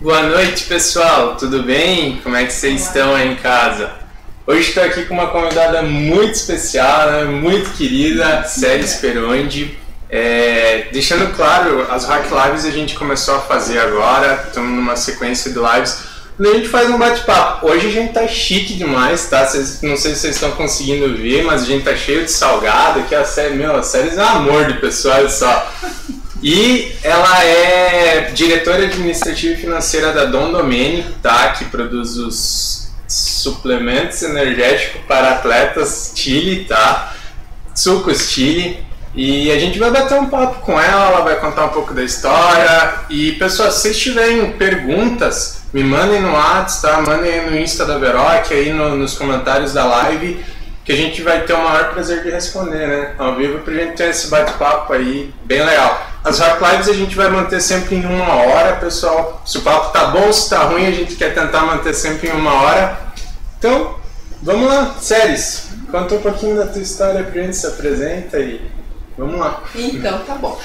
Boa 0.00 0.22
noite, 0.22 0.64
pessoal. 0.64 1.36
Tudo 1.36 1.62
bem? 1.62 2.22
Como 2.22 2.34
é 2.34 2.46
que 2.46 2.54
vocês 2.54 2.86
estão 2.86 3.14
aí 3.14 3.32
em 3.32 3.36
casa? 3.36 3.90
Hoje 4.46 4.70
estou 4.70 4.82
aqui 4.82 5.04
com 5.04 5.12
uma 5.12 5.26
convidada 5.26 5.82
muito 5.82 6.32
especial, 6.32 7.10
né? 7.10 7.24
muito 7.24 7.68
querida, 7.76 8.44
Célia 8.44 8.86
Sperondi. 8.86 9.76
É, 10.08 10.88
deixando 10.90 11.30
claro, 11.36 11.86
as 11.90 12.06
Hack 12.06 12.30
Lives 12.30 12.64
a 12.64 12.70
gente 12.70 12.94
começou 12.94 13.34
a 13.34 13.40
fazer 13.40 13.78
agora, 13.78 14.46
estamos 14.46 14.70
numa 14.70 14.96
sequência 14.96 15.52
de 15.52 15.58
lives 15.58 15.98
onde 16.38 16.48
a 16.48 16.54
gente 16.54 16.68
faz 16.70 16.88
um 16.88 16.96
bate-papo. 16.96 17.66
Hoje 17.66 17.88
a 17.88 17.90
gente 17.90 18.14
tá 18.14 18.26
chique 18.26 18.72
demais, 18.72 19.28
tá? 19.28 19.46
Cês, 19.46 19.82
não 19.82 19.98
sei 19.98 20.14
se 20.14 20.20
vocês 20.20 20.36
estão 20.36 20.52
conseguindo 20.52 21.14
ver, 21.14 21.44
mas 21.44 21.60
a 21.60 21.66
gente 21.66 21.84
tá 21.84 21.94
cheio 21.94 22.24
de 22.24 22.30
salgado, 22.32 23.02
que 23.02 23.14
a 23.14 23.26
série, 23.26 23.54
meu, 23.54 23.76
a 23.76 23.82
série 23.82 24.08
é 24.08 24.14
um 24.14 24.26
amor 24.26 24.64
de 24.64 24.80
pessoa, 24.80 25.16
olha 25.16 25.28
só. 25.28 25.70
E 26.42 26.92
ela 27.02 27.44
é 27.44 28.30
diretora 28.32 28.84
administrativa 28.84 29.54
e 29.54 29.56
financeira 29.56 30.12
da 30.12 30.24
Dom 30.24 30.50
Domênico, 30.52 31.12
tá? 31.22 31.50
Que 31.50 31.66
produz 31.66 32.16
os 32.16 32.90
suplementos 33.06 34.22
energéticos 34.22 35.02
para 35.06 35.32
atletas 35.32 36.12
Chile, 36.14 36.64
tá? 36.64 37.14
Sucos 37.74 38.30
Chile. 38.30 38.84
E 39.14 39.50
a 39.50 39.58
gente 39.58 39.78
vai 39.78 39.90
bater 39.90 40.18
um 40.18 40.30
papo 40.30 40.60
com 40.60 40.80
ela, 40.80 41.08
ela 41.08 41.20
vai 41.22 41.36
contar 41.40 41.66
um 41.66 41.70
pouco 41.70 41.92
da 41.92 42.02
história. 42.02 42.94
E 43.10 43.32
pessoal, 43.32 43.70
se 43.70 43.92
tiverem 43.92 44.52
perguntas, 44.52 45.62
me 45.72 45.82
mandem 45.82 46.20
no 46.20 46.32
WhatsApp, 46.32 46.82
tá? 46.82 47.02
Mandem 47.02 47.50
no 47.50 47.58
Insta 47.58 47.84
da 47.84 47.98
Veroc, 47.98 48.50
aí 48.50 48.72
no, 48.72 48.96
nos 48.96 49.14
comentários 49.14 49.72
da 49.72 49.84
live, 49.84 50.42
que 50.84 50.92
a 50.92 50.96
gente 50.96 51.20
vai 51.22 51.42
ter 51.42 51.52
o 51.52 51.62
maior 51.62 51.92
prazer 51.92 52.22
de 52.22 52.30
responder, 52.30 52.86
né? 52.86 53.14
Ao 53.18 53.34
vivo, 53.34 53.58
pra 53.58 53.74
gente 53.74 53.96
ter 53.96 54.10
esse 54.10 54.28
bate-papo 54.28 54.92
aí 54.92 55.34
bem 55.44 55.64
legal. 55.64 56.09
As 56.22 56.38
Rock 56.38 56.62
Lives 56.62 56.88
a 56.88 56.92
gente 56.92 57.16
vai 57.16 57.30
manter 57.30 57.60
sempre 57.60 57.96
em 57.96 58.04
uma 58.04 58.34
hora, 58.34 58.76
pessoal. 58.76 59.42
Se 59.46 59.56
o 59.58 59.62
papo 59.62 59.90
tá 59.90 60.06
bom, 60.06 60.30
se 60.30 60.50
tá 60.50 60.64
ruim, 60.64 60.86
a 60.86 60.90
gente 60.90 61.16
quer 61.16 61.34
tentar 61.34 61.62
manter 61.62 61.94
sempre 61.94 62.28
em 62.28 62.32
uma 62.32 62.52
hora. 62.62 62.98
Então, 63.58 63.98
vamos 64.42 64.68
lá, 64.68 64.96
séries. 65.00 65.68
Conta 65.90 66.16
um 66.16 66.20
pouquinho 66.20 66.56
da 66.56 66.66
tua 66.66 66.82
história 66.82 67.24
pra 67.24 67.42
gente, 67.42 67.56
se 67.56 67.66
apresenta 67.66 68.38
e 68.38 68.60
vamos 69.16 69.40
lá. 69.40 69.62
Então, 69.74 70.18
tá 70.20 70.34
bom. 70.34 70.60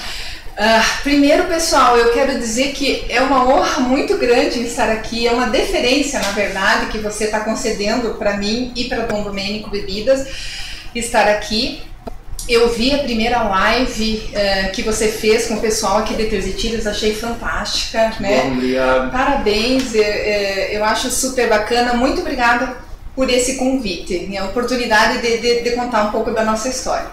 Uh, 0.57 1.01
primeiro, 1.03 1.45
pessoal, 1.45 1.97
eu 1.97 2.13
quero 2.13 2.37
dizer 2.37 2.71
que 2.73 3.05
é 3.09 3.21
uma 3.21 3.45
honra 3.47 3.81
muito 3.81 4.17
grande 4.17 4.61
estar 4.63 4.89
aqui, 4.89 5.27
é 5.27 5.31
uma 5.31 5.47
deferência, 5.47 6.19
na 6.19 6.31
verdade, 6.31 6.87
que 6.87 6.97
você 6.97 7.25
está 7.25 7.41
concedendo 7.41 8.13
para 8.15 8.37
mim 8.37 8.71
e 8.75 8.85
para 8.85 9.05
Dom 9.05 9.23
Domênico 9.23 9.69
Bebidas 9.69 10.27
estar 10.93 11.27
aqui. 11.27 11.81
Eu 12.47 12.69
vi 12.69 12.93
a 12.93 12.99
primeira 12.99 13.41
live 13.41 14.29
uh, 14.29 14.71
que 14.71 14.83
você 14.83 15.07
fez 15.07 15.47
com 15.47 15.55
o 15.55 15.61
pessoal 15.61 15.97
aqui 15.97 16.13
de 16.13 16.25
Três 16.25 16.45
Itilhas, 16.45 16.85
achei 16.85 17.15
fantástica, 17.15 18.13
né? 18.19 18.43
Bom, 18.43 18.53
obrigado. 18.53 19.11
Parabéns, 19.11 19.95
eu, 19.95 20.03
eu 20.03 20.85
acho 20.85 21.09
super 21.09 21.49
bacana. 21.49 21.95
Muito 21.95 22.21
obrigada 22.21 22.77
por 23.15 23.29
esse 23.29 23.55
convite, 23.55 24.37
a 24.37 24.45
oportunidade 24.45 25.21
de, 25.21 25.37
de, 25.37 25.61
de 25.61 25.71
contar 25.71 26.03
um 26.03 26.11
pouco 26.11 26.31
da 26.31 26.43
nossa 26.43 26.67
história. 26.67 27.07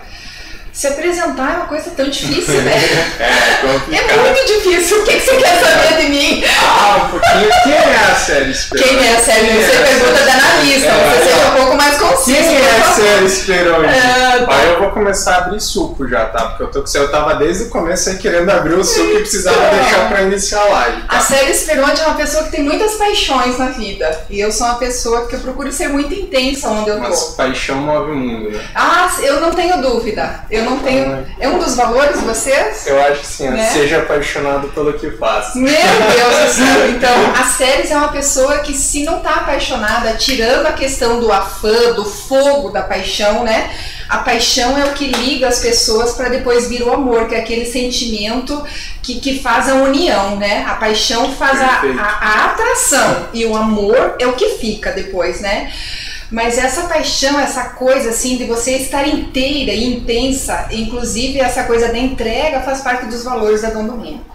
Se 0.73 0.87
apresentar 0.89 1.53
é 1.53 1.57
uma 1.59 1.67
coisa 1.67 1.91
tão 1.91 2.09
difícil, 2.09 2.63
né? 2.63 2.73
É, 3.23 3.67
complicado. 3.67 4.11
É 4.11 4.17
muito 4.33 4.47
difícil. 4.47 5.01
O 5.01 5.05
que, 5.05 5.21
você 5.21 5.37
quer 5.37 5.61
saber 5.61 6.03
de 6.03 6.09
mim? 6.09 6.45
Ah, 6.61 7.03
um 7.05 7.11
pouquinho. 7.11 7.49
Quem 7.63 7.73
é 7.73 8.11
a 8.11 8.15
Série 8.17 8.51
Esperoni? 8.51 8.89
Quem 8.89 9.07
é 9.09 9.17
a 9.17 9.21
Série? 9.21 9.47
Quem 9.47 9.63
Você 9.63 9.73
é 9.73 9.83
pergunta 9.85 10.17
Série? 10.17 10.27
da 10.27 10.33
analista, 10.33 10.89
É, 10.89 11.11
você 11.11 11.25
seja 11.25 11.37
é. 11.43 11.47
um 11.51 11.55
pouco 11.57 11.77
mais 11.77 11.99
conciso. 11.99 12.37
Quem 12.37 12.57
é 12.57 12.81
a. 12.81 12.93
Série 12.93 13.27
Esperoni? 13.27 13.87
É, 13.87 14.47
tá. 14.47 14.55
Aí 14.57 14.69
eu 14.71 14.79
vou 14.81 14.91
começar 14.91 15.35
a 15.35 15.39
abrir 15.39 15.61
suco 15.61 16.09
já, 16.09 16.25
tá? 16.27 16.45
Porque 16.47 16.63
eu, 16.79 16.83
tô, 16.85 16.99
eu 16.99 17.11
tava 17.11 17.35
desde 17.35 17.65
o 17.65 17.69
começo 17.69 18.09
aí 18.09 18.17
querendo 18.19 18.51
abrir 18.51 18.75
o 18.75 18.85
suco 18.85 19.11
e 19.13 19.21
precisava 19.21 19.61
deixar 19.77 20.09
pra 20.09 20.23
iniciar 20.23 20.61
a 20.63 20.65
live. 20.69 21.03
A 21.09 21.21
Célia 21.21 21.55
Speronde 21.55 22.01
é 22.01 22.07
uma 22.07 22.17
pessoa 22.17 22.45
que 22.45 22.51
tem 22.51 22.63
muitas 22.65 22.95
paixões 22.95 23.59
na 23.59 23.67
vida. 23.67 24.25
E 24.29 24.41
eu 24.41 24.51
sou 24.51 24.67
uma 24.67 24.77
pessoa 24.77 25.27
que 25.27 25.37
eu 25.37 25.41
procuro 25.41 25.71
ser 25.71 25.89
muito 25.89 26.13
intensa 26.15 26.69
onde 26.69 26.91
eu 26.91 26.99
Mas 26.99 27.21
tô. 27.27 27.33
paixão 27.35 27.77
move 27.77 28.11
o 28.11 28.17
mundo, 28.17 28.51
né? 28.51 28.61
Ah, 28.75 29.09
eu 29.23 29.41
não 29.41 29.53
tenho 29.53 29.81
dúvida. 29.81 30.41
Eu 30.51 30.62
não 30.65 30.79
tenho. 30.79 31.27
É 31.39 31.49
um 31.49 31.59
dos 31.59 31.75
valores 31.77 32.19
de 32.19 32.25
vocês? 32.25 32.87
Eu 32.87 33.01
acho 33.03 33.21
que 33.21 33.27
sim, 33.27 33.49
Né? 33.49 33.71
seja 33.73 33.99
apaixonado 33.99 34.69
pelo 34.69 34.93
que 34.95 35.11
faz. 35.13 35.55
Meu 35.55 35.73
Deus 35.73 36.37
do 36.37 36.53
céu! 36.55 36.89
Então, 37.03 37.33
a 37.41 37.45
Ceres 37.45 37.91
é 37.91 37.97
uma 37.97 38.09
pessoa 38.13 38.59
que, 38.59 38.75
se 38.75 39.05
não 39.05 39.21
tá 39.21 39.35
apaixonada, 39.37 40.15
tirando 40.15 40.67
a 40.67 40.73
questão 40.73 41.19
do 41.21 41.33
afã, 41.33 41.93
do 41.95 42.05
fogo 42.05 42.71
da 42.71 42.83
paixão, 42.83 43.45
né? 43.45 43.71
A 44.09 44.19
paixão 44.19 44.77
é 44.77 44.85
o 44.85 44.93
que 44.93 45.07
liga 45.07 45.49
as 45.49 45.61
pessoas 45.61 46.13
para 46.13 46.29
depois 46.29 46.69
vir 46.69 46.83
o 46.83 46.93
amor, 46.93 47.29
que 47.29 47.35
é 47.35 47.39
aquele 47.39 47.65
sentimento 47.65 48.63
que, 49.03 49.21
que 49.21 49.41
faz 49.41 49.69
a 49.69 49.75
união, 49.75 50.37
né? 50.37 50.65
A 50.69 50.75
paixão 50.75 51.33
faz 51.33 51.61
a, 51.61 51.83
a, 51.99 52.05
a 52.05 52.45
atração 52.47 53.29
e 53.33 53.45
o 53.47 53.57
amor 53.57 54.17
é 54.19 54.27
o 54.27 54.35
que 54.35 54.51
fica 54.59 54.93
depois, 54.93 55.41
né? 55.41 55.73
Mas 56.33 56.57
essa 56.57 56.85
paixão, 56.85 57.39
essa 57.39 57.65
coisa 57.65 58.09
assim 58.09 58.39
de 58.39 58.45
você 58.45 58.79
estar 58.79 59.07
inteira 59.07 59.73
e 59.73 59.85
intensa, 59.85 60.67
inclusive 60.71 61.39
essa 61.39 61.65
coisa 61.65 61.89
da 61.89 61.99
entrega 61.99 62.63
faz 62.63 62.81
parte 62.81 63.05
dos 63.05 63.23
valores 63.23 63.61
da 63.61 63.69
Dom 63.69 63.87
Domênico. 63.87 64.33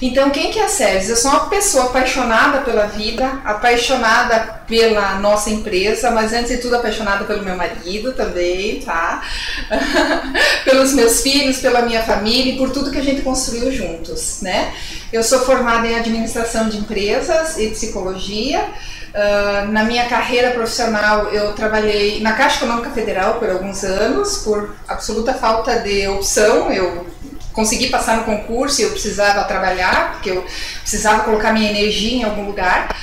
Então, 0.00 0.30
quem 0.30 0.52
que 0.52 0.58
é 0.58 0.64
a 0.64 0.68
Sérgio? 0.68 1.10
Eu 1.10 1.16
sou 1.16 1.30
uma 1.30 1.48
pessoa 1.48 1.84
apaixonada 1.84 2.58
pela 2.60 2.86
vida, 2.86 3.40
apaixonada 3.44 4.62
pela 4.66 5.18
nossa 5.18 5.50
empresa, 5.50 6.10
mas 6.10 6.32
antes 6.32 6.50
de 6.50 6.58
tudo 6.58 6.76
apaixonada 6.76 7.24
pelo 7.24 7.42
meu 7.42 7.56
marido 7.56 8.12
também, 8.12 8.80
tá? 8.80 9.22
Pelos 10.64 10.92
meus 10.92 11.20
filhos, 11.22 11.58
pela 11.58 11.82
minha 11.82 12.02
família 12.02 12.52
e 12.52 12.58
por 12.58 12.70
tudo 12.70 12.90
que 12.90 12.98
a 12.98 13.02
gente 13.02 13.22
construiu 13.22 13.72
juntos, 13.72 14.40
né? 14.42 14.74
Eu 15.12 15.22
sou 15.22 15.40
formada 15.40 15.86
em 15.86 15.96
administração 15.96 16.68
de 16.68 16.76
empresas 16.76 17.56
e 17.56 17.68
psicologia. 17.70 18.68
Ah, 19.14 19.66
na 19.70 19.84
minha 19.84 20.06
carreira 20.06 20.50
profissional, 20.50 21.28
eu 21.32 21.52
trabalhei 21.52 22.20
na 22.20 22.32
Caixa 22.32 22.56
Econômica 22.56 22.90
Federal 22.90 23.34
por 23.34 23.48
alguns 23.48 23.84
anos, 23.84 24.38
por 24.38 24.74
absoluta 24.88 25.32
falta 25.32 25.78
de 25.78 26.08
opção. 26.08 26.72
Eu 26.72 27.06
consegui 27.52 27.88
passar 27.88 28.16
no 28.16 28.24
concurso 28.24 28.80
e 28.80 28.84
eu 28.84 28.90
precisava 28.90 29.44
trabalhar, 29.44 30.14
porque 30.14 30.30
eu 30.30 30.44
precisava 30.80 31.22
colocar 31.22 31.52
minha 31.52 31.70
energia 31.70 32.16
em 32.18 32.24
algum 32.24 32.46
lugar. 32.46 32.96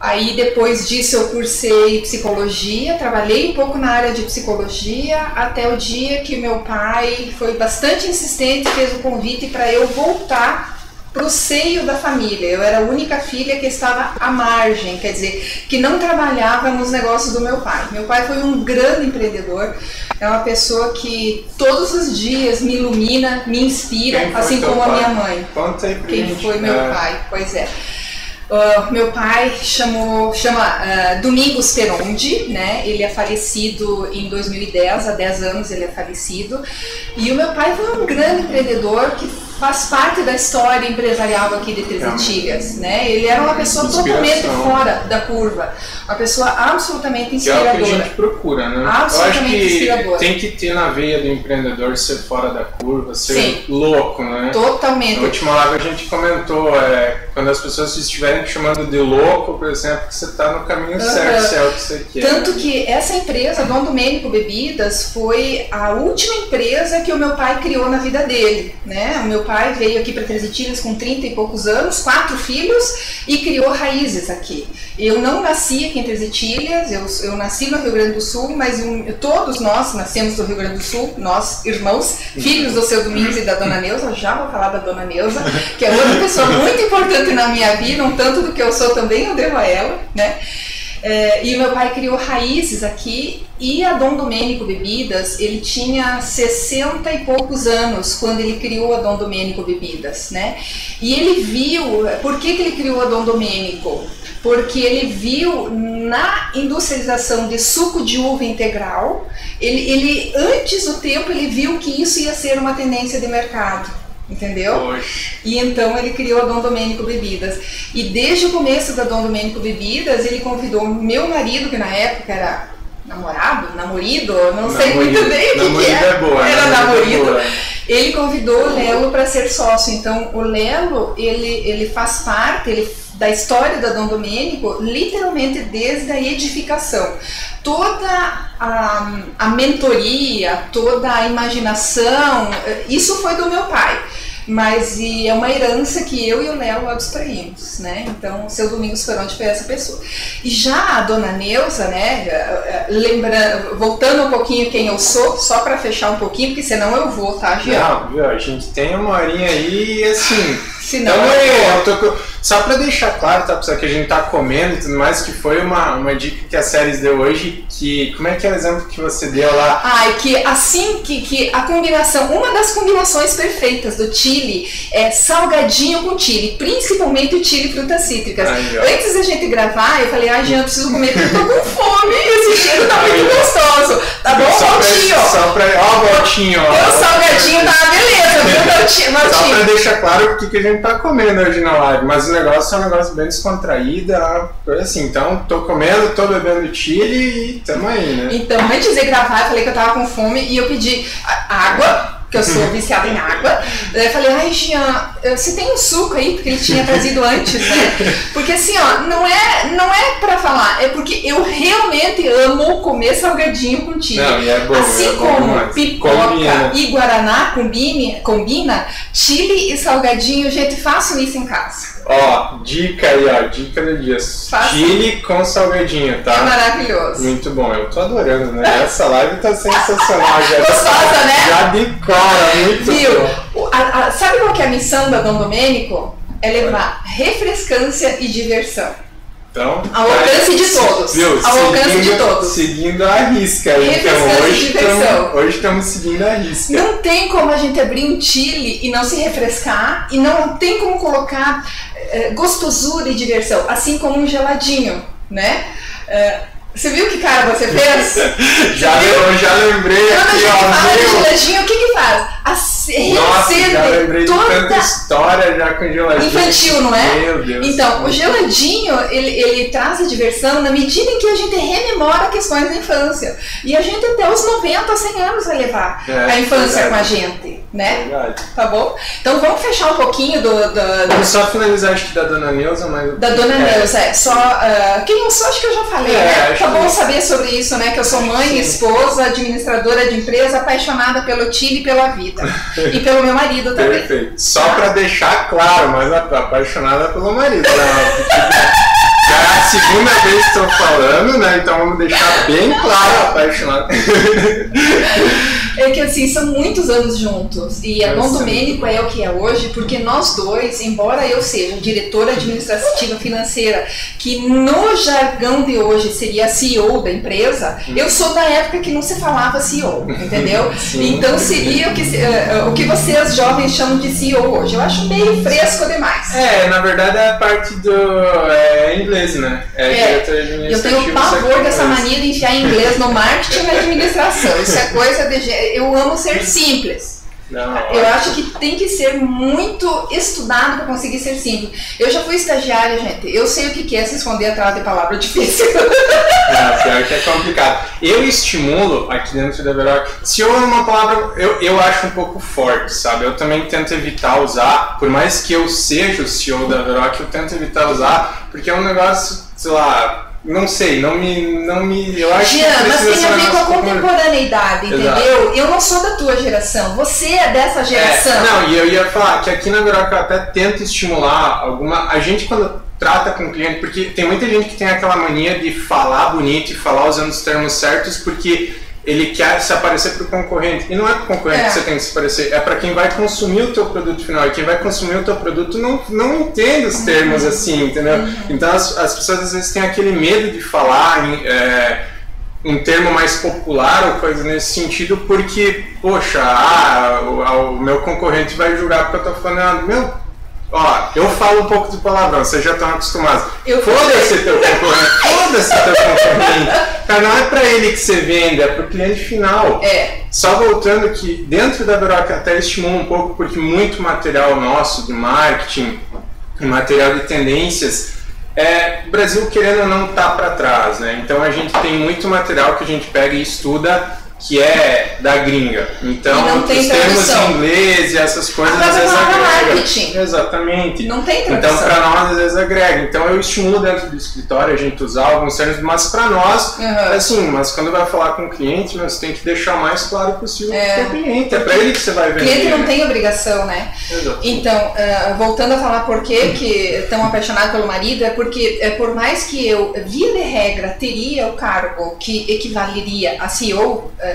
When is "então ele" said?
115.58-116.10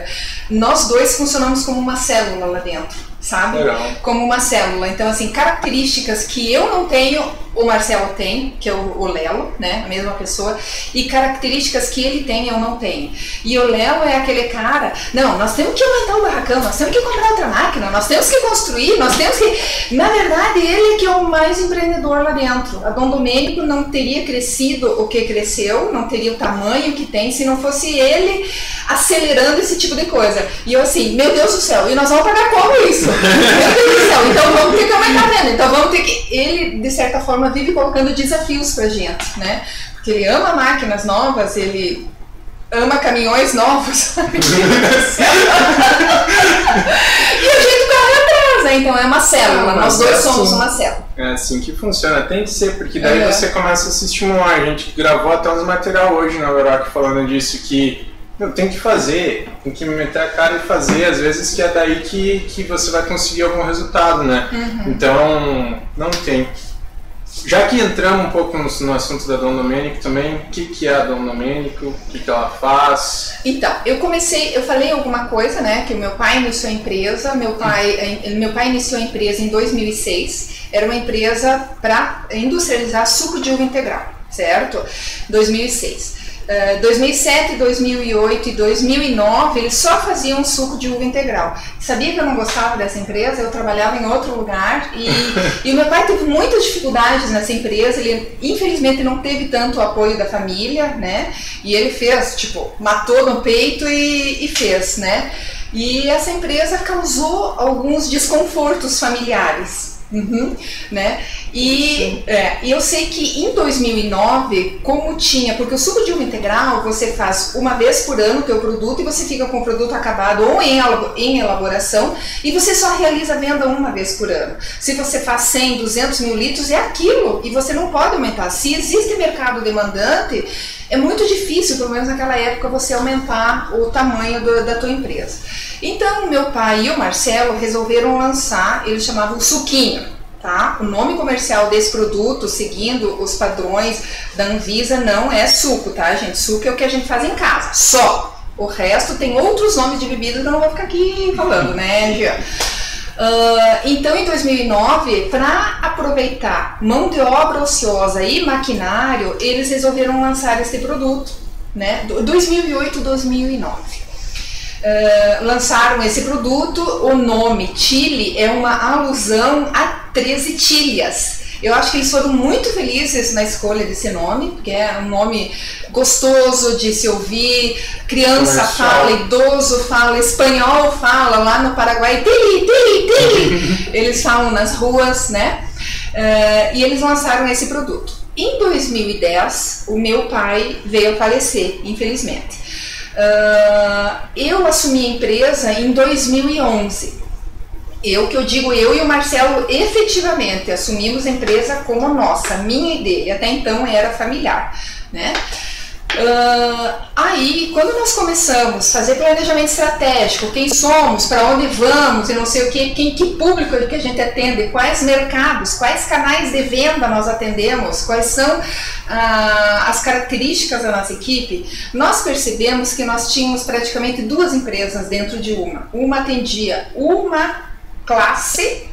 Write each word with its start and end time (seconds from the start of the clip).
nós 0.50 0.88
dois 0.88 1.16
funcionamos 1.16 1.66
como 1.66 1.80
uma 1.80 1.96
célula 1.96 2.46
lá 2.46 2.60
dentro 2.60 3.09
sabe? 3.20 3.58
Legal. 3.58 3.80
Como 4.02 4.26
uma 4.26 4.40
célula. 4.40 4.88
Então, 4.88 5.08
assim, 5.08 5.30
características 5.30 6.24
que 6.24 6.52
eu 6.52 6.70
não 6.72 6.86
tenho, 6.86 7.24
o 7.56 7.66
Marcelo 7.66 8.14
tem, 8.16 8.56
que 8.60 8.70
é 8.70 8.74
o, 8.74 9.02
o 9.02 9.08
Lelo, 9.08 9.52
né? 9.60 9.84
A 9.86 9.90
mesma 9.90 10.12
pessoa, 10.12 10.58
e 10.94 11.06
características 11.06 11.90
que 11.90 12.04
ele 12.04 12.24
tem, 12.24 12.48
eu 12.48 12.58
não 12.58 12.78
tenho. 12.78 13.12
E 13.44 13.58
o 13.58 13.66
Lelo 13.66 14.04
é 14.04 14.18
aquele 14.18 14.44
cara, 14.44 14.94
não, 15.14 15.38
nós 15.38 15.56
temos 15.56 15.74
que 15.74 15.84
aumentar 15.84 16.18
o 16.18 16.22
barracão, 16.22 16.64
nós 16.64 16.78
temos 16.78 16.96
que 16.96 17.02
comprar 17.02 17.32
outra 17.32 17.48
máquina, 17.48 17.90
nós 17.90 18.08
temos 18.08 18.30
que 18.30 18.40
construir, 18.42 18.98
nós 18.98 19.16
temos 19.18 19.38
que. 19.38 19.96
Na 19.96 20.10
verdade, 20.10 20.60
ele 20.60 20.94
é 20.94 20.98
que 20.98 21.06
é 21.06 21.12
o 21.12 21.24
mais 21.24 21.60
empreendedor 21.60 22.24
lá 22.24 22.32
dentro. 22.32 22.86
A 22.86 22.92
Dom 22.92 23.10
Domênico 23.10 23.62
não 23.64 23.86
teria 23.86 24.26
crescido 24.26 25.02
o 25.02 25.08
que 25.08 25.24
cresceu, 25.24 25.92
não 25.92 26.08
teria 26.08 26.34
o 26.34 26.36
tamanho 26.36 26.94
que 26.94 27.06
tem 27.06 27.32
se 27.32 27.44
não 27.46 27.58
fosse 27.58 27.98
ele 27.98 28.50
acelerando 28.88 29.60
esse 29.60 29.78
tipo 29.78 29.96
de 29.96 30.06
coisa. 30.06 30.48
E 30.66 30.74
eu 30.74 30.82
assim, 30.82 31.16
meu 31.16 31.34
Deus 31.34 31.54
do 31.54 31.62
céu, 31.62 31.90
e 31.90 31.96
nós 31.96 32.10
vamos 32.10 32.24
pagar 32.24 32.50
como 32.52 32.76
isso? 32.88 33.10
Céu, 33.20 34.30
então 34.30 34.54
vamos 34.54 34.78
ter 34.78 34.88
que 34.88 34.94
aumentar 34.94 35.28
vendo. 35.30 35.50
Então 35.52 35.70
vamos 35.70 35.92
ter 35.92 36.02
que. 36.02 36.28
Ele, 36.34 36.80
de 36.80 36.92
certa 36.92 37.20
forma, 37.20 37.50
vive 37.50 37.74
colocando 37.74 38.14
desafios 38.14 38.74
pra 38.74 38.88
gente, 38.88 39.40
né? 39.40 39.64
Porque 39.94 40.12
ele 40.12 40.28
ama 40.28 40.54
máquinas 40.54 41.06
novas, 41.06 41.58
ele 41.58 42.08
ama 42.72 42.98
caminhões 42.98 43.54
novos. 43.54 44.16
e 44.18 44.22
a 44.22 44.28
gente 47.62 47.88
corre 47.88 48.14
atrás, 48.24 48.64
né? 48.64 48.78
Então 48.78 48.98
é 48.98 49.06
uma 49.06 49.20
célula, 49.20 49.76
nós 49.76 49.98
dois 49.98 50.12
é 50.12 50.22
somos 50.22 50.48
assim, 50.48 50.56
uma 50.56 50.70
célula. 50.70 51.08
É 51.18 51.34
assim 51.34 51.60
que 51.60 51.76
funciona, 51.76 52.22
tem 52.22 52.44
que 52.44 52.52
ser, 52.52 52.78
porque 52.78 53.00
daí 53.00 53.24
você 53.26 53.50
começa 53.50 53.90
a 53.90 53.92
se 53.92 54.06
estimular. 54.06 54.56
A 54.56 54.66
gente 54.66 54.94
gravou 54.96 55.34
até 55.34 55.52
uns 55.52 55.64
material 55.64 56.14
hoje 56.14 56.38
na 56.38 56.52
Veroc 56.52 56.90
falando 56.92 57.28
disso, 57.28 57.60
que 57.68 58.09
não, 58.40 58.52
tem 58.52 58.70
que 58.70 58.80
fazer, 58.80 59.50
tem 59.64 59.74
que 59.74 59.86
meter 59.86 60.22
a 60.22 60.30
cara 60.30 60.56
e 60.56 60.60
fazer, 60.60 61.06
às 61.06 61.20
vezes 61.20 61.54
que 61.54 61.62
é 61.62 61.68
daí 61.68 62.02
que, 62.02 62.40
que 62.50 62.64
você 62.64 62.90
vai 62.90 63.06
conseguir 63.06 63.42
algum 63.44 63.64
resultado, 63.64 64.24
né? 64.24 64.50
Uhum. 64.52 64.92
Então, 64.92 65.82
não 65.98 66.10
tem. 66.10 66.48
Já 67.46 67.68
que 67.68 67.80
entramos 67.80 68.28
um 68.28 68.30
pouco 68.32 68.58
no, 68.58 68.68
no 68.82 68.94
assunto 68.94 69.28
da 69.28 69.38
Dona 69.38 69.62
Domênico 69.62 70.02
também, 70.02 70.36
o 70.36 70.40
que, 70.52 70.66
que 70.68 70.88
é 70.88 70.96
a 70.96 71.06
Dona 71.06 71.32
Domênico, 71.32 71.88
o 71.88 71.96
que, 72.10 72.20
que 72.20 72.30
ela 72.30 72.50
faz? 72.50 73.36
Então, 73.46 73.74
eu 73.86 74.00
comecei, 74.00 74.56
eu 74.56 74.64
falei 74.64 74.92
alguma 74.92 75.26
coisa, 75.26 75.62
né, 75.62 75.86
que 75.88 75.94
meu 75.94 76.12
pai 76.12 76.38
iniciou 76.38 76.72
a 76.72 76.76
empresa, 76.76 77.36
meu 77.36 77.54
pai, 77.54 78.22
meu 78.36 78.52
pai 78.52 78.70
iniciou 78.70 79.00
a 79.00 79.04
empresa 79.04 79.42
em 79.42 79.50
2006, 79.50 80.68
era 80.72 80.86
uma 80.86 80.96
empresa 80.96 81.70
para 81.82 82.26
industrializar 82.32 83.08
suco 83.08 83.40
de 83.40 83.52
uva 83.52 83.64
integral, 83.64 84.14
certo? 84.30 84.84
2006. 85.30 86.29
2007, 86.82 87.56
2008 87.58 88.50
e 88.50 88.52
2009 88.54 89.60
eles 89.60 89.76
só 89.76 90.00
faziam 90.02 90.44
suco 90.44 90.78
de 90.78 90.88
uva 90.90 91.04
integral. 91.04 91.56
Sabia 91.80 92.14
que 92.14 92.20
eu 92.20 92.26
não 92.26 92.36
gostava 92.36 92.76
dessa 92.76 92.98
empresa? 92.98 93.42
Eu 93.42 93.52
trabalhava 93.52 93.98
em 93.98 94.06
outro 94.06 94.36
lugar 94.36 94.92
e, 94.96 95.08
e 95.68 95.72
o 95.72 95.76
meu 95.76 95.86
pai 95.86 96.08
teve 96.08 96.26
muitas 96.26 96.64
dificuldades 96.64 97.30
nessa 97.30 97.54
empresa. 97.54 98.00
Ele 98.00 98.38
infelizmente 98.42 99.04
não 99.04 99.20
teve 99.20 99.50
tanto 99.50 99.80
apoio 99.80 100.18
da 100.18 100.26
família, 100.26 100.88
né? 100.96 101.34
E 101.64 101.76
ele 101.76 101.92
fez, 101.92 102.36
tipo, 102.36 102.72
matou 102.80 103.26
no 103.26 103.42
peito 103.42 103.88
e, 103.88 104.46
e 104.46 104.48
fez, 104.48 104.98
né? 104.98 105.32
E 105.72 106.10
essa 106.10 106.32
empresa 106.32 106.80
causou 106.80 107.54
alguns 107.58 108.10
desconfortos 108.10 109.00
familiares. 109.00 109.99
Uhum, 110.12 110.56
né? 110.92 111.24
E 111.54 112.24
é, 112.26 112.58
eu 112.64 112.82
sei 112.82 113.06
que 113.08 113.44
em 113.44 113.54
2009, 113.54 114.80
como 114.82 115.16
tinha, 115.16 115.54
porque 115.54 115.76
o 115.76 115.78
suco 115.78 116.04
de 116.04 116.12
uva 116.14 116.24
integral 116.24 116.82
você 116.84 117.14
faz 117.14 117.54
uma 117.54 117.76
vez 117.76 118.02
por 118.02 118.20
ano 118.20 118.40
o 118.40 118.44
teu 118.44 118.60
produto 118.60 119.02
e 119.02 119.04
você 119.04 119.26
fica 119.26 119.46
com 119.46 119.60
o 119.60 119.64
produto 119.64 119.94
acabado 119.94 120.44
ou 120.44 120.60
em, 120.62 120.80
em 121.16 121.40
elaboração 121.40 122.16
e 122.44 122.52
você 122.52 122.74
só 122.74 122.96
realiza 122.98 123.36
a 123.36 123.38
venda 123.38 123.68
uma 123.68 123.92
vez 123.92 124.14
por 124.14 124.32
ano. 124.32 124.56
Se 124.80 124.96
você 124.96 125.20
faz 125.20 125.44
100, 125.44 125.78
200 125.78 126.20
mil 126.22 126.36
litros, 126.36 126.72
é 126.72 126.78
aquilo 126.78 127.42
e 127.44 127.52
você 127.52 127.74
não 127.74 127.92
pode 127.92 128.16
aumentar. 128.16 128.50
Se 128.50 128.74
existe 128.74 129.16
mercado 129.16 129.62
demandante, 129.62 130.44
é 130.90 130.98
muito 130.98 131.26
difícil, 131.28 131.78
pelo 131.78 131.92
menos 131.92 132.10
naquela 132.10 132.36
época, 132.36 132.68
você 132.68 132.94
aumentar 132.94 133.74
o 133.76 133.92
tamanho 133.92 134.42
do, 134.42 134.66
da 134.66 134.76
tua 134.76 134.90
empresa. 134.90 135.40
Então, 135.82 136.28
meu 136.28 136.46
pai 136.52 136.86
e 136.86 136.90
o 136.90 136.98
Marcelo 136.98 137.58
resolveram 137.58 138.18
lançar, 138.18 138.88
eles 138.88 139.04
chamavam 139.04 139.40
suquinho, 139.40 140.06
tá? 140.42 140.78
O 140.80 140.84
nome 140.84 141.16
comercial 141.16 141.70
desse 141.70 141.92
produto, 141.92 142.48
seguindo 142.48 143.22
os 143.22 143.36
padrões 143.36 144.02
da 144.36 144.46
Anvisa, 144.46 144.98
não 144.98 145.32
é 145.32 145.46
suco, 145.46 145.92
tá, 145.92 146.16
gente? 146.16 146.38
Suco 146.38 146.68
é 146.68 146.72
o 146.72 146.76
que 146.76 146.84
a 146.84 146.90
gente 146.90 147.08
faz 147.08 147.24
em 147.24 147.36
casa, 147.36 147.74
só. 147.74 148.36
O 148.58 148.66
resto 148.66 149.16
tem 149.16 149.40
outros 149.40 149.78
nomes 149.78 150.02
de 150.02 150.06
bebida 150.08 150.40
eu 150.40 150.52
não 150.52 150.60
vou 150.60 150.70
ficar 150.72 150.84
aqui 150.84 151.32
falando, 151.36 151.74
né, 151.76 152.14
Jean? 152.14 152.36
Uh, 153.20 153.80
então, 153.84 154.16
em 154.16 154.24
2009, 154.24 155.28
para 155.30 155.80
aproveitar 155.82 156.78
mão 156.82 157.10
de 157.10 157.20
obra 157.20 157.62
ociosa 157.62 158.24
e 158.24 158.46
maquinário, 158.46 159.36
eles 159.42 159.70
resolveram 159.70 160.22
lançar 160.22 160.62
esse 160.62 160.78
produto, 160.80 161.34
né? 161.76 162.06
2008, 162.08 163.02
2009. 163.02 163.82
Uh, 164.80 165.44
lançaram 165.44 166.02
esse 166.02 166.22
produto. 166.22 166.82
O 166.82 167.14
nome 167.14 167.74
Chile 167.76 168.38
é 168.38 168.52
uma 168.52 168.94
alusão 168.94 169.70
a 169.74 169.88
13 170.14 170.54
tilhas. 170.54 171.39
Eu 171.62 171.74
acho 171.74 171.92
que 171.92 171.98
eles 171.98 172.10
foram 172.10 172.32
muito 172.32 172.70
felizes 172.74 173.34
na 173.34 173.44
escolha 173.44 173.86
desse 173.86 174.10
nome, 174.12 174.52
porque 174.52 174.72
é 174.72 174.98
um 175.00 175.10
nome 175.10 175.52
gostoso 175.92 176.78
de 176.78 176.94
se 176.94 177.10
ouvir. 177.10 177.78
Criança 178.08 178.62
Comercial. 178.62 178.90
fala, 178.90 179.12
idoso 179.12 179.84
fala, 179.86 180.20
espanhol 180.20 180.92
fala, 180.94 181.38
lá 181.40 181.60
no 181.60 181.76
Paraguai, 181.76 182.24
tili, 182.24 182.66
tili, 182.66 183.08
tili. 183.08 183.90
eles 183.98 184.22
falam 184.24 184.52
nas 184.52 184.76
ruas, 184.76 185.30
né? 185.30 185.66
Uh, 186.14 186.76
e 186.76 186.84
eles 186.84 187.02
lançaram 187.02 187.48
esse 187.48 187.68
produto. 187.68 188.14
Em 188.36 188.58
2010, 188.58 189.86
o 189.88 190.00
meu 190.00 190.28
pai 190.28 190.78
veio 190.86 191.14
a 191.14 191.16
falecer, 191.18 191.82
infelizmente. 191.84 192.58
Uh, 193.14 194.28
eu 194.36 194.66
assumi 194.66 195.06
a 195.06 195.10
empresa 195.10 195.74
em 195.74 195.92
2011. 195.92 197.19
Eu 198.04 198.28
que 198.28 198.38
eu 198.38 198.44
digo, 198.44 198.72
eu 198.72 198.96
e 198.96 199.02
o 199.02 199.08
Marcelo 199.08 199.66
efetivamente 199.70 200.72
assumimos 200.72 201.26
a 201.26 201.30
empresa 201.32 201.84
como 201.86 202.14
nossa, 202.14 202.58
minha 202.60 202.96
e 202.96 203.04
dele. 203.04 203.32
Até 203.32 203.48
então 203.50 203.86
era 203.86 204.12
familiar, 204.12 204.74
né? 205.12 205.34
Uh, 206.16 206.94
aí, 207.16 207.70
quando 207.72 207.94
nós 207.98 208.14
começamos 208.14 208.90
a 208.90 209.00
fazer 209.00 209.16
planejamento 209.16 209.68
estratégico, 209.68 210.52
quem 210.52 210.68
somos, 210.68 211.28
para 211.28 211.46
onde 211.50 211.68
vamos 211.68 212.30
e 212.30 212.34
não 212.34 212.48
sei 212.48 212.68
o 212.68 212.72
que, 212.72 212.90
quem, 212.96 213.14
que 213.14 213.36
público 213.36 213.78
que 213.88 213.96
a 213.96 214.00
gente 214.00 214.20
atende, 214.20 214.70
quais 214.70 215.04
mercados, 215.04 215.76
quais 215.76 216.06
canais 216.06 216.52
de 216.52 216.64
venda 216.64 217.08
nós 217.08 217.28
atendemos, 217.28 218.06
quais 218.06 218.26
são 218.26 218.60
ah, 219.08 219.86
as 219.88 220.02
características 220.02 220.82
da 220.82 220.92
nossa 220.92 221.14
equipe, 221.14 221.70
nós 221.94 222.24
percebemos 222.24 222.94
que 222.94 223.06
nós 223.06 223.32
tínhamos 223.32 223.64
praticamente 223.64 224.24
duas 224.24 224.54
empresas 224.54 225.08
dentro 225.08 225.40
de 225.40 225.54
uma. 225.54 225.90
Uma 225.94 226.22
atendia 226.22 226.88
uma 226.96 227.69
classe 228.10 228.88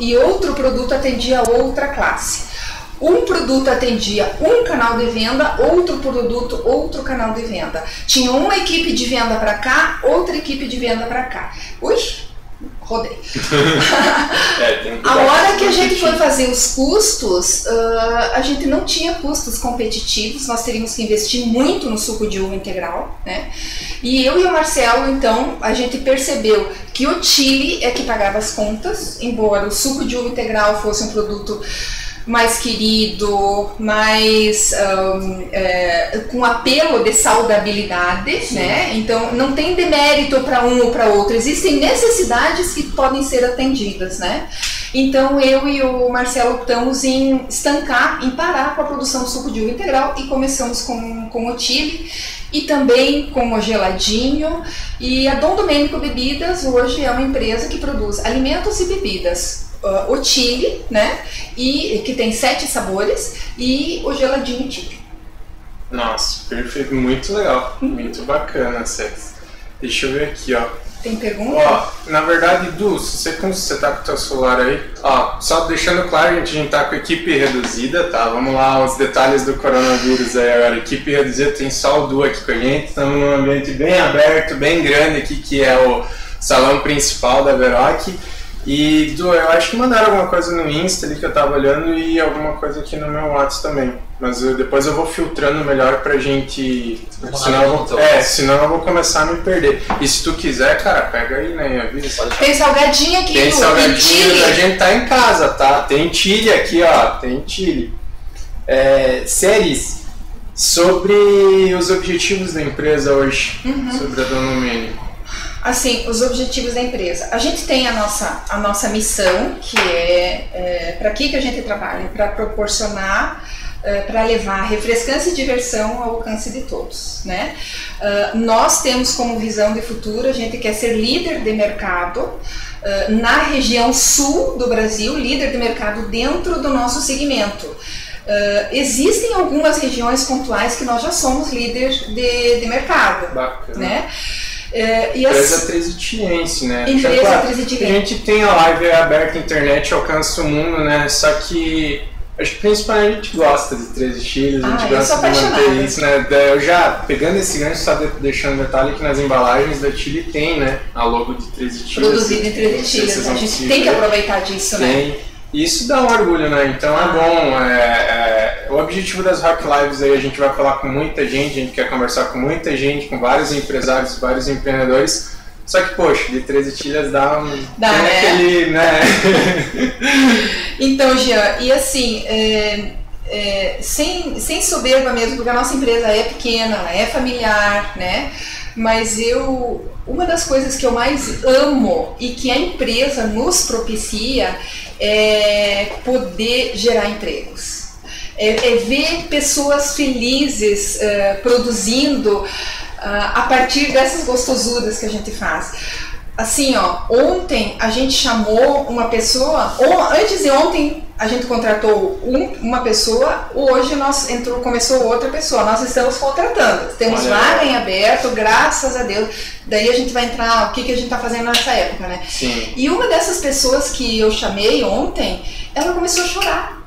e 0.00 0.16
outro 0.16 0.54
produto 0.54 0.92
atendia 0.92 1.40
outra 1.48 1.88
classe. 1.88 2.50
Um 3.00 3.24
produto 3.24 3.68
atendia 3.68 4.32
um 4.40 4.64
canal 4.64 4.96
de 4.98 5.06
venda, 5.06 5.56
outro 5.72 5.98
produto, 5.98 6.62
outro 6.64 7.04
canal 7.04 7.32
de 7.32 7.42
venda. 7.42 7.84
Tinha 8.06 8.32
uma 8.32 8.56
equipe 8.56 8.92
de 8.92 9.04
venda 9.04 9.36
para 9.36 9.54
cá, 9.54 10.00
outra 10.02 10.36
equipe 10.36 10.66
de 10.66 10.78
venda 10.78 11.06
para 11.06 11.24
cá. 11.24 11.52
Ui, 11.80 11.96
rodei. 12.92 13.18
é, 14.60 14.98
a 15.02 15.16
hora 15.16 15.56
que 15.56 15.64
a 15.64 15.72
gente 15.72 15.96
foi 15.96 16.12
fazer 16.12 16.48
os 16.50 16.74
custos, 16.74 17.66
uh, 17.66 18.34
a 18.34 18.40
gente 18.40 18.66
não 18.66 18.84
tinha 18.84 19.14
custos 19.14 19.58
competitivos, 19.58 20.46
nós 20.46 20.62
teríamos 20.62 20.94
que 20.94 21.02
investir 21.02 21.46
muito 21.46 21.88
no 21.90 21.98
suco 21.98 22.26
de 22.26 22.40
uva 22.40 22.54
integral, 22.54 23.18
né? 23.24 23.50
E 24.02 24.24
eu 24.24 24.40
e 24.40 24.44
o 24.44 24.52
Marcelo, 24.52 25.10
então, 25.10 25.56
a 25.60 25.72
gente 25.74 25.98
percebeu 25.98 26.70
que 26.92 27.06
o 27.06 27.22
Chile 27.22 27.82
é 27.84 27.90
que 27.90 28.04
pagava 28.04 28.38
as 28.38 28.52
contas, 28.52 29.20
embora 29.20 29.66
o 29.66 29.70
suco 29.70 30.04
de 30.04 30.16
uva 30.16 30.28
integral 30.28 30.80
fosse 30.82 31.04
um 31.04 31.08
produto 31.08 31.60
mais 32.26 32.58
querido, 32.58 33.72
mais 33.78 34.72
um, 34.72 35.48
é, 35.52 36.20
com 36.30 36.44
apelo 36.44 37.02
de 37.02 37.12
saudabilidade, 37.12 38.46
Sim. 38.46 38.54
né? 38.54 38.94
Então 38.94 39.32
não 39.32 39.52
tem 39.52 39.74
demérito 39.74 40.40
para 40.40 40.64
um 40.64 40.84
ou 40.84 40.90
para 40.90 41.06
outro, 41.06 41.34
existem 41.34 41.78
necessidades 41.80 42.74
que 42.74 42.84
podem 42.84 43.22
ser 43.22 43.44
atendidas, 43.44 44.18
né? 44.18 44.48
Então 44.94 45.40
eu 45.40 45.66
e 45.66 45.82
o 45.82 46.08
Marcelo 46.10 46.56
optamos 46.56 47.02
em 47.02 47.46
estancar, 47.48 48.22
em 48.22 48.30
parar 48.30 48.76
com 48.76 48.82
a 48.82 48.84
produção 48.84 49.24
de 49.24 49.30
suco 49.30 49.50
de 49.50 49.60
uva 49.60 49.70
integral 49.70 50.14
e 50.18 50.24
começamos 50.24 50.82
com, 50.82 51.28
com 51.30 51.50
o 51.50 51.58
Chile 51.58 52.10
e 52.52 52.62
também 52.62 53.30
com 53.30 53.54
o 53.54 53.60
Geladinho. 53.60 54.62
E 55.00 55.26
a 55.26 55.36
Dom 55.36 55.56
Domênico 55.56 55.98
Bebidas 55.98 56.64
hoje 56.64 57.02
é 57.02 57.10
uma 57.10 57.22
empresa 57.22 57.68
que 57.68 57.78
produz 57.78 58.22
alimentos 58.24 58.80
e 58.80 58.84
bebidas 58.84 59.71
uh, 59.82 60.12
o 60.12 60.24
chile, 60.24 60.84
né? 60.90 61.20
E 61.56 62.02
que 62.04 62.14
tem 62.14 62.32
sete 62.32 62.66
sabores 62.66 63.36
e 63.58 64.02
o 64.04 64.12
geladinho 64.14 64.68
típico. 64.68 65.02
Nossa, 65.90 66.48
perfeito, 66.48 66.94
muito 66.94 67.34
legal, 67.34 67.76
muito 67.82 68.22
bacana, 68.22 68.86
Cés. 68.86 69.34
Deixa 69.80 70.06
eu 70.06 70.12
ver 70.12 70.28
aqui, 70.30 70.54
ó. 70.54 70.66
Tem 71.02 71.16
pergunta? 71.16 71.58
Ó, 71.58 72.10
na 72.10 72.20
verdade, 72.20 72.70
Du, 72.72 72.96
se 72.98 73.16
você, 73.16 73.32
você 73.32 73.76
tá 73.78 73.90
com 73.90 74.02
o 74.02 74.04
teu 74.04 74.16
celular 74.16 74.60
aí, 74.60 74.80
ó, 75.02 75.40
só 75.40 75.64
deixando 75.64 76.08
claro, 76.08 76.36
gente, 76.36 76.50
a 76.50 76.52
gente 76.52 76.70
tá 76.70 76.84
com 76.84 76.94
equipe 76.94 77.36
reduzida, 77.36 78.04
tá? 78.04 78.28
Vamos 78.28 78.54
lá, 78.54 78.84
os 78.84 78.96
detalhes 78.96 79.44
do 79.44 79.54
coronavírus 79.54 80.36
aí 80.36 80.52
agora. 80.52 80.76
Equipe 80.76 81.10
reduzida, 81.10 81.50
tem 81.50 81.70
só 81.70 82.04
o 82.04 82.06
Du 82.06 82.22
aqui 82.22 82.44
com 82.44 82.52
a 82.52 82.54
gente, 82.54 82.88
estamos 82.88 83.18
num 83.18 83.32
ambiente 83.32 83.72
bem 83.72 84.00
aberto, 84.00 84.54
bem 84.54 84.82
grande 84.82 85.18
aqui, 85.18 85.36
que 85.36 85.60
é 85.60 85.76
o 85.76 86.06
salão 86.40 86.80
principal 86.80 87.44
da 87.44 87.54
Veroc. 87.54 88.08
E 88.64 89.14
do, 89.16 89.34
eu 89.34 89.48
acho 89.50 89.70
que 89.70 89.76
mandaram 89.76 90.06
alguma 90.06 90.28
coisa 90.28 90.54
no 90.54 90.70
Insta 90.70 91.06
ali 91.06 91.16
que 91.16 91.26
eu 91.26 91.32
tava 91.32 91.56
olhando 91.56 91.94
e 91.94 92.20
alguma 92.20 92.52
coisa 92.52 92.80
aqui 92.80 92.96
no 92.96 93.08
meu 93.08 93.26
WhatsApp 93.26 93.62
também. 93.62 93.94
Mas 94.20 94.40
eu, 94.40 94.56
depois 94.56 94.86
eu 94.86 94.94
vou 94.94 95.04
filtrando 95.04 95.64
melhor 95.64 96.00
pra 96.00 96.16
gente. 96.16 97.00
Senão 97.34 97.62
eu, 97.62 97.84
vou, 97.84 97.98
é, 97.98 98.22
senão 98.22 98.62
eu 98.62 98.68
vou 98.68 98.78
começar 98.78 99.22
a 99.22 99.26
me 99.26 99.38
perder. 99.38 99.82
E 100.00 100.06
se 100.06 100.22
tu 100.22 100.34
quiser, 100.34 100.80
cara, 100.80 101.02
pega 101.02 101.38
aí, 101.38 101.54
né? 101.54 101.80
Avisa. 101.80 102.26
Tem 102.38 102.54
salgadinho 102.54 103.20
aqui, 103.20 103.32
Tem 103.32 103.50
salgadinho, 103.50 104.44
a 104.44 104.52
gente 104.52 104.78
tá 104.78 104.94
em 104.94 105.06
casa, 105.06 105.48
tá? 105.48 105.82
Tem 105.82 106.12
chile 106.14 106.52
aqui, 106.52 106.82
ó. 106.84 107.16
Tem 107.16 107.42
chile. 107.44 107.92
É, 108.64 109.24
séries 109.26 110.02
sobre 110.54 111.74
os 111.74 111.90
objetivos 111.90 112.52
da 112.52 112.62
empresa 112.62 113.12
hoje, 113.12 113.58
uhum. 113.64 113.90
sobre 113.90 114.20
a 114.20 114.24
Dona 114.24 114.54
Domênico 114.54 115.11
assim, 115.62 116.08
os 116.08 116.20
objetivos 116.22 116.74
da 116.74 116.82
empresa. 116.82 117.28
A 117.30 117.38
gente 117.38 117.64
tem 117.64 117.86
a 117.86 117.92
nossa, 117.92 118.44
a 118.48 118.58
nossa 118.58 118.88
missão, 118.88 119.56
que 119.60 119.78
é, 119.78 120.48
é 120.52 120.96
para 120.98 121.10
que, 121.10 121.28
que 121.28 121.36
a 121.36 121.40
gente 121.40 121.62
trabalha? 121.62 122.08
Para 122.08 122.28
proporcionar, 122.28 123.44
é, 123.84 124.02
para 124.02 124.22
levar 124.24 124.62
refrescância 124.62 125.30
e 125.30 125.34
diversão 125.34 126.02
ao 126.02 126.10
alcance 126.16 126.50
de 126.50 126.62
todos. 126.62 127.22
Né? 127.24 127.56
Uh, 128.00 128.38
nós 128.38 128.80
temos 128.82 129.14
como 129.14 129.40
visão 129.40 129.72
de 129.72 129.82
futuro, 129.82 130.28
a 130.28 130.32
gente 130.32 130.58
quer 130.58 130.72
ser 130.72 130.94
líder 130.94 131.40
de 131.40 131.52
mercado 131.52 132.20
uh, 132.20 132.40
na 133.10 133.42
região 133.42 133.92
sul 133.92 134.56
do 134.56 134.68
Brasil, 134.68 135.18
líder 135.18 135.50
de 135.50 135.58
mercado 135.58 136.08
dentro 136.08 136.60
do 136.60 136.68
nosso 136.68 137.00
segmento. 137.00 137.66
Uh, 137.66 138.68
existem 138.70 139.34
algumas 139.34 139.78
regiões 139.78 140.24
pontuais 140.24 140.76
que 140.76 140.84
nós 140.84 141.02
já 141.02 141.10
somos 141.10 141.52
líder 141.52 141.90
de, 141.90 142.60
de 142.60 142.66
mercado. 142.66 143.34
Bacana. 143.34 143.78
Né? 143.78 144.08
É, 144.72 145.16
e 145.16 145.24
empresa 145.24 145.56
as... 145.56 145.64
Tresitiense, 145.66 146.66
né? 146.66 146.84
Empresa 146.88 147.20
claro, 147.20 147.46
Tresitiense. 147.46 147.84
A 147.84 147.88
gente 147.88 148.18
tem 148.20 148.42
a 148.42 148.54
live 148.54 148.90
aberta, 148.90 149.38
internet 149.38 149.92
alcança 149.92 150.42
o 150.42 150.48
mundo, 150.48 150.82
né? 150.84 151.08
Só 151.08 151.30
que 151.32 152.02
acho 152.38 152.54
que 152.54 152.60
principalmente 152.60 153.10
a 153.10 153.14
gente 153.16 153.36
gosta 153.36 153.76
de 153.76 153.86
13 153.86 154.18
estilos, 154.18 154.64
a 154.64 154.70
gente 154.70 154.84
ah, 154.84 154.96
gosta 154.96 155.30
de 155.30 155.40
manter 155.40 155.84
isso, 155.84 156.00
né? 156.00 156.26
Eu 156.30 156.60
já, 156.60 156.90
pegando 157.06 157.38
esse 157.38 157.58
gancho, 157.58 157.82
só 157.82 157.94
deixando 158.20 158.58
detalhe 158.58 158.94
que 158.94 159.02
nas 159.02 159.18
embalagens 159.18 159.80
da 159.80 159.92
Chile 159.92 160.22
tem, 160.32 160.58
né? 160.58 160.80
A 160.94 161.04
logo 161.04 161.34
de 161.34 161.46
13 161.48 161.76
estilos. 161.84 162.08
Produzido 162.08 162.48
em 162.48 162.52
13 162.52 162.82
estilos, 162.82 163.28
a 163.28 163.34
gente 163.34 163.68
tem 163.68 163.82
que 163.82 163.88
aproveitar 163.88 164.40
disso, 164.40 164.78
né? 164.78 164.92
tem. 164.92 165.08
né? 165.08 165.16
Isso 165.52 165.86
dá 165.86 166.00
um 166.00 166.06
orgulho, 166.06 166.48
né? 166.48 166.74
Então 166.76 166.98
é 166.98 167.12
bom. 167.12 167.60
É, 167.60 168.66
é, 168.66 168.66
o 168.70 168.78
objetivo 168.78 169.22
das 169.22 169.42
Rock 169.42 169.64
Lives 169.64 170.02
aí, 170.02 170.12
a 170.12 170.20
gente 170.20 170.40
vai 170.40 170.54
falar 170.54 170.78
com 170.78 170.88
muita 170.88 171.26
gente, 171.28 171.50
a 171.50 171.62
gente 171.62 171.72
quer 171.72 171.90
conversar 171.90 172.26
com 172.26 172.38
muita 172.38 172.74
gente, 172.74 173.06
com 173.06 173.20
vários 173.20 173.52
empresários, 173.52 174.18
vários 174.18 174.48
empreendedores. 174.48 175.32
Só 175.66 175.80
que, 175.82 175.94
poxa, 175.94 176.32
de 176.32 176.40
13 176.40 176.76
tilhas 176.76 177.12
dá 177.12 177.38
um. 177.38 177.64
Dá, 177.78 177.92
né? 177.92 178.18
Aquele, 178.18 178.66
né? 178.70 179.00
então, 180.80 181.16
Jean, 181.18 181.58
e 181.60 181.70
assim, 181.70 182.24
é, 182.26 182.92
é, 183.26 183.78
sem, 183.80 184.40
sem 184.40 184.60
soberba 184.60 185.12
mesmo, 185.12 185.36
porque 185.36 185.50
a 185.50 185.54
nossa 185.54 185.74
empresa 185.74 186.08
é 186.08 186.24
pequena, 186.24 186.90
é 186.90 187.06
familiar, 187.06 187.96
né? 187.96 188.32
Mas 188.74 189.18
eu. 189.18 189.88
Uma 190.04 190.26
das 190.26 190.44
coisas 190.44 190.76
que 190.76 190.84
eu 190.84 190.90
mais 190.90 191.44
amo 191.44 192.16
e 192.18 192.30
que 192.30 192.50
a 192.50 192.58
empresa 192.58 193.24
nos 193.28 193.66
propicia 193.66 194.58
é 195.04 195.96
poder 196.04 196.76
gerar 196.76 197.10
empregos. 197.10 197.88
É, 198.38 198.50
é 198.50 198.76
ver 198.76 199.24
pessoas 199.28 199.96
felizes 199.96 200.96
uh, 200.96 201.42
produzindo 201.42 202.38
uh, 202.38 202.46
a 203.00 203.42
partir 203.48 203.90
dessas 203.90 204.24
gostosuras 204.24 205.00
que 205.00 205.06
a 205.06 205.10
gente 205.10 205.32
faz. 205.32 205.72
Assim, 206.36 206.76
ó, 206.76 207.02
ontem 207.10 207.76
a 207.80 207.90
gente 207.90 208.14
chamou 208.14 208.82
uma 208.82 209.08
pessoa, 209.08 209.76
ou 209.78 210.02
antes 210.02 210.42
de 210.42 210.50
ontem 210.50 211.04
a 211.22 211.28
gente 211.28 211.46
contratou 211.46 212.18
um, 212.24 212.52
uma 212.66 212.80
pessoa, 212.80 213.48
hoje 213.54 213.94
nós 213.94 214.28
entrou, 214.28 214.58
começou 214.58 215.06
outra 215.06 215.30
pessoa. 215.30 215.62
Nós 215.62 215.80
estamos 215.80 216.16
contratando. 216.18 216.94
Temos 216.94 217.24
vaga 217.24 217.64
em 217.64 217.76
aberto, 217.76 218.30
graças 218.30 218.96
a 218.96 219.04
Deus. 219.04 219.28
Daí 219.64 219.88
a 219.88 219.94
gente 219.94 220.12
vai 220.12 220.24
entrar, 220.24 220.68
o 220.68 220.72
que, 220.72 220.82
que 220.82 220.90
a 220.90 220.96
gente 220.96 221.04
está 221.04 221.18
fazendo 221.18 221.44
nessa 221.44 221.70
época, 221.70 222.08
né? 222.08 222.20
Sim. 222.28 222.74
E 222.76 222.90
uma 222.90 223.06
dessas 223.06 223.38
pessoas 223.38 223.90
que 223.90 224.18
eu 224.18 224.32
chamei 224.32 224.82
ontem, 224.82 225.44
ela 225.76 225.92
começou 225.92 226.24
a 226.24 226.26
chorar 226.26 226.81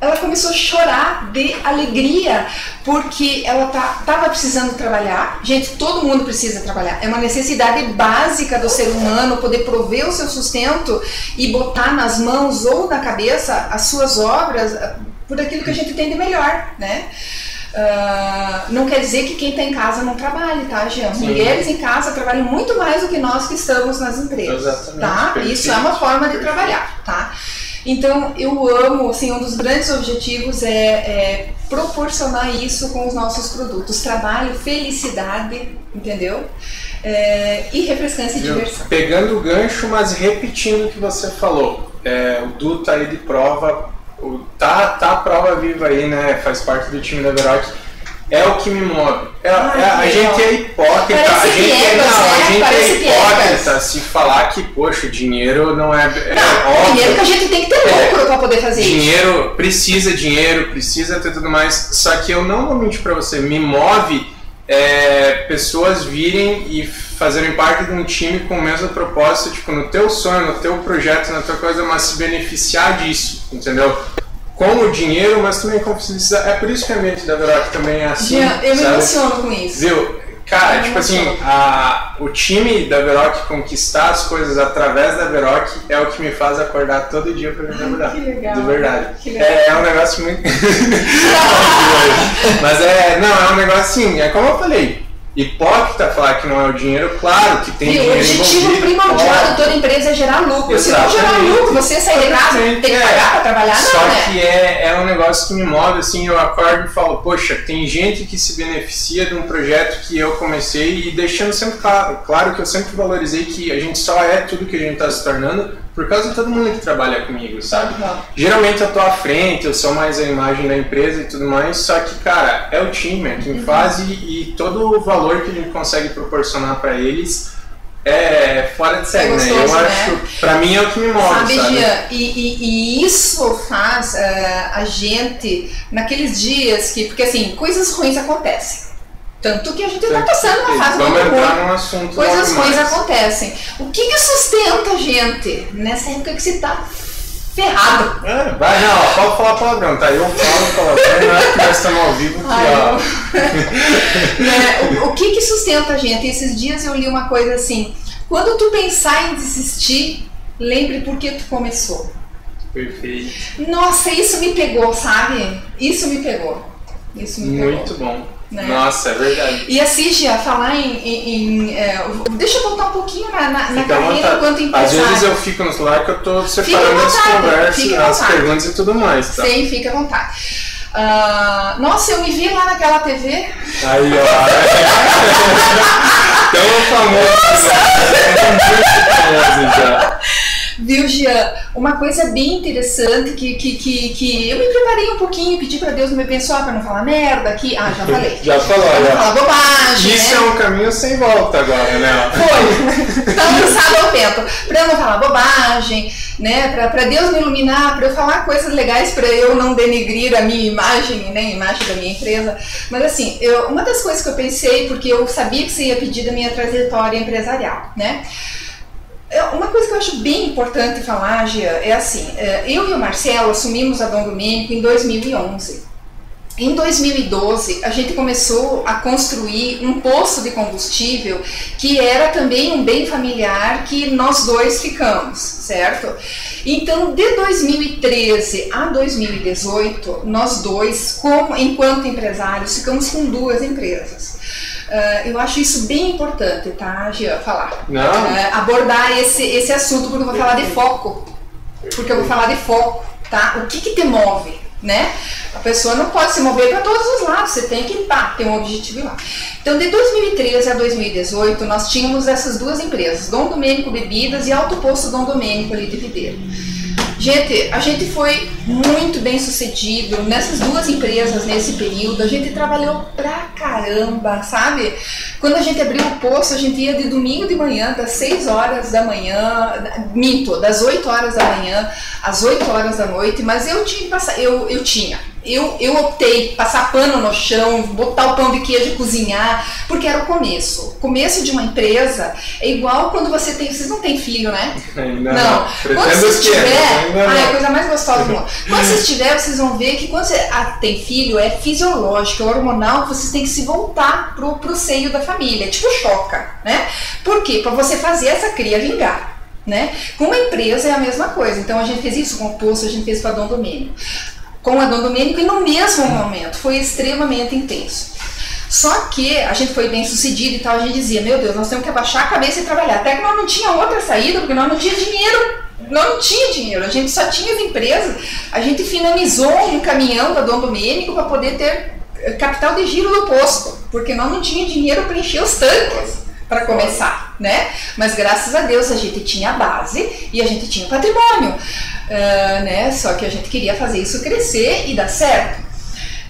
ela 0.00 0.16
começou 0.18 0.50
a 0.50 0.52
chorar 0.52 1.30
de 1.32 1.54
alegria, 1.64 2.46
porque 2.84 3.42
ela 3.46 3.66
tá, 3.68 4.02
tava 4.04 4.28
precisando 4.28 4.76
trabalhar. 4.76 5.40
Gente, 5.42 5.70
todo 5.70 6.06
mundo 6.06 6.24
precisa 6.24 6.60
trabalhar. 6.60 6.98
É 7.02 7.08
uma 7.08 7.18
necessidade 7.18 7.82
básica 7.92 8.58
do 8.58 8.68
ser 8.68 8.88
humano 8.88 9.38
poder 9.38 9.64
prover 9.64 10.06
o 10.06 10.12
seu 10.12 10.28
sustento 10.28 11.02
e 11.36 11.50
botar 11.50 11.94
nas 11.94 12.18
mãos 12.18 12.66
ou 12.66 12.88
na 12.88 12.98
cabeça 12.98 13.68
as 13.70 13.82
suas 13.82 14.18
obras 14.18 14.74
eh, 14.74 14.96
por 15.26 15.40
aquilo 15.40 15.64
que 15.64 15.70
a 15.70 15.74
gente 15.74 15.94
tem 15.94 16.10
de 16.10 16.14
melhor, 16.14 16.74
né? 16.78 17.06
Uh, 17.76 18.72
não 18.72 18.86
quer 18.86 19.00
dizer 19.00 19.24
que 19.24 19.34
quem 19.34 19.50
está 19.50 19.62
em 19.62 19.74
casa 19.74 20.02
não 20.02 20.14
trabalhe, 20.14 20.64
tá, 20.64 20.88
Jean? 20.88 21.12
Sim. 21.12 21.26
Mulheres 21.26 21.66
em 21.66 21.76
casa 21.76 22.12
trabalham 22.12 22.44
muito 22.44 22.78
mais 22.78 23.02
do 23.02 23.08
que 23.08 23.18
nós 23.18 23.48
que 23.48 23.54
estamos 23.54 24.00
nas 24.00 24.18
empresas, 24.18 24.62
Exatamente. 24.62 25.00
tá? 25.00 25.30
Perfeito. 25.34 25.52
Isso 25.52 25.70
é 25.70 25.76
uma 25.76 25.94
forma 25.94 26.28
de 26.28 26.38
Perfeito. 26.38 26.44
trabalhar, 26.44 27.00
tá? 27.04 27.34
Então, 27.86 28.34
eu 28.36 28.66
amo, 28.84 29.08
assim, 29.08 29.30
um 29.30 29.38
dos 29.38 29.56
grandes 29.56 29.90
objetivos 29.90 30.62
é, 30.62 30.70
é 30.70 31.48
proporcionar 31.68 32.54
isso 32.54 32.90
com 32.90 33.06
os 33.06 33.14
nossos 33.14 33.52
produtos. 33.56 34.02
Trabalho, 34.02 34.54
felicidade, 34.54 35.68
entendeu? 35.94 36.44
É, 37.04 37.66
e 37.72 37.82
refrescância 37.86 38.38
e 38.38 38.42
diversão. 38.42 38.86
Pegando 38.88 39.38
o 39.38 39.40
gancho, 39.40 39.86
mas 39.88 40.12
repetindo 40.12 40.86
o 40.86 40.88
que 40.90 40.98
você 40.98 41.30
falou. 41.30 41.92
É, 42.04 42.42
o 42.44 42.58
Du 42.58 42.82
tá 42.82 42.92
aí 42.94 43.06
de 43.06 43.16
prova, 43.18 43.90
o, 44.18 44.40
tá, 44.58 44.88
tá 44.90 45.12
a 45.12 45.16
prova 45.16 45.54
viva 45.56 45.86
aí, 45.86 46.08
né? 46.08 46.40
Faz 46.42 46.62
parte 46.62 46.90
do 46.90 47.00
time 47.00 47.22
da 47.22 47.30
Veroc. 47.30 47.64
É 48.30 48.44
o 48.44 48.56
que 48.56 48.70
me 48.70 48.80
move. 48.84 49.28
É, 49.44 49.50
Ai, 49.50 49.80
é- 49.80 49.90
a 49.90 50.06
gente 50.10 50.42
é 50.42 50.52
hipócrita, 50.54 51.22
Parece 51.22 51.46
a 51.46 51.50
gente 51.52 51.84
é, 51.84 51.96
não, 51.96 52.04
a 52.04 52.36
né? 52.36 52.46
gente 52.48 52.60
Parece 52.60 52.90
é 52.90 52.94
hipócrita 52.96 53.80
se 53.80 54.00
falar 54.00 54.48
que, 54.48 54.62
poxa, 54.64 55.08
dinheiro 55.08 55.76
não 55.76 55.94
é, 55.94 56.04
é 56.06 56.34
Não, 56.34 56.72
óbvio. 56.72 56.86
primeiro 56.94 57.14
que 57.14 57.20
a 57.20 57.24
gente 57.24 57.48
tem 57.48 57.64
que 57.64 57.70
ter 57.70 57.76
É. 57.88 58.10
lucro 58.10 58.26
pra 58.26 58.38
poder 58.38 58.56
fazer 58.60 58.80
isso. 58.80 58.90
Dinheiro, 58.90 59.54
precisa 59.56 60.12
dinheiro, 60.12 60.70
precisa 60.70 61.20
ter 61.20 61.32
tudo 61.32 61.48
mais. 61.48 61.90
Só 61.92 62.16
que 62.16 62.32
eu 62.32 62.42
não 62.44 62.66
vou 62.66 62.74
mentir 62.76 63.00
pra 63.02 63.14
você, 63.14 63.38
me 63.38 63.60
move 63.60 64.34
é, 64.68 65.44
pessoas 65.46 66.02
virem 66.02 66.66
e 66.68 66.84
fazerem 66.84 67.52
parte 67.52 67.84
de 67.84 67.92
um 67.92 68.02
time 68.02 68.40
com 68.40 68.58
o 68.58 68.62
mesmo 68.62 68.88
propósito, 68.88 69.54
tipo, 69.54 69.70
no 69.70 69.84
teu 69.88 70.10
sonho, 70.10 70.46
no 70.46 70.54
teu 70.54 70.78
projeto, 70.78 71.30
na 71.30 71.40
tua 71.40 71.54
coisa, 71.56 71.84
mas 71.84 72.02
se 72.02 72.16
beneficiar 72.18 72.98
disso, 72.98 73.44
entendeu? 73.52 73.96
Com 74.56 74.86
o 74.86 74.90
dinheiro, 74.90 75.40
mas 75.42 75.60
também 75.62 75.78
com 75.80 75.94
felicidade. 75.96 76.48
É 76.48 76.52
por 76.54 76.70
isso 76.70 76.86
que 76.86 76.92
o 76.92 76.98
ambiente 76.98 77.26
da 77.26 77.36
Veroc 77.36 77.70
também 77.70 78.00
é 78.00 78.06
assim, 78.06 78.40
Jean, 78.40 78.60
eu 78.62 78.74
me 78.74 78.82
sabe? 78.82 78.94
emociono 78.94 79.30
com 79.42 79.52
isso. 79.52 79.80
Viu? 79.80 80.20
Cara, 80.46 80.76
Eu 80.76 80.82
tipo 80.84 80.98
assim, 80.98 81.36
a, 81.42 82.14
o 82.20 82.28
time 82.28 82.88
da 82.88 83.00
Veroc 83.00 83.48
conquistar 83.48 84.10
as 84.10 84.24
coisas 84.28 84.56
através 84.58 85.16
da 85.16 85.24
Veroc 85.24 85.68
é 85.88 85.98
o 85.98 86.06
que 86.06 86.22
me 86.22 86.30
faz 86.30 86.60
acordar 86.60 87.08
todo 87.10 87.34
dia 87.34 87.52
pra 87.52 87.64
me 87.64 87.76
trabalhar. 87.76 88.10
que 88.12 88.20
legal. 88.20 88.54
De 88.54 88.60
verdade. 88.62 89.06
Que 89.20 89.30
legal. 89.30 89.48
É, 89.48 89.66
é 89.68 89.74
um 89.76 89.82
negócio 89.82 90.22
muito. 90.24 90.42
Mas 92.62 92.80
é, 92.80 93.18
não, 93.20 93.28
é 93.28 93.52
um 93.52 93.56
negócio 93.56 93.80
assim, 93.80 94.20
é 94.20 94.28
como 94.28 94.48
eu 94.48 94.58
falei. 94.58 95.05
Hipócrita 95.36 96.08
falar 96.08 96.34
que 96.40 96.46
não 96.46 96.58
é 96.60 96.68
o 96.68 96.72
dinheiro, 96.72 97.18
claro 97.20 97.60
que 97.60 97.70
tem 97.72 97.88
E 97.88 97.98
o 97.98 98.00
dinheiro 98.00 98.20
objetivo 98.20 98.58
envolvido. 98.58 98.80
primordial 98.86 99.28
óbvio. 99.28 99.50
de 99.50 99.56
toda 99.62 99.76
empresa 99.76 100.10
é 100.10 100.14
gerar 100.14 100.40
lucro. 100.40 100.78
Se 100.78 100.90
não 100.90 101.10
gerar 101.10 101.24
Exatamente. 101.28 101.50
lucro, 101.60 101.74
você 101.74 102.00
sair 102.00 102.20
de 102.20 102.28
casa, 102.28 102.58
tem 102.58 102.80
que 102.80 102.92
É. 102.92 103.00
pagar 103.00 103.30
pra 103.32 103.40
trabalhar, 103.40 103.76
Só 103.76 103.98
não, 104.00 104.08
né? 104.08 104.22
que 104.32 104.40
é, 104.40 104.86
é 104.88 104.98
um 104.98 105.04
negócio 105.04 105.48
que 105.48 105.54
me 105.54 105.62
move, 105.64 105.98
assim, 105.98 106.26
eu 106.26 106.40
acordo 106.40 106.86
e 106.86 106.88
falo, 106.88 107.18
poxa, 107.18 107.54
tem 107.66 107.86
gente 107.86 108.24
que 108.24 108.38
se 108.38 108.54
beneficia 108.56 109.26
de 109.26 109.34
um 109.34 109.42
projeto 109.42 110.06
que 110.08 110.18
eu 110.18 110.32
comecei 110.36 111.08
e 111.08 111.10
deixando 111.10 111.52
sempre 111.52 111.78
claro, 111.78 112.18
claro 112.26 112.54
que 112.54 112.60
eu 112.62 112.66
sempre 112.66 112.96
valorizei 112.96 113.44
que 113.44 113.70
a 113.70 113.78
gente 113.78 113.98
só 113.98 114.22
é 114.24 114.38
tudo 114.38 114.64
que 114.64 114.76
a 114.76 114.78
gente 114.78 114.94
está 114.94 115.10
se 115.10 115.22
tornando 115.22 115.76
por 115.96 116.06
causa 116.08 116.28
de 116.28 116.34
todo 116.34 116.48
mundo 116.50 116.70
que 116.72 116.78
trabalha 116.80 117.22
comigo, 117.22 117.60
sabe? 117.62 118.00
Uhum. 118.00 118.16
Geralmente 118.36 118.82
eu 118.82 118.92
tô 118.92 119.00
à 119.00 119.10
frente, 119.12 119.66
eu 119.66 119.74
sou 119.74 119.94
mais 119.94 120.18
a 120.20 120.24
imagem 120.24 120.68
da 120.68 120.76
empresa 120.76 121.22
e 121.22 121.24
tudo 121.24 121.46
mais, 121.46 121.78
só 121.78 121.98
que, 122.00 122.14
cara, 122.16 122.68
é 122.70 122.80
o 122.82 122.90
time, 122.92 123.28
é 123.30 123.36
quem 123.42 123.62
faz 123.62 123.98
e, 124.00 124.02
e 124.12 124.54
todo 124.58 124.94
o 124.94 125.00
valor 125.00 125.40
que 125.40 125.50
a 125.50 125.54
gente 125.54 125.70
consegue 125.70 126.10
proporcionar 126.10 126.80
para 126.80 126.94
eles 126.96 127.56
é 128.04 128.70
fora 128.76 129.00
de 129.00 129.08
série, 129.08 129.24
É 129.24 129.30
né? 129.30 129.34
gostoso, 129.36 129.60
Eu 129.74 129.82
né? 129.82 129.88
acho, 129.88 130.38
pra 130.38 130.54
mim 130.58 130.74
é 130.76 130.80
o 130.82 130.90
que 130.92 131.00
me 131.00 131.08
move, 131.12 131.28
Sabe, 131.34 131.56
sabe? 131.56 131.76
Jean, 131.76 131.98
e, 132.10 132.14
e- 132.24 132.56
e 133.00 133.04
isso 133.04 133.54
faz 133.68 134.14
eh, 134.14 134.70
a 134.74 134.84
gente, 134.84 135.74
naqueles 135.90 136.40
dias 136.40 136.92
que, 136.92 137.06
porque 137.06 137.22
assim, 137.24 137.56
coisas 137.56 137.90
ruins 137.94 138.16
acontecem. 138.16 138.85
Tanto 139.42 139.72
que 139.74 139.84
a 139.84 139.88
gente 139.88 140.04
está 140.04 140.22
passando 140.22 140.60
uma 140.60 140.82
fase 140.82 140.98
Vamos 140.98 141.12
muito 141.12 141.34
entrar 141.34 141.56
num 141.56 141.72
assunto 141.72 142.14
Coisas 142.14 142.52
ruins 142.52 142.78
acontecem. 142.78 143.54
O 143.78 143.90
que, 143.90 144.06
que 144.06 144.18
sustenta 144.18 144.90
a 144.92 144.96
gente 144.96 145.68
nessa 145.72 146.10
época 146.10 146.34
que 146.34 146.42
você 146.42 146.58
tá 146.58 146.84
ferrado? 147.54 148.26
É, 148.26 148.54
vai, 148.58 148.80
não, 148.80 148.98
ó, 148.98 149.14
pode 149.14 149.36
falar 149.36 149.54
palavrão, 149.54 149.96
tá? 149.98 150.10
Eu 150.10 150.28
falo 150.28 150.72
palavrão, 150.74 151.26
não 151.26 151.36
é 151.36 151.52
que 151.52 151.58
nós 151.58 151.76
estamos 151.76 152.00
ao 152.00 152.12
vivo 152.14 152.40
aqui, 152.40 152.62
ó. 152.74 154.42
Né, 154.42 155.00
O, 155.02 155.08
o 155.08 155.12
que, 155.14 155.32
que 155.32 155.40
sustenta 155.40 155.94
a 155.94 155.98
gente? 155.98 156.26
Esses 156.26 156.58
dias 156.58 156.84
eu 156.84 156.94
li 156.94 157.06
uma 157.08 157.28
coisa 157.28 157.54
assim: 157.54 157.94
quando 158.28 158.58
tu 158.58 158.70
pensar 158.70 159.30
em 159.30 159.34
desistir, 159.36 160.28
lembre 160.58 161.00
por 161.00 161.16
que 161.18 161.30
tu 161.32 161.44
começou. 161.48 162.12
Perfeito. 162.72 163.32
Nossa, 163.70 164.10
isso 164.10 164.38
me 164.38 164.52
pegou, 164.52 164.92
sabe? 164.92 165.62
Isso 165.80 166.08
me 166.08 166.22
pegou. 166.22 166.62
Isso 167.14 167.40
me 167.40 167.58
pegou. 167.58 167.72
Muito 167.72 167.94
bom. 167.94 168.35
Né? 168.50 168.62
Nossa, 168.62 169.10
é 169.10 169.14
verdade. 169.14 169.64
E 169.68 169.80
assim, 169.80 170.12
Gia, 170.12 170.38
falar 170.38 170.76
em. 170.76 170.96
em- 170.98 171.68
em, 171.70 171.74
é, 171.76 172.00
deixa 172.32 172.58
eu 172.58 172.62
voltar 172.62 172.86
um 172.86 172.92
pouquinho 172.92 173.28
na, 173.32 173.50
na, 173.50 173.70
na 173.70 173.82
carreira 173.84 174.36
vontade. 174.36 174.36
enquanto 174.36 174.54
Às 174.54 174.60
empresário. 174.92 175.06
vezes 175.08 175.22
eu 175.24 175.34
fico 175.36 175.64
no 175.64 175.72
celular 175.72 176.04
que 176.04 176.10
eu 176.12 176.22
tô 176.22 176.46
separando 176.46 177.02
as 177.02 177.16
conversas, 177.16 177.92
as 177.92 178.20
perguntas 178.26 178.64
e 178.66 178.74
tudo 178.74 178.94
mais, 178.94 179.34
tá? 179.34 179.44
Sim, 179.44 179.68
fica 179.68 179.90
à 179.90 179.94
vontade. 179.94 180.36
Ah, 180.94 181.74
nossa, 181.80 182.12
eu 182.12 182.20
me 182.22 182.30
vi 182.30 182.48
lá 182.48 182.66
naquela 182.66 183.00
TV. 183.00 183.48
Aí, 183.84 184.12
ó. 184.16 184.24
Tão 186.52 186.96
famoso, 186.96 187.66
né? 187.66 188.52
Muito 188.52 189.16
famoso 189.16 189.76
já. 189.76 190.20
Viu, 190.78 191.08
Jean? 191.08 191.52
Uma 191.74 191.92
coisa 191.96 192.26
bem 192.26 192.58
interessante 192.58 193.32
que, 193.32 193.54
que, 193.54 193.76
que, 193.76 194.08
que 194.10 194.50
eu 194.50 194.58
me 194.58 194.66
preparei 194.66 195.10
um 195.10 195.18
pouquinho, 195.18 195.58
pedi 195.58 195.78
pra 195.78 195.90
Deus 195.90 196.10
me 196.10 196.22
abençoar 196.22 196.64
pra 196.64 196.72
não 196.72 196.82
falar 196.82 197.02
merda 197.02 197.50
aqui. 197.50 197.76
Ah, 197.76 197.92
já 197.96 198.04
falei. 198.04 198.38
Já 198.42 198.60
falou, 198.60 199.04
já. 199.04 199.16
falar 199.16 199.32
bobagem. 199.32 200.14
Isso 200.14 200.34
né? 200.34 200.36
é 200.36 200.40
um 200.40 200.56
caminho 200.56 200.92
sem 200.92 201.16
volta 201.16 201.58
agora, 201.58 201.98
né? 201.98 202.30
Foi. 202.34 203.34
Tá 203.34 203.42
lançado 203.42 204.06
ao 204.06 204.12
vento. 204.12 204.66
Pra 204.68 204.80
eu 204.80 204.88
não 204.88 204.96
falar 204.96 205.18
bobagem, 205.18 206.12
né? 206.38 206.68
Pra, 206.68 206.88
pra 206.88 207.04
Deus 207.04 207.32
me 207.32 207.40
iluminar, 207.40 207.96
pra 207.96 208.08
eu 208.08 208.14
falar 208.14 208.44
coisas 208.44 208.72
legais, 208.72 209.12
pra 209.12 209.26
eu 209.26 209.54
não 209.54 209.74
denegrir 209.74 210.36
a 210.36 210.42
minha 210.42 210.70
imagem, 210.70 211.32
né? 211.32 211.40
A 211.40 211.50
imagem 211.50 211.88
da 211.88 211.94
minha 211.94 212.12
empresa. 212.12 212.56
Mas 212.90 213.02
assim, 213.02 213.38
eu, 213.40 213.68
uma 213.68 213.82
das 213.82 214.02
coisas 214.02 214.22
que 214.22 214.28
eu 214.28 214.34
pensei, 214.34 214.88
porque 214.88 215.12
eu 215.12 215.26
sabia 215.26 215.64
que 215.64 215.70
você 215.70 215.84
ia 215.84 215.96
pedir 215.96 216.24
da 216.24 216.32
minha 216.32 216.50
trajetória 216.50 217.18
empresarial, 217.18 217.92
né? 217.96 218.24
Uma 219.44 219.68
coisa 219.68 219.86
que 219.86 219.92
eu 219.92 219.98
acho 219.98 220.16
bem 220.16 220.50
importante 220.50 221.02
falar, 221.02 221.46
Gia, 221.46 221.70
é 221.70 221.92
assim, 221.92 222.26
é, 222.36 222.64
eu 222.66 222.88
e 222.88 222.92
o 222.92 222.98
Marcelo 222.98 223.50
assumimos 223.50 224.00
a 224.00 224.08
Dom 224.08 224.24
Domênico 224.24 224.72
em 224.72 224.80
2011. 224.80 225.86
Em 226.58 226.74
2012, 226.74 227.84
a 227.84 227.90
gente 227.90 228.14
começou 228.14 228.82
a 228.86 228.94
construir 228.94 229.84
um 229.84 230.00
poço 230.00 230.42
de 230.42 230.52
combustível 230.52 231.38
que 231.76 232.00
era 232.00 232.28
também 232.28 232.72
um 232.72 232.82
bem 232.82 233.04
familiar 233.04 233.84
que 233.84 234.10
nós 234.12 234.46
dois 234.46 234.80
ficamos, 234.80 235.38
certo? 235.38 236.10
Então, 236.64 237.14
de 237.14 237.36
2013 237.36 238.70
a 238.72 238.86
2018, 238.86 240.22
nós 240.24 240.62
dois, 240.62 241.18
como 241.20 241.54
enquanto 241.54 242.08
empresários, 242.08 242.78
ficamos 242.78 243.10
com 243.10 243.26
duas 243.26 243.62
empresas. 243.62 244.35
Ah, 244.90 245.22
eu 245.24 245.38
acho 245.38 245.60
isso 245.60 245.86
bem 245.86 246.12
importante, 246.12 246.70
tá, 246.70 247.10
Gia, 247.10 247.38
falar. 247.38 247.84
Não? 247.88 248.02
É, 248.02 248.52
abordar 248.52 249.18
esse, 249.18 249.42
esse 249.42 249.72
assunto, 249.72 250.08
porque 250.10 250.22
eu 250.22 250.26
vou 250.26 250.36
falar 250.36 250.54
de 250.54 250.66
foco. 250.66 251.36
Porque 251.94 252.12
eu 252.12 252.16
vou 252.16 252.26
falar 252.26 252.46
de 252.46 252.56
foco, 252.56 253.04
tá? 253.30 253.60
O 253.62 253.66
que, 253.66 253.80
que 253.80 253.94
te 253.94 254.04
move, 254.04 254.58
né? 254.82 255.12
A 255.54 255.58
pessoa 255.58 255.94
não 255.94 256.10
pode 256.10 256.32
se 256.32 256.40
mover 256.40 256.68
para 256.70 256.80
todos 256.80 257.06
os 257.06 257.28
lados, 257.28 257.52
você 257.52 257.62
tem 257.62 257.84
que 257.84 258.04
pá, 258.04 258.34
ter 258.36 258.46
um 258.46 258.56
objetivo 258.56 259.04
lá. 259.04 259.16
Então, 259.60 259.78
de 259.78 259.88
2013 259.90 260.70
a 260.70 260.74
2018, 260.74 261.64
nós 261.64 261.90
tínhamos 261.90 262.28
essas 262.28 262.58
duas 262.58 262.80
empresas, 262.80 263.28
Dom 263.28 263.48
Domênico 263.48 263.90
Bebidas 263.90 264.46
e 264.46 264.52
Alto 264.52 264.76
Posto 264.76 265.10
Dom 265.10 265.24
Domênico 265.24 265.74
ali 265.74 265.86
de 265.86 265.96
Videiro. 265.96 266.38
Gente, 267.18 267.70
a 267.72 267.80
gente 267.80 268.10
foi 268.10 268.50
muito 268.66 269.20
bem 269.20 269.38
sucedido 269.38 270.22
nessas 270.24 270.60
duas 270.60 270.86
empresas 270.88 271.46
nesse 271.46 271.72
período. 271.72 272.22
A 272.22 272.26
gente 272.26 272.50
trabalhou 272.50 273.06
pra 273.16 273.48
caramba, 273.56 274.42
sabe? 274.42 274.94
Quando 275.40 275.56
a 275.56 275.62
gente 275.62 275.80
abriu 275.80 276.04
o 276.06 276.16
posto, 276.16 276.54
a 276.54 276.58
gente 276.58 276.78
ia 276.78 276.94
de 276.94 277.08
domingo 277.08 277.48
de 277.48 277.54
manhã, 277.54 277.94
das 277.96 278.10
6 278.12 278.46
horas 278.46 278.92
da 278.92 279.02
manhã, 279.04 279.72
minto, 280.14 280.60
das 280.60 280.82
8 280.82 281.08
horas 281.08 281.34
da 281.34 281.44
manhã 281.56 281.90
às 282.22 282.42
8 282.42 282.70
horas 282.70 282.98
da 282.98 283.06
noite, 283.06 283.42
mas 283.42 283.66
eu 283.66 283.84
tinha 283.84 284.18
eu, 284.36 284.68
eu 284.68 284.84
tinha. 284.84 285.18
Eu, 285.46 285.76
eu 285.80 285.96
optei 285.96 286.54
passar 286.56 286.90
pano 286.90 287.18
no 287.18 287.32
chão, 287.32 287.82
botar 287.82 288.32
o 288.32 288.36
pão 288.36 288.50
de 288.52 288.60
queijo 288.60 288.92
e 288.92 288.96
cozinhar, 288.96 289.86
porque 289.86 290.06
era 290.06 290.24
o 290.24 290.26
começo. 290.26 290.88
O 290.88 290.94
começo 291.00 291.44
de 291.44 291.52
uma 291.52 291.62
empresa 291.62 292.34
é 292.60 292.70
igual 292.70 293.10
quando 293.10 293.30
você 293.30 293.54
tem. 293.54 293.72
Vocês 293.72 293.88
não 293.88 294.00
têm 294.00 294.18
filho, 294.18 294.50
né? 294.50 294.76
Ainda 294.96 295.32
Não. 295.32 295.60
não. 295.60 295.66
Quando 295.82 296.10
vocês 296.10 296.38
é, 296.38 296.40
tiver, 296.40 297.28
ah, 297.28 297.38
é 297.38 297.44
a 297.44 297.50
coisa 297.52 297.70
mais 297.70 297.88
gostosa 297.88 298.24
do 298.24 298.32
mundo. 298.32 298.46
Quando 298.68 298.84
vocês 298.84 299.06
tiverem, 299.06 299.38
vocês 299.38 299.58
vão 299.58 299.78
ver 299.78 299.96
que 299.96 300.08
quando 300.08 300.24
você 300.24 300.48
ah, 300.50 300.76
tem 300.80 300.98
filho, 300.98 301.38
é 301.38 301.50
fisiológico, 301.50 302.42
é 302.42 302.46
hormonal, 302.46 303.06
vocês 303.06 303.30
têm 303.30 303.42
que 303.42 303.48
se 303.48 303.62
voltar 303.62 304.34
pro, 304.34 304.56
pro 304.56 304.74
seio 304.74 305.10
da 305.10 305.20
família. 305.20 305.68
Tipo, 305.68 305.88
choca, 306.00 306.56
né? 306.64 306.88
Por 307.22 307.42
quê? 307.42 307.60
Pra 307.62 307.72
você 307.72 307.96
fazer 307.96 308.28
essa 308.28 308.50
cria 308.50 308.78
vingar. 308.78 309.36
Né? 309.66 309.92
Com 310.16 310.26
uma 310.26 310.38
empresa 310.38 310.88
é 310.88 310.92
a 310.92 310.98
mesma 310.98 311.30
coisa. 311.30 311.58
Então 311.58 311.76
a 311.76 311.82
gente 311.82 312.00
fez 312.00 312.16
isso 312.16 312.38
com 312.38 312.46
o 312.46 312.54
Poço, 312.54 312.86
a 312.86 312.88
gente 312.88 313.04
fez 313.04 313.20
com 313.20 313.26
a 313.26 313.32
Dom 313.32 313.48
Domênico. 313.48 313.94
Com 314.66 314.80
a 314.80 314.86
Dom 314.86 315.00
Domênico 315.00 315.38
e 315.38 315.44
no 315.44 315.60
mesmo 315.60 316.06
momento. 316.08 316.58
Foi 316.58 316.76
extremamente 316.76 317.54
intenso. 317.54 318.14
Só 318.68 319.02
que 319.02 319.38
a 319.38 319.52
gente 319.52 319.72
foi 319.72 319.88
bem 319.88 320.04
sucedido 320.04 320.56
e 320.56 320.58
tal, 320.58 320.74
a 320.74 320.80
gente 320.80 320.94
dizia, 320.94 321.22
meu 321.22 321.38
Deus, 321.38 321.54
nós 321.54 321.68
temos 321.68 321.84
que 321.84 321.90
abaixar 321.90 322.24
a 322.24 322.26
cabeça 322.26 322.58
e 322.58 322.64
trabalhar. 322.64 322.96
Até 322.96 323.14
que 323.14 323.22
nós 323.22 323.36
não 323.36 323.46
tinha 323.46 323.70
outra 323.70 324.00
saída, 324.00 324.40
porque 324.40 324.54
nós 324.54 324.66
não 324.66 324.76
tinha 324.76 324.92
dinheiro. 324.92 325.60
Não 325.88 326.18
tinha 326.18 326.52
dinheiro, 326.52 326.84
a 326.84 326.88
gente 326.88 327.12
só 327.12 327.28
tinha 327.28 327.54
as 327.54 327.60
empresas. 327.60 328.16
A 328.50 328.60
gente 328.60 328.82
finalizou 328.82 329.56
um 329.68 329.78
caminhão 329.78 330.34
da 330.34 330.40
Dom 330.40 330.58
Domênico 330.58 331.14
para 331.14 331.22
poder 331.26 331.56
ter 331.56 331.92
eh, 332.18 332.32
capital 332.32 332.74
de 332.74 332.88
giro 332.88 333.08
do 333.08 333.28
posto, 333.28 333.78
porque 333.92 334.14
nós 334.14 334.32
não 334.32 334.42
tinha 334.42 334.66
dinheiro 334.66 335.04
para 335.04 335.16
encher 335.16 335.44
os 335.44 335.54
tanques 335.54 336.25
para 336.48 336.64
começar, 336.64 337.36
né? 337.40 337.72
Mas 337.96 338.14
graças 338.14 338.54
a 338.54 338.62
Deus 338.62 338.90
a 338.90 338.96
gente 338.96 339.20
tinha 339.20 339.50
a 339.50 339.52
base 339.54 340.28
e 340.32 340.40
a 340.40 340.46
gente 340.46 340.68
tinha 340.68 340.86
o 340.86 340.88
patrimônio, 340.88 341.54
ah, 342.10 342.60
né? 342.60 342.92
Só 342.92 343.14
que 343.14 343.26
a 343.26 343.30
gente 343.30 343.48
queria 343.48 343.74
fazer 343.74 343.98
isso 343.98 344.22
crescer 344.22 344.88
e 344.88 344.94
dar 344.94 345.08
certo. 345.08 345.64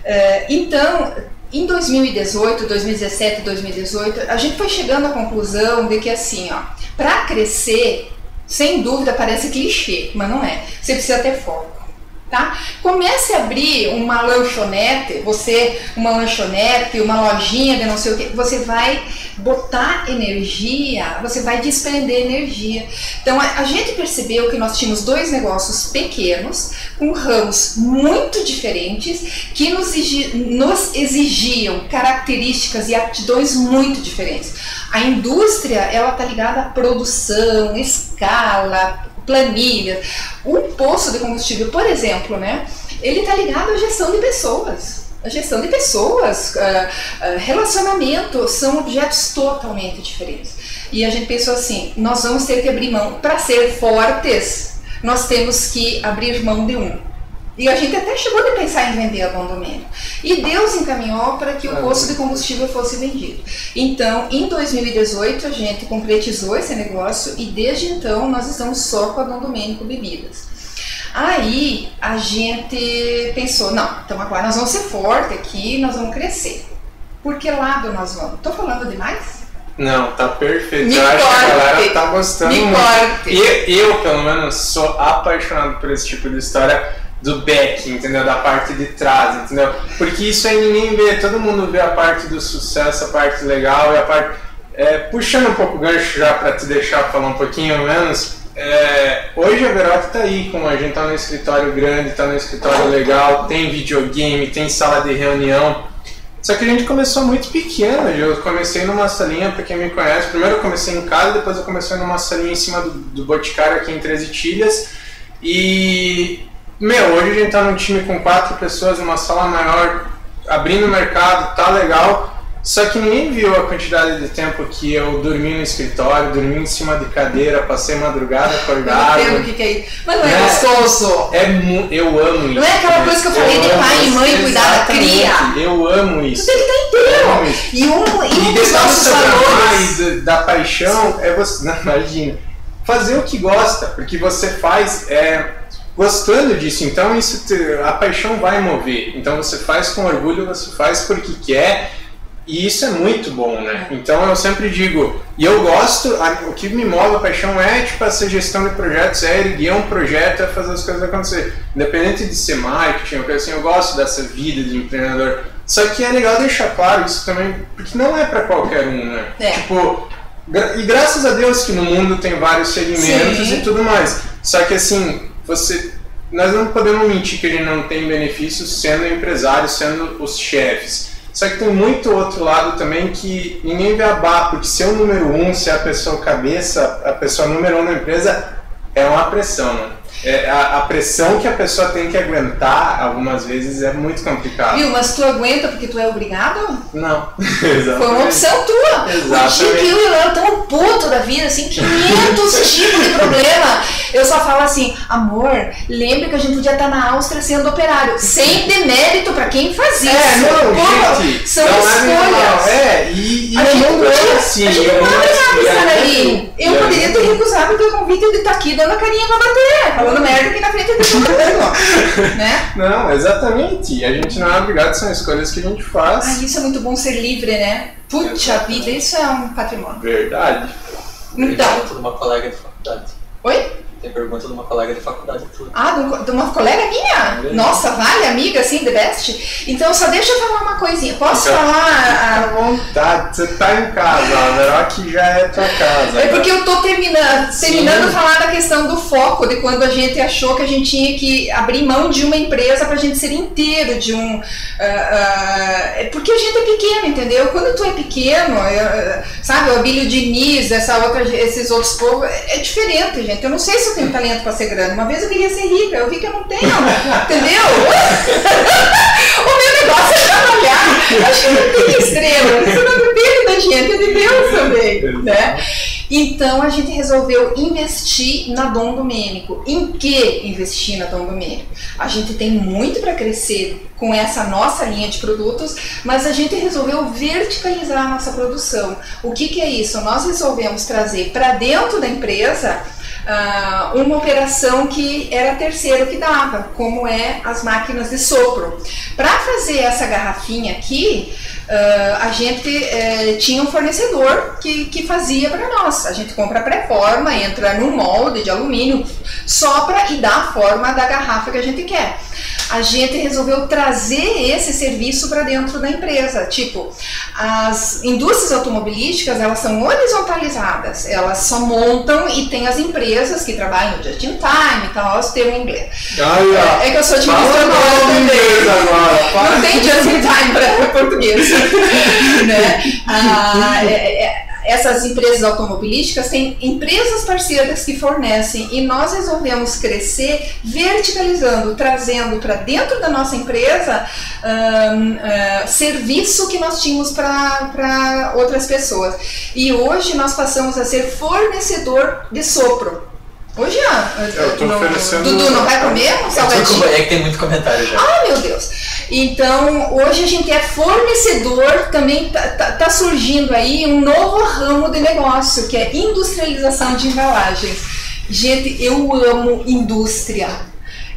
Eh, 0.05 0.46
então, 0.48 1.12
em 1.52 1.66
2018, 1.66 2.66
2017, 2.66 3.42
2018, 3.42 4.31
a 4.31 4.37
gente 4.37 4.57
foi 4.57 4.68
chegando 4.68 5.07
à 5.07 5.11
conclusão 5.11 5.88
de 5.88 5.98
que 5.98 6.09
assim, 6.09 6.48
ó, 6.52 6.61
para 6.96 7.26
crescer, 7.26 8.12
sem 8.46 8.83
dúvida 8.83 9.12
parece 9.12 9.48
clichê, 9.50 10.12
mas 10.14 10.31
não 10.31 10.44
é. 10.44 10.62
Você 10.81 10.94
precisa 10.94 11.18
ter 11.18 11.35
foco 11.40 11.86
tá? 12.31 12.59
Comece 12.83 13.35
a 13.35 13.45
abrir 13.45 13.89
uma 13.89 14.23
lanchonete, 14.23 15.21
você, 15.25 15.81
uma 15.97 16.11
lanchonete, 16.11 17.01
uma 17.01 17.33
lojinha 17.33 17.79
de 17.79 17.85
não 17.85 17.97
sei 17.97 18.12
o 18.12 18.17
que, 18.17 18.37
você 18.37 18.61
vai 18.61 19.03
botar 19.39 20.09
energia, 20.09 21.19
você 21.23 21.43
vai 21.43 21.61
desprender 21.61 22.27
energia. 22.27 22.87
Então 23.23 23.39
a, 23.41 23.65
gente 23.65 23.93
percebeu 23.93 24.51
que 24.51 24.57
nós 24.57 24.79
tínhamos 24.79 25.05
dois 25.05 25.31
negócios 25.31 25.91
pequenos, 25.91 26.73
com 26.99 27.12
ramos 27.12 27.75
muito 27.77 28.45
diferentes, 28.45 29.51
que 29.55 29.71
nos, 29.71 29.95
nos 30.35 30.95
exigiam 30.95 31.81
características 31.89 32.89
e 32.89 32.95
aptidões 32.95 33.55
muito 33.55 34.01
diferentes. 34.01 34.55
A 34.91 35.01
indústria, 35.01 35.81
ela 35.81 36.12
tá 36.12 36.25
ligada 36.25 36.62
à 36.62 36.65
produção, 36.65 37.77
escala, 37.77 39.07
planilha. 39.27 40.01
Um 40.45 40.73
poço 40.73 41.12
de 41.12 41.19
combustível, 41.19 41.69
por 41.69 41.85
exemplo, 41.85 42.37
né, 42.37 42.67
ele 43.03 43.21
está 43.21 43.35
ligado 43.35 43.71
à 43.71 43.77
gestão 43.77 44.12
de 44.12 44.19
pessoas. 44.19 45.07
A 45.25 45.29
gestão 45.29 45.61
de 45.61 45.67
pessoas, 45.67 46.55
uh, 46.55 46.59
uh, 46.59 47.39
relacionamento, 47.39 48.47
são 48.47 48.79
objetos 48.79 49.33
totalmente 49.35 50.01
diferentes. 50.01 50.55
E 50.93 51.05
a 51.05 51.11
gente 51.11 51.27
pensou 51.27 51.55
assim: 51.55 51.93
nós 51.97 52.23
vamos 52.23 52.45
ter 52.45 52.62
que 52.62 52.69
abrir 52.69 52.93
mão, 52.93 53.15
para 53.15 53.37
ser 53.39 53.73
fortes, 53.73 54.77
nós 55.03 55.27
temos 55.27 55.73
que 55.73 56.05
abrir 56.05 56.45
mão 56.45 56.65
de 56.65 56.77
um. 56.77 57.06
E 57.59 57.69
a 57.69 57.75
gente 57.75 57.97
até 57.97 58.14
chegou 58.16 58.40
a 58.40 58.51
pensar 58.53 58.90
em 58.90 58.97
vender 58.97 59.23
a 59.23 59.29
Dom 59.29 59.47
Domênio. 59.47 59.87
E 60.23 60.42
Deus 60.42 60.75
encaminhou 60.75 61.38
para 61.38 61.55
que 61.55 61.66
o 61.66 61.77
posto 61.77 62.09
de 62.09 62.14
combustível 62.14 62.69
fosse 62.69 62.97
vendido. 62.97 63.42
Então, 63.75 64.29
em 64.31 64.47
2018, 64.47 65.47
a 65.47 65.51
gente 65.51 65.87
concretizou 65.87 66.57
esse 66.57 66.75
negócio 66.75 67.35
e 67.38 67.47
desde 67.47 67.87
então 67.87 68.29
nós 68.29 68.47
estamos 68.49 68.83
só 68.83 69.09
com 69.11 69.23
a 69.23 69.25
Dom 69.25 69.40
Domênico 69.40 69.85
Bebidas. 69.85 70.45
Aí 71.14 71.88
a 71.99 72.19
gente 72.19 73.33
pensou, 73.35 73.71
não, 73.71 74.01
então 74.05 74.21
agora 74.21 74.42
nós 74.42 74.57
vamos 74.57 74.71
ser 74.71 74.81
forte 74.90 75.33
aqui, 75.33 75.79
nós 75.79 75.97
vamos 75.97 76.14
crescer. 76.14 76.66
Por 77.23 77.38
que 77.38 77.51
lado 77.51 77.90
nós 77.95 78.14
vamos? 78.16 78.35
Estou 78.35 78.53
falando 78.53 78.90
demais? 78.90 79.47
Não, 79.79 80.12
tá 80.12 80.29
perfeito. 80.29 80.88
Me 80.88 80.97
eu 80.97 81.07
acho 81.07 81.25
corte. 81.25 81.38
que 81.38 81.51
a 81.53 81.57
galera 81.57 81.90
tá 81.90 82.07
gostando 82.07 82.53
Me 82.55 82.61
muito. 82.61 82.77
corte. 82.79 83.31
E 83.31 83.79
eu, 83.79 83.95
pelo 84.03 84.23
menos, 84.23 84.55
sou 84.55 84.88
apaixonado 85.01 85.81
por 85.81 85.90
esse 85.90 86.07
tipo 86.07 86.29
de 86.29 86.38
história 86.38 87.06
do 87.27 87.41
back, 87.41 87.91
entendeu? 87.91 88.25
Da 88.25 88.37
parte 88.37 88.73
de 88.75 88.87
trás, 88.87 89.45
entendeu? 89.45 89.75
Porque 89.99 90.27
isso 90.27 90.47
aí 90.47 90.61
ninguém 90.61 90.95
vê, 90.95 91.17
todo 91.17 91.41
mundo 91.41 91.71
vê 91.71 91.81
a 91.81 91.89
parte 91.89 92.29
do 92.29 92.41
sucesso, 92.41 93.07
a 93.07 93.09
parte 93.09 93.45
legal 93.45 93.93
e 93.93 93.99
a 93.99 94.03
parte. 94.03 94.39
É, 94.73 94.99
puxando 94.99 95.49
um 95.49 95.55
pouco 95.55 95.77
o 95.77 95.81
gancho 95.81 96.19
já 96.19 96.35
para 96.35 96.53
te 96.53 96.67
deixar 96.67 97.05
falar 97.05 97.29
um 97.29 97.35
pouquinho 97.35 97.79
menos, 97.79 98.37
é, 98.55 99.31
hoje 99.35 99.67
a 99.67 99.73
Verote 99.73 100.12
tá 100.12 100.21
aí, 100.21 100.51
como 100.51 100.69
a 100.69 100.77
gente 100.77 100.93
tá 100.93 101.05
no 101.05 101.15
escritório 101.15 101.73
grande, 101.73 102.11
tá 102.11 102.27
no 102.27 102.37
escritório 102.37 102.87
legal, 102.89 103.47
tem 103.47 103.71
videogame, 103.71 104.47
tem 104.49 104.69
sala 104.69 105.01
de 105.01 105.12
reunião. 105.15 105.85
Só 106.43 106.55
que 106.55 106.65
a 106.65 106.69
gente 106.69 106.85
começou 106.85 107.25
muito 107.25 107.49
pequeno, 107.49 108.09
eu 108.11 108.37
comecei 108.37 108.85
numa 108.85 109.09
salinha, 109.09 109.51
pra 109.51 109.65
quem 109.65 109.79
me 109.79 109.91
conhece, 109.91 110.29
primeiro 110.29 110.57
eu 110.57 110.61
comecei 110.61 110.97
em 110.97 111.07
casa, 111.07 111.33
depois 111.33 111.57
eu 111.57 111.65
comecei 111.65 111.97
numa 111.97 112.19
salinha 112.19 112.53
em 112.53 112.57
cima 112.57 112.83
do, 112.83 112.91
do 112.91 113.25
Boticário 113.25 113.79
aqui 113.79 113.91
em 113.91 113.99
Treze 113.99 114.29
Tilhas. 114.29 114.91
E 115.43 116.49
meu, 116.79 117.07
hoje 117.15 117.31
a 117.31 117.35
gente 117.35 117.51
tá 117.53 117.62
num 117.62 117.75
time 117.77 118.01
com 118.05 118.21
quatro 118.21 118.57
pessoas, 118.57 118.99
numa 118.99 119.17
sala 119.17 119.45
maior, 119.45 120.07
abrindo 120.49 120.87
o 120.87 120.89
mercado, 120.89 121.55
tá 121.57 121.71
legal. 121.71 122.33
Só 122.62 122.85
que 122.87 122.99
ninguém 122.99 123.31
viu 123.33 123.55
a 123.55 123.62
quantidade 123.69 124.21
de 124.21 124.29
tempo 124.29 124.65
que 124.65 124.93
eu 124.93 125.23
dormi 125.23 125.55
no 125.55 125.62
escritório, 125.62 126.33
dormi 126.33 126.57
em 126.59 126.67
cima 126.67 126.97
de 126.97 127.05
cadeira, 127.05 127.62
passei 127.62 127.95
madrugada 127.95 128.53
Eu 128.55 128.59
acordado. 128.61 129.21
entendo 129.21 129.41
o 129.41 129.45
que, 129.45 129.53
que 129.53 129.62
é 129.62 129.71
isso. 129.79 130.03
Mas 130.05 130.19
não 130.19 130.27
é, 130.27 130.33
É. 130.33 130.39
gostoso. 130.43 131.31
É 131.33 131.45
eu 131.93 132.09
amo 132.27 132.47
isso. 132.47 132.55
Não 132.55 132.65
é 132.65 132.73
aquela 132.77 133.05
coisa 133.05 133.23
que 133.23 133.29
eu 133.29 133.33
falei 133.33 133.61
de 133.61 133.71
amo 133.71 133.79
pai 133.85 134.05
e 134.05 134.11
mãe 134.11 134.43
cuidar 134.43 134.79
da 134.79 134.85
cria. 134.87 135.33
Eu 135.57 135.87
amo 135.87 136.27
isso. 136.27 136.45
Você 136.45 136.53
tem 136.53 136.67
que 136.91 136.97
estar 136.97 137.21
Eu 137.21 137.47
inteiro. 137.47 137.55
E 137.73 137.85
um, 137.85 138.25
e 138.25 138.49
um 138.49 138.55
dos 138.55 138.73
nossos 138.73 139.09
valores. 139.12 140.25
da 140.25 140.37
paixão, 140.39 141.21
é 141.23 141.35
você. 141.35 141.65
Não, 141.65 141.77
imagina. 141.83 142.37
Fazer 142.85 143.17
o 143.17 143.23
que 143.23 143.39
gosta, 143.39 143.87
porque 143.87 144.19
você 144.19 144.49
faz 144.55 145.09
é, 145.09 145.51
gostando 145.96 146.54
disso. 146.56 146.85
Então 146.85 147.16
isso 147.18 147.46
te- 147.46 147.78
a 147.85 147.92
paixão 147.92 148.37
vai 148.38 148.61
mover. 148.61 149.16
Então 149.16 149.37
você 149.37 149.59
faz 149.59 149.90
com 149.90 150.04
orgulho, 150.04 150.46
você 150.46 150.70
faz 150.76 151.00
porque 151.02 151.32
quer. 151.44 151.92
E 152.46 152.64
isso 152.64 152.85
é 152.85 152.90
muito 152.90 153.32
bom, 153.32 153.61
né? 153.61 153.88
Então 153.90 154.24
eu 154.28 154.37
sempre 154.37 154.70
digo, 154.70 155.20
e 155.37 155.44
eu 155.44 155.62
gosto, 155.62 156.14
a- 156.14 156.42
o 156.48 156.52
que 156.52 156.68
me 156.68 156.85
move 156.85 157.16
a 157.16 157.18
paixão 157.18 157.61
é 157.61 157.82
tipo 157.82 158.04
essa 158.04 158.28
gestão 158.30 158.68
de 158.68 158.74
projetos, 158.76 159.24
é 159.24 159.40
erguer 159.40 159.72
um 159.72 159.82
projeto, 159.82 160.44
é 160.44 160.46
fazer 160.46 160.74
as 160.74 160.85
coisas 160.85 161.02
acontecer. 161.02 161.52
Independente 161.74 162.24
de 162.24 162.37
ser 162.37 162.54
marketing, 162.59 163.16
ou 163.16 163.24
coisa 163.24 163.42
assim, 163.42 163.50
eu 163.50 163.62
gosto 163.62 163.96
dessa 163.96 164.22
vida 164.22 164.62
de 164.62 164.76
empreendedor. 164.76 165.40
Só 165.66 165.85
que 165.88 166.04
é 166.04 166.09
legal 166.11 166.38
deixar 166.38 166.76
claro 166.76 167.04
isso 167.04 167.26
também, 167.26 167.52
porque 167.74 167.98
não 167.98 168.16
é 168.16 168.24
pra 168.24 168.42
qualquer 168.42 168.87
um, 168.87 169.06
né? 169.12 169.24
É. 169.40 169.50
Tipo, 169.50 170.09
gra- 170.46 170.76
e 170.76 170.82
graças 170.82 171.26
a 171.26 171.30
Deus 171.30 171.64
que 171.64 171.72
no 171.72 171.82
mundo 171.82 172.18
tem 172.18 172.38
vários 172.38 172.68
segmentos 172.68 173.48
Sim. 173.48 173.59
e 173.59 173.62
tudo 173.62 173.82
mais. 173.82 174.20
Só 174.40 174.61
que 174.66 174.74
assim, 174.74 175.20
você. 175.46 175.92
Nós 176.32 176.52
não 176.52 176.66
podemos 176.68 177.09
mentir 177.09 177.40
que 177.40 177.46
a 177.46 177.50
gente 177.50 177.64
não 177.64 177.85
tem 177.85 178.09
benefícios 178.09 178.80
sendo 178.80 179.06
empresário, 179.06 179.68
sendo 179.68 180.22
os 180.22 180.38
chefes. 180.38 181.12
Só 181.32 181.48
que 181.48 181.59
tem 181.59 181.68
muito 181.68 182.11
outro 182.11 182.42
lado 182.42 182.78
também 182.78 183.12
que 183.12 183.61
ninguém 183.62 183.96
vê 183.96 184.02
a 184.02 184.16
porque 184.50 184.66
ser 184.66 184.87
o 184.87 184.92
número 184.92 185.28
um, 185.28 185.52
ser 185.52 185.70
a 185.70 185.78
pessoa 185.78 186.20
cabeça, 186.20 187.02
a 187.04 187.12
pessoa 187.12 187.46
número 187.46 187.78
um 187.78 187.85
da 187.85 187.92
empresa, 187.92 188.56
é 188.94 189.04
uma 189.04 189.24
pressão, 189.30 189.74
né? 189.74 189.95
É, 190.24 190.48
a, 190.50 190.79
a 190.79 190.81
pressão 190.83 191.38
que 191.38 191.46
a 191.46 191.52
pessoa 191.52 191.88
tem 191.88 192.11
que 192.11 192.16
aguentar, 192.16 193.00
algumas 193.02 193.44
vezes, 193.44 193.83
é 193.83 193.92
muito 193.92 194.22
complicado. 194.24 194.76
Viu, 194.76 194.88
mas 194.90 195.14
tu 195.14 195.24
aguenta 195.24 195.68
porque 195.68 195.87
tu 195.88 195.98
é 195.98 196.07
obrigado? 196.09 196.79
Não. 196.92 197.29
Foi 197.38 198.07
uma 198.07 198.24
opção 198.24 198.64
tua. 198.64 199.05
O 199.07 199.11
Exatamente. 199.11 199.76
que 199.81 199.88
eu 199.88 199.98
e 200.00 200.05
o 200.07 200.11
Léo 200.11 200.31
tão 200.35 200.62
puto 200.62 201.09
da 201.09 201.18
vida, 201.20 201.46
assim, 201.46 201.68
500 201.68 202.52
tipos 202.74 203.05
de 203.05 203.11
problema. 203.14 203.83
Eu 204.12 204.24
só 204.24 204.40
falo 204.40 204.62
assim, 204.62 204.96
amor, 205.09 205.50
lembra 205.88 206.29
que 206.31 206.35
a 206.35 206.38
gente 206.38 206.55
podia 206.57 206.72
estar 206.72 206.88
na 206.88 207.11
Áustria 207.12 207.42
sendo 207.42 207.68
operário. 207.68 208.14
Sem 208.18 208.66
demérito 208.66 209.33
pra 209.33 209.46
quem 209.46 209.74
faz 209.74 210.02
isso. 210.02 210.16
É, 210.16 210.37
não, 210.38 210.74
Pô, 210.74 211.22
gente, 211.22 211.48
São 211.48 211.64
não 211.66 211.74
é 211.74 211.79
escolhas. 211.81 212.66
É, 212.68 213.11
e, 213.12 213.55
e 213.55 213.59
A 213.59 213.64
gente 213.64 213.76
não 213.83 213.98
não 213.98 214.05
é- 214.11 214.33
assim. 214.38 214.66
a 214.66 214.70
gente 214.72 214.87
não 214.88 214.94
não 214.94 215.11
nada 215.11 215.26
de- 215.26 215.61
estar 215.66 215.87
é, 215.87 215.92
aí. 215.92 216.52
Eu 216.59 216.74
é, 216.74 216.79
poderia 216.79 217.12
ter 217.12 217.20
recusado 217.26 217.74
o 217.74 217.79
teu 217.79 217.90
convite 217.92 218.31
de 218.31 218.38
estar 218.38 218.52
aqui 218.52 218.74
dando 218.74 218.92
a 218.92 218.96
carinha 218.96 219.26
pra 219.26 219.37
bater, 219.38 220.06
falando 220.07 220.23
merda 220.23 220.51
aqui 220.51 220.61
na 220.61 220.71
frente 220.71 220.87
de 220.87 221.11
todo 221.11 221.14
mundo. 221.14 222.37
né? 222.37 222.73
Não, 222.77 223.12
exatamente. 223.12 224.05
A 224.05 224.12
gente 224.12 224.38
não 224.38 224.53
é 224.53 224.59
obrigado, 224.59 224.95
são 224.95 225.11
escolhas 225.11 225.51
que 225.51 225.61
a 225.61 225.62
gente 225.64 225.83
faz. 225.83 226.25
Ah, 226.27 226.45
isso 226.45 226.59
é 226.59 226.61
muito 226.62 226.81
bom 226.81 226.95
ser 226.97 227.21
livre, 227.21 227.51
né? 227.53 227.92
Puxa 228.09 228.59
vida, 228.61 228.90
isso 228.90 229.16
é 229.16 229.29
um 229.29 229.49
patrimônio. 229.49 230.01
Verdade. 230.01 230.73
Então, 231.37 231.69
uma 231.99 232.12
colega 232.12 232.51
de 232.51 232.57
faculdade. 232.57 233.12
oi? 233.42 233.73
Tem 234.02 234.11
pergunta 234.12 234.46
de 234.46 234.52
uma 234.52 234.62
colega 234.64 234.94
de 234.94 235.00
faculdade 235.00 235.46
tua. 235.56 235.68
Ah, 235.72 235.92
de 235.92 236.30
um- 236.30 236.35
uma 236.35 236.50
colega 236.50 236.87
minha? 236.87 237.50
Nossa, 237.54 237.92
vale, 237.92 238.26
amiga, 238.26 238.61
assim, 238.61 238.80
the 238.80 238.90
best? 238.90 239.64
Então, 239.66 239.92
só 239.94 240.09
deixa 240.09 240.30
eu 240.32 240.38
falar 240.46 240.61
uma 240.62 240.74
coisinha. 240.78 241.14
Posso 241.14 241.44
Fica- 241.44 241.56
falar? 241.56 241.94
Fica 241.94 242.22
à 242.37 242.46
vontade, 242.61 243.37
você 243.37 243.46
tá 243.54 243.74
em 243.80 243.90
casa, 243.92 244.38
a 244.38 244.50
Veroc 244.50 245.11
já 245.11 245.24
é 245.24 245.48
tua 245.48 245.64
casa. 245.66 246.18
ah, 246.18 246.20
É 246.20 246.26
porque 246.28 246.50
eu 246.50 246.62
tô 246.64 246.76
terminando, 246.82 247.59
terminando 247.59 248.06
de 248.09 248.12
falar 248.12 248.38
da 248.38 248.48
questão 248.48 248.87
do 248.87 248.98
foco, 248.98 249.46
de 249.46 249.56
quando 249.56 249.82
a 249.82 249.88
gente 249.88 250.20
achou 250.20 250.54
que 250.54 250.62
a 250.62 250.68
gente 250.68 250.90
tinha 250.90 251.18
que 251.18 251.50
abrir 251.50 251.82
mão 251.82 252.11
de 252.11 252.26
uma 252.26 252.37
empresa 252.37 252.85
pra 252.85 252.96
gente 252.96 253.16
ser 253.18 253.32
inteiro 253.32 253.98
de 253.98 254.12
um. 254.14 254.42
ah, 254.78 254.85
ah, 254.85 255.92
é 256.00 256.04
porque 256.12 256.30
a 256.30 256.37
gente 256.38 256.59
é 256.59 256.62
pequeno, 256.62 257.06
entendeu? 257.06 257.46
Quando 257.48 257.74
tu 257.74 257.82
é 257.85 257.92
pequeno, 257.92 258.59
é, 258.59 259.24
sabe, 259.42 259.70
o 259.70 259.76
Abílio 259.76 260.06
Diniz, 260.06 260.70
essa 260.70 260.98
outra, 260.98 261.22
esses 261.22 261.70
outros 261.70 261.94
povos, 261.94 262.28
é, 262.28 262.56
é 262.56 262.59
diferente, 262.59 263.22
gente. 263.24 263.42
Eu 263.42 263.50
não 263.50 263.59
sei 263.59 263.78
se 263.78 263.86
eu 263.88 263.94
tenho 263.94 264.12
talento 264.12 264.42
pra 264.42 264.53
ser 264.53 264.66
grande. 264.66 264.94
Uma 264.94 265.05
vez 265.07 265.22
eu 265.22 265.29
queria 265.29 265.49
ser 265.49 265.62
rica, 265.62 265.96
eu 265.96 266.11
vi 266.11 266.18
que 266.18 266.27
eu 266.27 266.33
não 266.33 266.44
tenho, 266.44 266.62
entendeu? 266.62 267.62
o 269.38 269.57
meu 269.57 269.72
negócio 269.83 270.14
é 270.14 270.20
trabalhar. 270.27 271.31
Acho 271.31 271.46
que 271.46 271.53
não 271.53 271.72
tem 271.72 271.99
estrela, 271.99 272.62
isso 272.62 272.85
não 272.85 272.99
depende 272.99 273.44
da 273.46 273.61
gente, 273.61 273.94
é 273.94 273.99
de 273.99 274.14
Deus 274.14 274.51
também, 274.51 275.22
né? 275.22 275.57
Então 276.11 276.62
a 276.62 276.68
gente 276.68 276.90
resolveu 276.92 277.55
investir 277.57 278.53
na 278.53 278.66
Dom 278.66 278.94
Domênico. 278.94 279.62
Em 279.66 279.92
que 279.92 280.46
investir 280.46 280.99
na 280.99 281.07
Dom 281.07 281.27
Domênico? 281.27 281.66
A 281.99 282.07
gente 282.07 282.35
tem 282.35 282.53
muito 282.53 283.01
para 283.01 283.14
crescer 283.14 283.87
com 283.96 284.14
essa 284.14 284.44
nossa 284.44 284.85
linha 284.85 285.09
de 285.09 285.18
produtos, 285.18 285.75
mas 286.05 286.27
a 286.27 286.33
gente 286.33 286.55
resolveu 286.55 287.09
verticalizar 287.11 288.07
a 288.07 288.09
nossa 288.11 288.33
produção. 288.33 288.96
O 289.22 289.33
que, 289.33 289.49
que 289.49 289.61
é 289.61 289.68
isso? 289.68 290.01
Nós 290.03 290.27
resolvemos 290.27 290.85
trazer 290.85 291.31
para 291.31 291.55
dentro 291.55 292.01
da 292.01 292.07
empresa 292.07 292.81
ah, 293.27 293.93
uma 293.95 294.17
operação 294.19 294.87
que 294.87 295.29
era 295.33 295.57
terceiro 295.57 296.07
que 296.07 296.17
dava, 296.17 296.71
como 296.77 297.07
é 297.07 297.41
as 297.45 297.65
máquinas 297.65 298.11
de 298.11 298.19
sopro. 298.19 298.81
Para 299.17 299.29
fazer 299.29 299.79
essa 299.79 300.07
garrafinha 300.07 300.73
aqui, 300.73 301.35
Uh, 301.68 302.16
a 302.20 302.31
gente 302.31 302.68
uh, 302.68 303.38
tinha 303.38 303.61
um 303.61 303.66
fornecedor 303.66 304.59
que, 304.61 304.85
que 304.85 305.07
fazia 305.07 305.50
para 305.50 305.68
nós. 305.68 306.07
A 306.07 306.12
gente 306.12 306.33
compra 306.35 306.61
pré-forma, 306.61 307.35
entra 307.35 307.74
no 307.74 307.90
molde 307.90 308.44
de 308.44 308.50
alumínio, 308.50 309.05
sopra 309.44 310.12
e 310.12 310.18
dá 310.18 310.37
a 310.37 310.52
forma 310.52 310.92
da 310.92 311.07
garrafa 311.07 311.50
que 311.50 311.59
a 311.59 311.62
gente 311.62 311.83
quer 311.83 312.18
a 312.70 312.83
gente 312.83 313.16
resolveu 313.16 313.66
trazer 313.68 314.50
esse 314.50 314.72
serviço 314.72 315.29
para 315.29 315.42
dentro 315.42 315.79
da 315.79 315.88
empresa. 315.88 316.46
Tipo, 316.46 316.92
as 317.37 318.02
indústrias 318.02 318.52
automobilísticas, 318.52 319.40
elas 319.40 319.59
são 319.61 319.83
horizontalizadas, 319.83 321.07
elas 321.07 321.38
só 321.38 321.61
montam 321.61 322.29
e 322.29 322.46
tem 322.46 322.66
as 322.66 322.79
empresas 322.79 323.44
que 323.44 323.52
trabalham 323.52 323.98
no 323.98 324.02
just 324.02 324.22
in 324.24 324.37
time 324.37 324.87
e 324.90 324.94
tal, 324.94 325.12
elas 325.12 325.33
têm 325.33 325.44
o 325.44 325.62
inglês. 325.62 325.88
É, 326.83 326.88
é, 326.88 326.90
que 326.90 326.96
eu 326.96 327.05
sou 327.05 327.16
administradora 327.16 327.66
também. 328.00 328.37
Não 329.55 329.61
tem 329.61 329.83
just 329.83 330.07
in 330.07 330.20
time 330.20 330.52
para 330.52 330.88
português. 330.88 331.48
né? 332.47 333.03
Ah, 333.07 333.85
é, 333.85 334.25
é, 334.25 334.47
essas 334.66 335.05
empresas 335.05 335.45
automobilísticas 335.45 336.29
têm 336.29 336.59
empresas 336.61 337.25
parceiras 337.25 337.85
que 337.85 337.99
fornecem 337.99 338.69
e 338.73 338.81
nós 338.81 339.12
resolvemos 339.12 339.77
crescer 339.77 340.55
verticalizando, 340.64 341.75
trazendo 341.77 342.38
para 342.40 342.57
dentro 342.57 343.01
da 343.01 343.09
nossa 343.09 343.37
empresa 343.37 344.07
um, 344.45 345.12
uh, 345.12 345.69
serviço 345.69 346.49
que 346.49 346.59
nós 346.59 346.83
tínhamos 346.83 347.12
para 347.12 348.35
outras 348.37 348.66
pessoas. 348.66 349.14
E 349.55 349.73
hoje 349.73 350.16
nós 350.16 350.35
passamos 350.35 350.77
a 350.77 350.85
ser 350.85 351.05
fornecedor 351.12 352.27
de 352.33 352.42
sopro. 352.42 353.06
Hoje, 353.57 353.79
ah, 353.88 354.29
eu 354.35 354.57
tô 354.59 354.66
não, 354.66 354.77
oferecendo... 354.77 355.23
Dudu, 355.23 355.51
não 355.51 355.64
vai 355.64 355.81
comer 355.81 356.27
um 356.27 356.31
salgadinho? 356.31 356.85
É 356.85 357.01
que 357.01 357.09
tem 357.09 357.21
muito 357.23 357.38
comentário 357.38 357.87
já. 357.87 357.99
Ah, 357.99 358.25
meu 358.27 358.38
Deus. 358.38 358.71
Então, 359.11 359.97
hoje 359.97 360.25
a 360.25 360.27
gente 360.27 360.51
é 360.51 360.61
fornecedor, 360.61 361.88
também 361.90 362.29
tá, 362.29 362.42
tá, 362.49 362.73
tá, 362.73 362.90
surgindo 362.90 363.55
aí 363.55 363.87
um 363.87 364.03
novo 364.03 364.45
ramo 364.45 364.90
de 364.90 365.01
negócio, 365.01 365.69
que 365.69 365.77
é 365.77 365.97
industrialização 365.97 366.97
de 366.97 367.09
embalagens. 367.09 367.79
Gente, 368.29 368.85
eu 368.85 369.11
amo 369.14 369.62
indústria. 369.66 370.49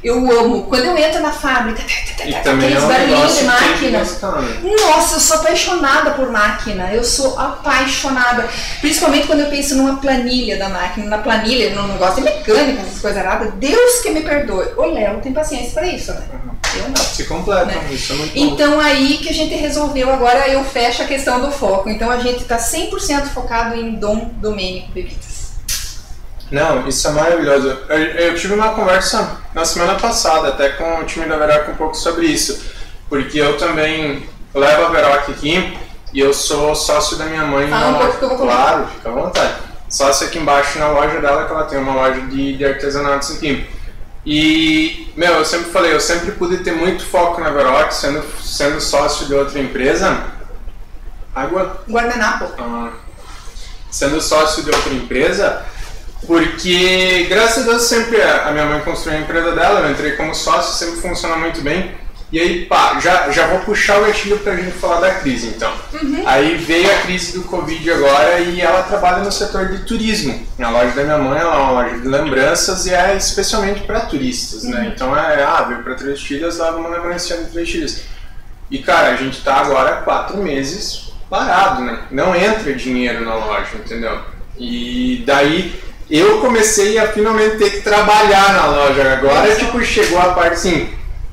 Eu 0.03 0.15
amo. 0.31 0.63
Quando 0.63 0.85
eu 0.85 0.97
entro 0.97 1.21
na 1.21 1.31
fábrica, 1.31 1.81
aqueles 1.81 2.35
é 2.77 2.79
um 2.79 2.87
barulhinhos 2.87 3.37
de 3.37 3.43
máquina. 3.43 3.99
Nossa, 3.99 5.15
eu 5.15 5.19
sou 5.19 5.37
apaixonada 5.37 6.11
por 6.11 6.31
máquina. 6.31 6.93
Eu 6.93 7.03
sou 7.03 7.37
apaixonada. 7.37 8.47
Principalmente 8.81 9.27
quando 9.27 9.41
eu 9.41 9.49
penso 9.49 9.75
numa 9.75 9.97
planilha 9.97 10.57
da 10.57 10.69
máquina. 10.69 11.05
Na 11.07 11.17
planilha, 11.17 11.65
eu 11.65 11.75
não 11.75 11.97
gosto 11.97 12.15
de 12.15 12.21
mecânica, 12.21 12.81
essas 12.81 12.99
coisas 13.01 13.21
erradas. 13.21 13.53
Deus 13.55 13.99
que 14.01 14.09
me 14.11 14.21
perdoe. 14.21 14.67
O 14.77 14.85
Léo 14.85 15.19
tem 15.21 15.33
paciência 15.33 15.71
para 15.71 15.87
isso, 15.87 16.13
né? 16.13 16.21
Eu 16.75 16.89
não. 16.89 16.95
Se 16.95 17.25
completa, 17.25 17.65
né? 17.65 17.87
isso 17.91 18.13
é 18.13 18.15
muito 18.15 18.37
Então 18.37 18.73
bom. 18.73 18.79
aí 18.79 19.17
que 19.17 19.29
a 19.29 19.33
gente 19.33 19.55
resolveu, 19.55 20.11
agora 20.13 20.47
eu 20.47 20.63
fecho 20.63 21.01
a 21.01 21.05
questão 21.05 21.41
do 21.41 21.51
foco. 21.51 21.89
Então 21.89 22.09
a 22.11 22.19
gente 22.19 22.41
está 22.43 22.57
100% 22.57 23.25
focado 23.27 23.75
em 23.75 23.95
Dom 23.95 24.29
Domênico 24.35 24.91
Bebidas. 24.91 25.38
Não, 26.51 26.87
isso 26.87 27.07
é 27.07 27.11
maravilhoso. 27.11 27.77
Eu, 27.89 27.97
eu, 27.97 28.35
tive 28.35 28.53
uma 28.53 28.69
conversa 28.69 29.37
na 29.53 29.65
semana 29.65 29.95
passada 29.95 30.47
até 30.47 30.69
com 30.69 30.99
o 30.99 31.03
time 31.03 31.25
da 31.27 31.37
Veroc 31.37 31.69
um 31.69 31.75
pouco 31.75 31.95
sobre 31.95 32.25
isso, 32.25 32.71
porque 33.07 33.39
eu 33.39 33.57
também 33.57 34.27
levo 34.53 34.85
a 34.85 34.89
Veroc 34.89 35.29
aqui 35.29 35.77
e 36.11 36.19
eu 36.19 36.33
sou 36.33 36.73
sócio 36.75 37.17
da 37.17 37.25
minha 37.25 37.43
mãe 37.43 37.65
ah, 37.65 37.79
na 37.79 37.89
loja. 37.99 38.17
Claro, 38.17 38.87
fica 38.87 39.09
à 39.09 39.11
vontade. 39.11 39.53
Sócio 39.87 40.27
aqui 40.27 40.39
embaixo 40.39 40.79
na 40.79 40.89
loja 40.89 41.19
dela, 41.19 41.45
que 41.45 41.51
ela 41.51 41.63
tem 41.65 41.79
uma 41.79 41.93
loja 41.93 42.21
de, 42.21 42.57
de 42.57 42.65
artesanatos 42.65 43.35
aqui. 43.35 43.67
E, 44.25 45.11
meu, 45.15 45.33
eu 45.35 45.45
sempre 45.45 45.71
falei, 45.71 45.93
eu 45.93 45.99
sempre 45.99 46.31
pude 46.31 46.57
ter 46.57 46.73
muito 46.73 47.05
foco 47.05 47.41
na 47.41 47.49
Veroc, 47.49 47.91
sendo, 47.91 48.23
sendo 48.41 48.81
sócio 48.81 49.27
de 49.27 49.33
outra 49.33 49.59
empresa. 49.59 50.25
Água? 51.33 51.83
Guardanapo. 51.89 52.45
Ah, 52.59 52.91
sendo 53.89 54.21
sócio 54.21 54.63
de 54.63 54.69
outra 54.69 54.93
empresa, 54.93 55.65
porque, 56.25 57.27
graças 57.29 57.63
a 57.63 57.71
Deus, 57.71 57.83
sempre 57.83 58.21
a 58.21 58.51
minha 58.51 58.65
mãe 58.65 58.81
construiu 58.81 59.19
a 59.19 59.21
empresa 59.21 59.51
dela, 59.53 59.81
eu 59.81 59.91
entrei 59.91 60.11
como 60.13 60.35
sócio, 60.35 60.73
sempre 60.75 61.01
funciona 61.01 61.35
muito 61.35 61.61
bem. 61.61 61.95
E 62.31 62.39
aí, 62.39 62.65
pá, 62.67 62.99
já, 62.99 63.31
já 63.31 63.47
vou 63.47 63.59
puxar 63.61 63.99
o 63.99 64.05
gatilho 64.05 64.37
pra 64.39 64.55
gente 64.55 64.77
falar 64.77 64.99
da 64.99 65.15
crise, 65.15 65.47
então. 65.47 65.71
Uhum. 65.93 66.21
Aí 66.27 66.57
veio 66.57 66.91
a 66.91 67.01
crise 67.01 67.33
do 67.33 67.43
Covid 67.45 67.91
agora 67.91 68.39
e 68.39 68.61
ela 68.61 68.83
trabalha 68.83 69.23
no 69.23 69.31
setor 69.31 69.69
de 69.69 69.79
turismo. 69.79 70.47
Na 70.55 70.69
loja 70.69 70.91
da 70.91 71.03
minha 71.03 71.17
mãe, 71.17 71.39
ela 71.39 71.55
é 71.55 71.57
uma 71.57 71.71
loja 71.71 71.97
de 71.97 72.07
lembranças 72.07 72.85
e 72.85 72.93
é 72.93 73.17
especialmente 73.17 73.81
para 73.81 74.01
turistas, 74.01 74.63
né? 74.63 74.81
Uhum. 74.81 74.87
Então 74.89 75.17
é, 75.17 75.41
ah, 75.41 75.63
veio 75.63 75.81
pra 75.81 75.95
Três 75.95 76.21
Filhas, 76.21 76.59
leva 76.59 76.77
uma 76.77 76.89
lembrança 76.89 77.35
de 77.35 77.49
Três 77.49 77.67
Filhas. 77.67 78.03
E, 78.69 78.77
cara, 78.77 79.09
a 79.09 79.15
gente 79.15 79.41
tá 79.41 79.55
agora 79.55 80.01
quatro 80.03 80.37
meses 80.37 81.11
parado, 81.27 81.81
né? 81.81 82.03
Não 82.11 82.35
entra 82.35 82.73
dinheiro 82.75 83.25
na 83.25 83.33
loja, 83.33 83.71
entendeu? 83.73 84.19
E 84.55 85.23
daí 85.25 85.81
eu 86.17 86.39
comecei 86.39 86.97
a 86.97 87.07
finalmente 87.07 87.57
ter 87.57 87.69
que 87.69 87.81
trabalhar 87.81 88.53
na 88.53 88.65
loja. 88.67 89.13
Agora, 89.13 89.55
tipo, 89.55 89.83
chegou 89.83 90.19
a 90.19 90.33
parte 90.33 90.53
assim. 90.53 90.89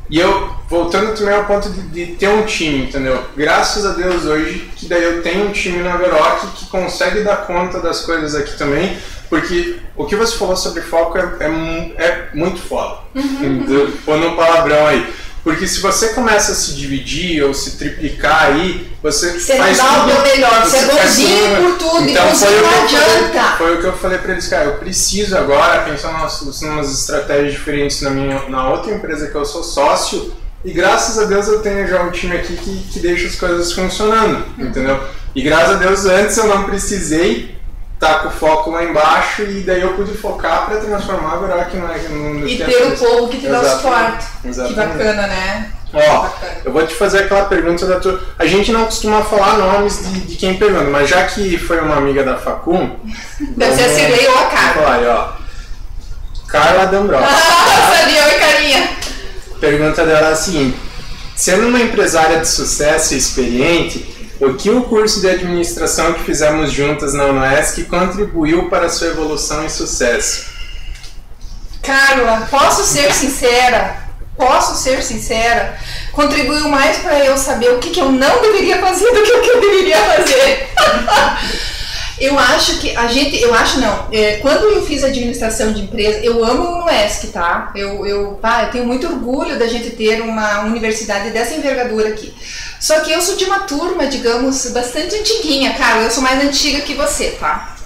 E 0.08 0.20
eu, 0.20 0.50
voltando 0.68 1.16
também 1.16 1.34
ao 1.34 1.44
ponto 1.44 1.68
de, 1.68 1.80
de, 1.82 2.06
ter 2.14 2.28
um 2.28 2.44
time, 2.44 2.84
entendeu? 2.84 3.24
Graças 3.36 3.84
a 3.84 3.92
Deus 3.92 4.24
hoje, 4.24 4.70
que 4.76 4.86
daí 4.86 5.02
eu 5.02 5.22
tenho 5.22 5.48
um 5.48 5.52
time 5.52 5.82
na 5.82 5.96
Veroc 5.96 6.46
que 6.54 6.66
consegue 6.66 7.22
dar 7.22 7.46
conta 7.46 7.80
das 7.80 8.02
coisas 8.02 8.34
aqui 8.34 8.56
também, 8.56 8.96
porque 9.28 9.80
o 9.96 10.04
que 10.04 10.14
você 10.14 10.36
falou 10.36 10.56
sobre 10.56 10.82
foco 10.82 11.18
é, 11.18 11.36
é, 11.40 12.04
é 12.04 12.28
muito 12.34 12.60
foda. 12.60 12.98
Uhum. 13.14 13.92
Pondo 14.04 14.28
um 14.28 14.36
palavrão 14.36 14.86
aí. 14.86 15.12
Porque 15.46 15.64
se 15.64 15.78
você 15.78 16.08
começa 16.08 16.50
a 16.50 16.54
se 16.56 16.74
dividir 16.74 17.40
ou 17.44 17.54
se 17.54 17.76
triplicar 17.76 18.46
aí, 18.46 18.90
você, 19.00 19.38
você 19.38 19.56
faz 19.56 19.78
dá 19.78 19.84
tudo. 19.84 20.18
o 20.18 20.22
melhor, 20.22 20.64
você, 20.64 20.76
é 20.78 20.84
bonzinho 20.86 21.56
por 21.62 21.78
tudo, 21.78 22.10
então, 22.10 22.28
você 22.30 22.46
foi 22.46 22.60
não 22.62 22.68
o 22.68 22.88
que 22.88 22.96
adianta. 22.96 23.42
Falei, 23.42 23.56
foi 23.56 23.74
o 23.76 23.80
que 23.80 23.86
eu 23.86 23.92
falei 23.92 24.18
para 24.18 24.32
eles, 24.32 24.48
cara, 24.48 24.64
eu 24.64 24.74
preciso 24.78 25.38
agora 25.38 25.84
pensar 25.84 26.10
em 26.10 26.68
umas 26.68 26.92
estratégias 26.92 27.52
diferentes 27.52 28.00
na 28.02 28.10
minha 28.10 28.48
na 28.48 28.70
outra 28.70 28.92
empresa 28.92 29.28
que 29.28 29.36
eu 29.36 29.44
sou 29.44 29.62
sócio, 29.62 30.32
e 30.64 30.72
graças 30.72 31.16
a 31.16 31.26
Deus 31.26 31.46
eu 31.46 31.60
tenho 31.60 31.86
já 31.86 32.02
um 32.02 32.10
time 32.10 32.36
aqui 32.36 32.56
que, 32.56 32.82
que 32.90 32.98
deixa 32.98 33.28
as 33.28 33.36
coisas 33.36 33.72
funcionando, 33.72 34.44
uhum. 34.58 34.66
entendeu? 34.66 35.00
E 35.32 35.42
graças 35.42 35.76
a 35.76 35.78
Deus 35.78 36.06
antes 36.06 36.36
eu 36.38 36.48
não 36.48 36.64
precisei 36.64 37.56
tá 37.98 38.18
com 38.20 38.28
o 38.28 38.30
foco 38.30 38.70
lá 38.70 38.84
embaixo 38.84 39.42
e 39.42 39.62
daí 39.62 39.80
eu 39.80 39.94
pude 39.94 40.12
focar 40.16 40.66
para 40.66 40.80
transformar 40.80 41.32
a 41.32 41.36
Veroc 41.36 41.74
no, 41.74 42.34
no 42.34 42.48
E 42.48 42.58
ter 42.58 42.82
o 42.82 42.96
povo 42.96 43.28
que 43.28 43.38
te 43.38 43.48
dá 43.48 43.60
o 43.60 43.68
suporte. 43.68 44.26
Exatamente. 44.44 44.74
Que 44.74 44.74
bacana, 44.74 45.26
né? 45.26 45.72
Ó, 45.94 46.28
eu 46.64 46.72
vou 46.72 46.86
te 46.86 46.94
fazer 46.94 47.20
aquela 47.20 47.44
pergunta 47.44 47.86
da 47.86 47.98
tua. 47.98 48.20
A 48.38 48.44
gente 48.44 48.72
não 48.72 48.84
costuma 48.84 49.22
falar 49.22 49.56
nomes 49.56 50.04
de, 50.04 50.20
de 50.20 50.36
quem 50.36 50.58
pergunta, 50.58 50.90
mas 50.90 51.08
já 51.08 51.24
que 51.24 51.56
foi 51.56 51.80
uma 51.80 51.96
amiga 51.96 52.22
da 52.22 52.36
Facum. 52.36 52.96
Deve 53.56 53.76
ser 53.76 53.84
a 53.84 53.94
Cirlei 53.94 54.28
ou 54.28 54.38
a 54.38 54.44
Carla. 54.46 54.88
Olha, 54.88 55.14
ó. 55.14 55.46
Carla 56.48 56.86
D'Ambrosio. 56.86 57.26
Ah, 57.78 57.94
sabia, 57.94 58.24
oi 58.24 58.34
carinha. 58.34 58.90
Pergunta 59.60 60.04
dela 60.04 60.28
é 60.28 60.32
a 60.32 60.36
seguinte: 60.36 60.76
sendo 61.34 61.68
uma 61.68 61.80
empresária 61.80 62.40
de 62.40 62.48
sucesso 62.48 63.14
e 63.14 63.18
experiente, 63.18 64.15
o 64.40 64.54
que 64.54 64.70
o 64.70 64.82
curso 64.82 65.20
de 65.20 65.28
administração 65.28 66.12
que 66.14 66.24
fizemos 66.24 66.72
juntas 66.72 67.14
na 67.14 67.24
UNESC 67.26 67.84
contribuiu 67.84 68.68
para 68.68 68.88
sua 68.88 69.08
evolução 69.08 69.64
e 69.64 69.70
sucesso? 69.70 70.46
Carla, 71.82 72.46
posso 72.50 72.84
ser 72.84 73.12
sincera? 73.12 74.04
Posso 74.36 74.74
ser 74.82 75.02
sincera? 75.02 75.78
Contribuiu 76.12 76.68
mais 76.68 76.98
para 76.98 77.24
eu 77.24 77.38
saber 77.38 77.70
o 77.70 77.78
que, 77.78 77.90
que 77.90 78.00
eu 78.00 78.10
não 78.10 78.42
deveria 78.42 78.78
fazer 78.80 79.10
do 79.10 79.22
que 79.22 79.32
o 79.32 79.40
que 79.42 79.50
eu 79.50 79.60
deveria 79.60 79.96
fazer. 79.96 80.68
eu 82.18 82.38
acho 82.38 82.78
que 82.78 82.96
a 82.96 83.06
gente, 83.08 83.40
eu 83.40 83.54
acho 83.54 83.78
não. 83.78 84.08
É, 84.10 84.36
quando 84.36 84.64
eu 84.64 84.84
fiz 84.86 85.04
administração 85.04 85.72
de 85.72 85.82
empresa, 85.82 86.20
eu 86.20 86.42
amo 86.44 86.62
o 86.62 86.82
UNESC, 86.82 87.28
tá? 87.28 87.70
Eu, 87.74 88.06
eu, 88.06 88.38
tá, 88.40 88.64
eu 88.64 88.70
tenho 88.70 88.86
muito 88.86 89.06
orgulho 89.06 89.58
da 89.58 89.66
gente 89.66 89.90
ter 89.90 90.22
uma 90.22 90.62
universidade 90.62 91.30
dessa 91.30 91.54
envergadura 91.54 92.08
aqui. 92.08 92.34
Só 92.80 93.00
que 93.00 93.12
eu 93.12 93.20
sou 93.20 93.36
de 93.36 93.44
uma 93.44 93.60
turma, 93.60 94.06
digamos, 94.06 94.66
bastante 94.70 95.14
antiguinha, 95.14 95.74
cara. 95.74 96.02
Eu 96.02 96.10
sou 96.10 96.22
mais 96.22 96.42
antiga 96.42 96.80
que 96.80 96.94
você, 96.94 97.32
tá? 97.32 97.76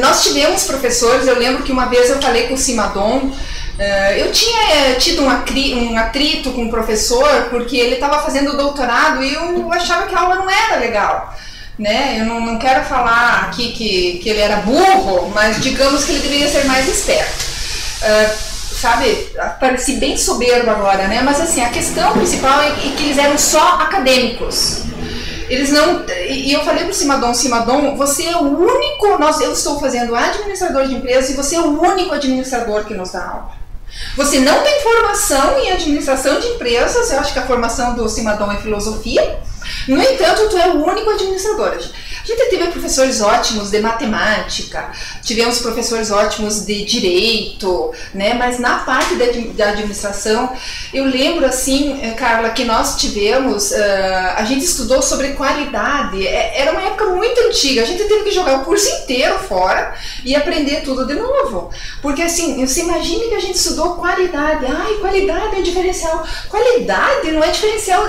Nós 0.00 0.24
tivemos 0.24 0.64
professores, 0.64 1.26
eu 1.26 1.38
lembro 1.38 1.62
que 1.62 1.70
uma 1.70 1.86
vez 1.86 2.10
eu 2.10 2.20
falei 2.20 2.48
com 2.48 2.54
o 2.54 2.58
Simadon, 2.58 3.32
eh, 3.78 4.20
eu 4.20 4.32
tinha 4.32 4.60
eh, 4.72 4.94
tido 4.94 5.22
um 5.22 5.96
atrito 5.96 6.50
com 6.50 6.64
o 6.64 6.70
professor 6.70 7.46
porque 7.50 7.76
ele 7.76 7.94
estava 7.94 8.20
fazendo 8.20 8.56
doutorado 8.56 9.22
e 9.22 9.32
eu 9.32 9.72
achava 9.72 10.06
que 10.06 10.14
a 10.14 10.20
aula 10.20 10.36
não 10.36 10.50
era 10.50 10.76
legal. 10.76 11.34
Né? 11.78 12.20
Eu 12.20 12.24
não, 12.24 12.40
não 12.40 12.58
quero 12.58 12.84
falar 12.84 13.44
aqui 13.44 13.72
que, 13.72 14.18
que 14.22 14.28
ele 14.30 14.40
era 14.40 14.56
burro, 14.56 15.30
mas 15.34 15.62
digamos 15.62 16.04
que 16.04 16.12
ele 16.12 16.20
deveria 16.20 16.48
ser 16.48 16.64
mais 16.64 16.88
esperto. 16.88 17.44
Uh, 18.02 18.76
sabe, 18.76 19.30
pareci 19.60 19.96
bem 19.96 20.16
soberbo 20.16 20.70
agora, 20.70 21.06
né? 21.08 21.22
Mas 21.22 21.40
assim, 21.40 21.62
a 21.62 21.68
questão 21.68 22.12
principal 22.12 22.62
é 22.62 22.70
que 22.70 23.04
eles 23.04 23.18
eram 23.18 23.36
só 23.36 23.80
acadêmicos. 23.80 24.84
Eles 25.48 25.70
não. 25.70 26.04
E 26.28 26.52
eu 26.52 26.64
falei 26.64 26.84
pro 26.84 26.94
Simadon, 26.94 27.32
Simadon, 27.32 27.96
você 27.96 28.24
é 28.24 28.36
o 28.36 28.58
único. 28.58 29.18
Nós, 29.18 29.40
eu 29.40 29.52
estou 29.52 29.78
fazendo 29.78 30.14
administrador 30.14 30.86
de 30.86 30.94
empresas 30.94 31.30
e 31.30 31.34
você 31.34 31.56
é 31.56 31.60
o 31.60 31.80
único 31.80 32.14
administrador 32.14 32.84
que 32.84 32.94
nos 32.94 33.12
dá 33.12 33.24
aula. 33.24 33.55
Você 34.16 34.40
não 34.40 34.62
tem 34.62 34.80
formação 34.80 35.58
em 35.58 35.72
administração 35.72 36.40
de 36.40 36.46
empresas, 36.48 37.10
eu 37.10 37.20
acho 37.20 37.32
que 37.32 37.38
a 37.38 37.46
formação 37.46 37.94
do 37.94 38.08
Simadon 38.08 38.50
é 38.52 38.58
filosofia. 38.58 39.40
No 39.88 40.00
entanto, 40.00 40.48
tu 40.48 40.56
é 40.56 40.68
o 40.68 40.84
único 40.84 41.10
administrador. 41.10 41.78
A 42.26 42.26
gente 42.26 42.50
teve 42.50 42.66
professores 42.72 43.20
ótimos 43.20 43.70
de 43.70 43.78
matemática, 43.78 44.90
tivemos 45.22 45.60
professores 45.60 46.10
ótimos 46.10 46.66
de 46.66 46.84
direito, 46.84 47.92
né? 48.12 48.34
Mas 48.34 48.58
na 48.58 48.80
parte 48.80 49.14
da 49.54 49.68
administração, 49.68 50.52
eu 50.92 51.04
lembro 51.04 51.46
assim, 51.46 52.00
eh, 52.02 52.10
Carla, 52.14 52.50
que 52.50 52.64
nós 52.64 52.96
tivemos, 52.96 53.70
uh, 53.70 53.76
a 54.36 54.44
gente 54.44 54.64
estudou 54.64 55.00
sobre 55.02 55.34
qualidade. 55.34 56.26
É, 56.26 56.62
era 56.62 56.72
uma 56.72 56.82
época 56.82 57.04
muito 57.10 57.40
antiga. 57.42 57.82
A 57.82 57.86
gente 57.86 58.02
teve 58.02 58.24
que 58.24 58.32
jogar 58.32 58.60
o 58.60 58.64
curso 58.64 58.88
inteiro 58.88 59.38
fora 59.38 59.94
e 60.24 60.34
aprender 60.34 60.82
tudo 60.82 61.06
de 61.06 61.14
novo, 61.14 61.70
porque 62.02 62.22
assim, 62.22 62.66
você 62.66 62.80
imagine 62.80 63.28
que 63.28 63.34
a 63.36 63.40
gente 63.40 63.56
estudou 63.56 63.85
qualidade. 63.94 64.66
Ai, 64.66 64.94
qualidade 64.94 65.56
é 65.56 65.62
diferencial. 65.62 66.26
Qualidade 66.48 67.32
não 67.32 67.42
é 67.42 67.50
diferencial 67.50 68.02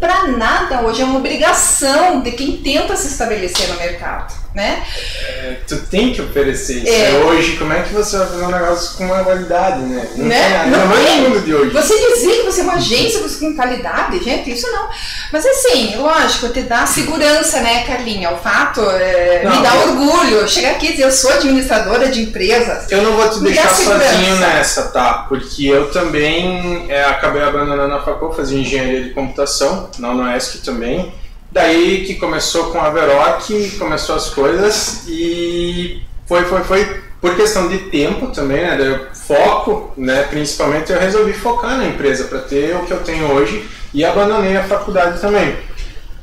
para 0.00 0.28
nada 0.28 0.82
hoje. 0.82 1.02
É 1.02 1.04
uma 1.04 1.18
obrigação 1.18 2.20
de 2.20 2.32
quem 2.32 2.56
tenta 2.58 2.96
se 2.96 3.08
estabelecer 3.08 3.68
no 3.68 3.76
mercado, 3.76 4.34
né? 4.54 4.82
É, 5.26 5.56
tu 5.66 5.76
tem 5.82 6.12
que 6.12 6.22
oferecer 6.22 6.78
isso. 6.78 6.88
É. 6.88 7.18
Hoje, 7.24 7.56
como 7.56 7.72
é 7.72 7.82
que 7.82 7.92
você 7.92 8.16
vai 8.16 8.26
fazer 8.26 8.44
um 8.44 8.50
negócio 8.50 8.96
com 8.96 9.04
uma 9.04 9.22
qualidade, 9.22 9.80
né? 9.82 10.08
Não, 10.16 10.24
né? 10.26 10.62
Tem, 10.62 10.70
não, 10.70 10.86
não 10.86 10.96
é 10.96 11.10
mundo 11.20 11.40
de 11.40 11.54
hoje. 11.54 11.70
Você 11.70 11.94
dizer 12.14 12.36
que 12.38 12.42
você 12.42 12.60
é 12.60 12.64
uma 12.64 12.74
agência 12.74 13.20
com 13.38 13.54
qualidade, 13.54 14.22
gente, 14.24 14.50
isso 14.50 14.66
não. 14.72 14.88
Mas 15.32 15.44
assim, 15.46 15.96
lógico, 15.96 16.48
te 16.48 16.62
dá 16.62 16.86
segurança, 16.86 17.60
né, 17.60 17.84
Carlinha? 17.84 18.30
O 18.30 18.38
fato 18.38 18.80
é, 18.80 19.42
não, 19.44 19.56
me 19.56 19.62
dá 19.62 19.74
eu... 19.74 19.90
orgulho. 19.90 20.48
Chegar 20.48 20.72
aqui 20.72 20.86
e 20.86 20.90
dizer, 20.92 21.04
eu 21.04 21.12
sou 21.12 21.30
administradora 21.30 22.08
de 22.08 22.22
empresas. 22.22 22.90
Eu 22.90 23.02
não 23.02 23.12
vou 23.12 23.28
te 23.28 23.40
deixar 23.40 23.68
sozinho 23.68 24.36
nessa, 24.36 24.84
tá? 24.88 25.26
Porque 25.28 25.66
eu 25.66 25.90
também 25.90 26.86
é, 26.88 27.04
acabei 27.04 27.42
abandonando 27.42 27.94
a 27.94 28.02
faculdade, 28.02 28.36
fazia 28.36 28.58
engenharia 28.58 29.02
de 29.02 29.10
computação, 29.10 29.90
na 29.98 30.10
UNESC 30.10 30.58
também. 30.58 31.12
Daí 31.58 32.04
que 32.06 32.14
começou 32.14 32.70
com 32.70 32.80
a 32.80 32.88
Veroc, 32.88 33.50
começou 33.80 34.14
as 34.14 34.30
coisas 34.30 35.02
e 35.08 36.00
foi, 36.24 36.44
foi, 36.44 36.62
foi 36.62 37.02
por 37.20 37.34
questão 37.34 37.66
de 37.66 37.78
tempo 37.78 38.28
também, 38.28 38.62
né? 38.62 39.08
foco, 39.26 39.92
né? 39.96 40.22
Principalmente 40.30 40.92
eu 40.92 41.00
resolvi 41.00 41.32
focar 41.32 41.76
na 41.76 41.86
empresa 41.86 42.28
para 42.28 42.38
ter 42.38 42.76
o 42.76 42.84
que 42.84 42.92
eu 42.92 43.00
tenho 43.00 43.32
hoje 43.32 43.68
e 43.92 44.04
abandonei 44.04 44.56
a 44.56 44.62
faculdade 44.62 45.20
também. 45.20 45.56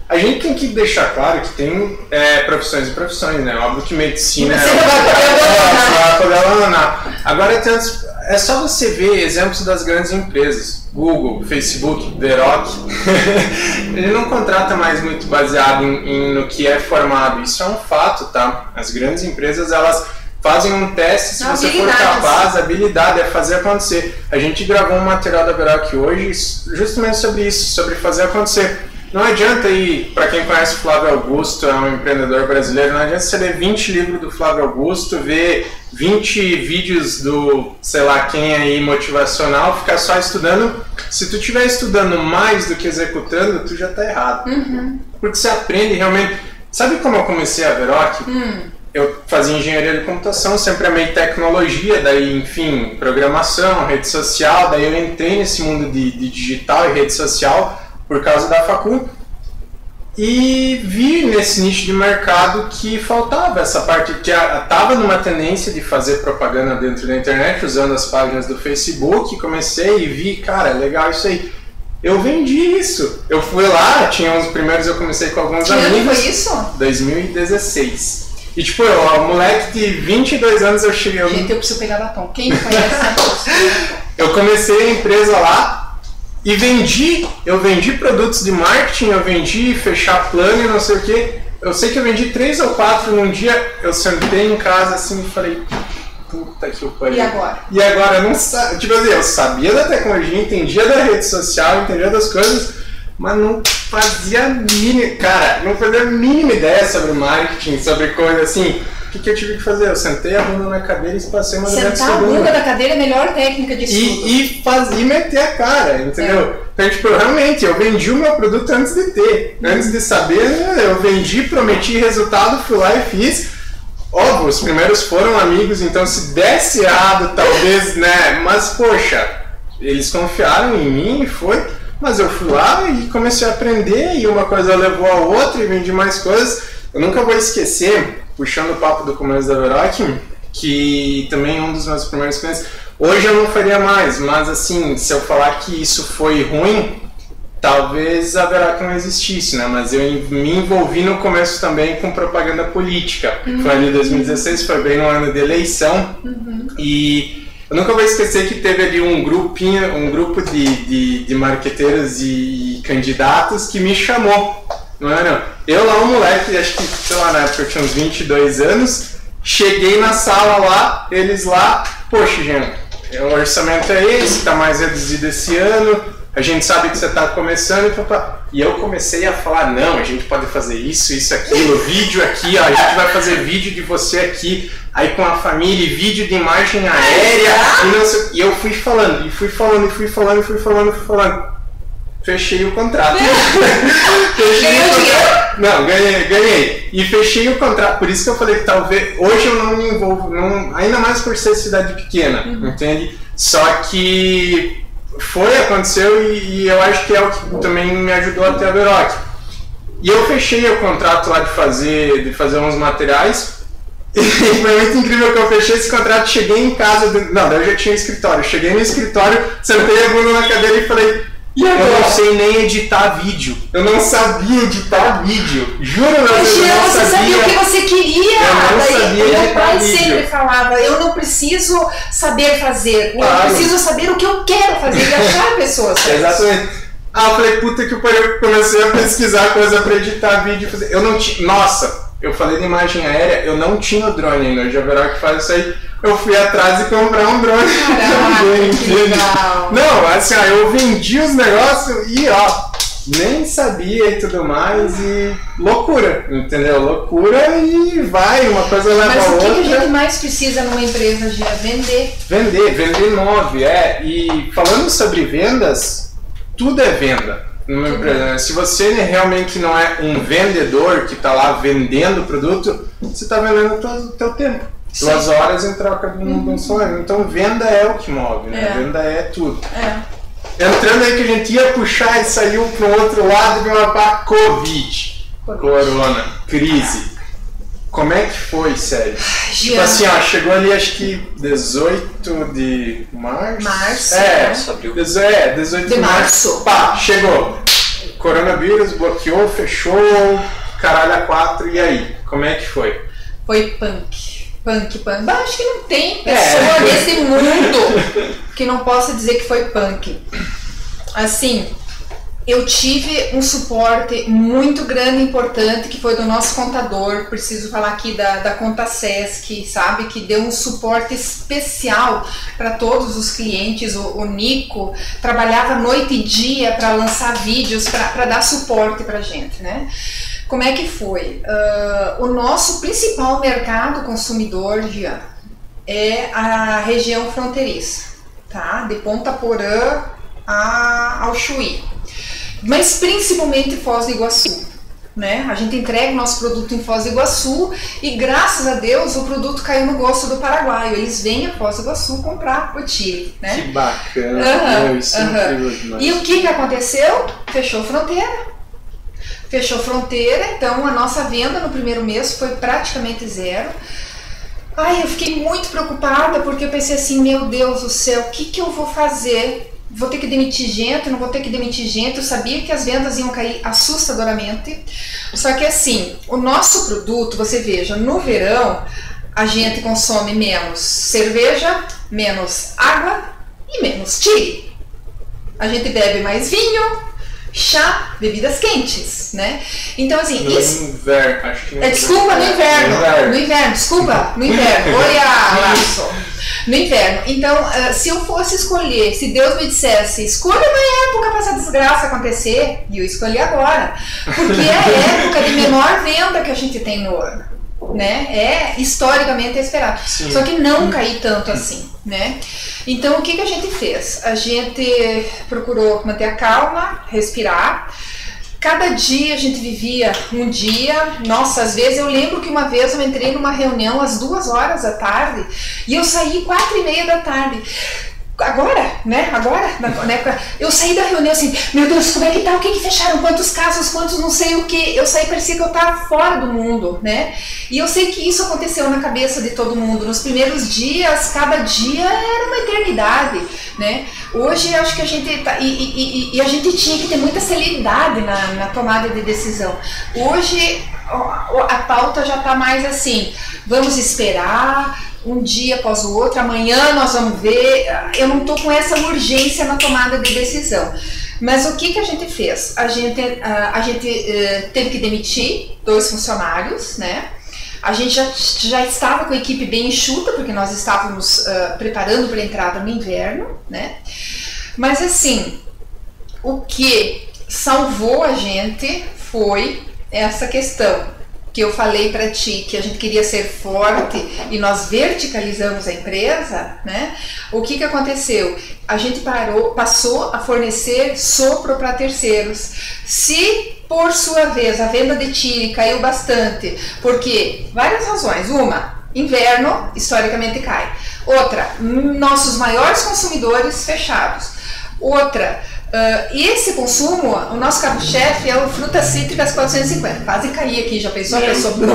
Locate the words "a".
0.07-0.17, 22.55-22.59, 24.31-24.37, 47.63-47.73, 84.81-84.91, 106.03-106.05, 110.35-110.41, 112.11-112.17, 112.97-112.99, 115.39-115.51, 133.47-133.51, 135.09-135.15, 148.37-148.45, 176.35-176.41, 179.25-179.31, 179.99-180.03, 182.63-182.71, 185.23-185.37, 208.67-208.71, 220.05-220.09, 238.83-238.87, 259.25-259.29, 259.45-259.49, 281.23-281.35, 301.15-301.21, 336.33-336.79, 340.45-341.25, 345.49-345.55, 348.67-348.75, 351.47-351.53, 360.85-360.91, 379.35-379.45, 385.59-385.67, 404.73-405.23, 406.51-406.55, 413.41-413.45, 414.23-414.35, 416.25-416.35, 419.35-419.37, 445.01-445.07, 446.41-446.45, 451.69-451.75, 461.99-462.03, 462.77-462.87, 463.73-463.81, 467.81-467.91, 469.33-469.37, 472.39-472.45, 478.23-478.33, 482.75-482.83, 485.87-485.93, 488.85-488.97, 490.33-490.39, 494.81-494.87, 511.49-511.53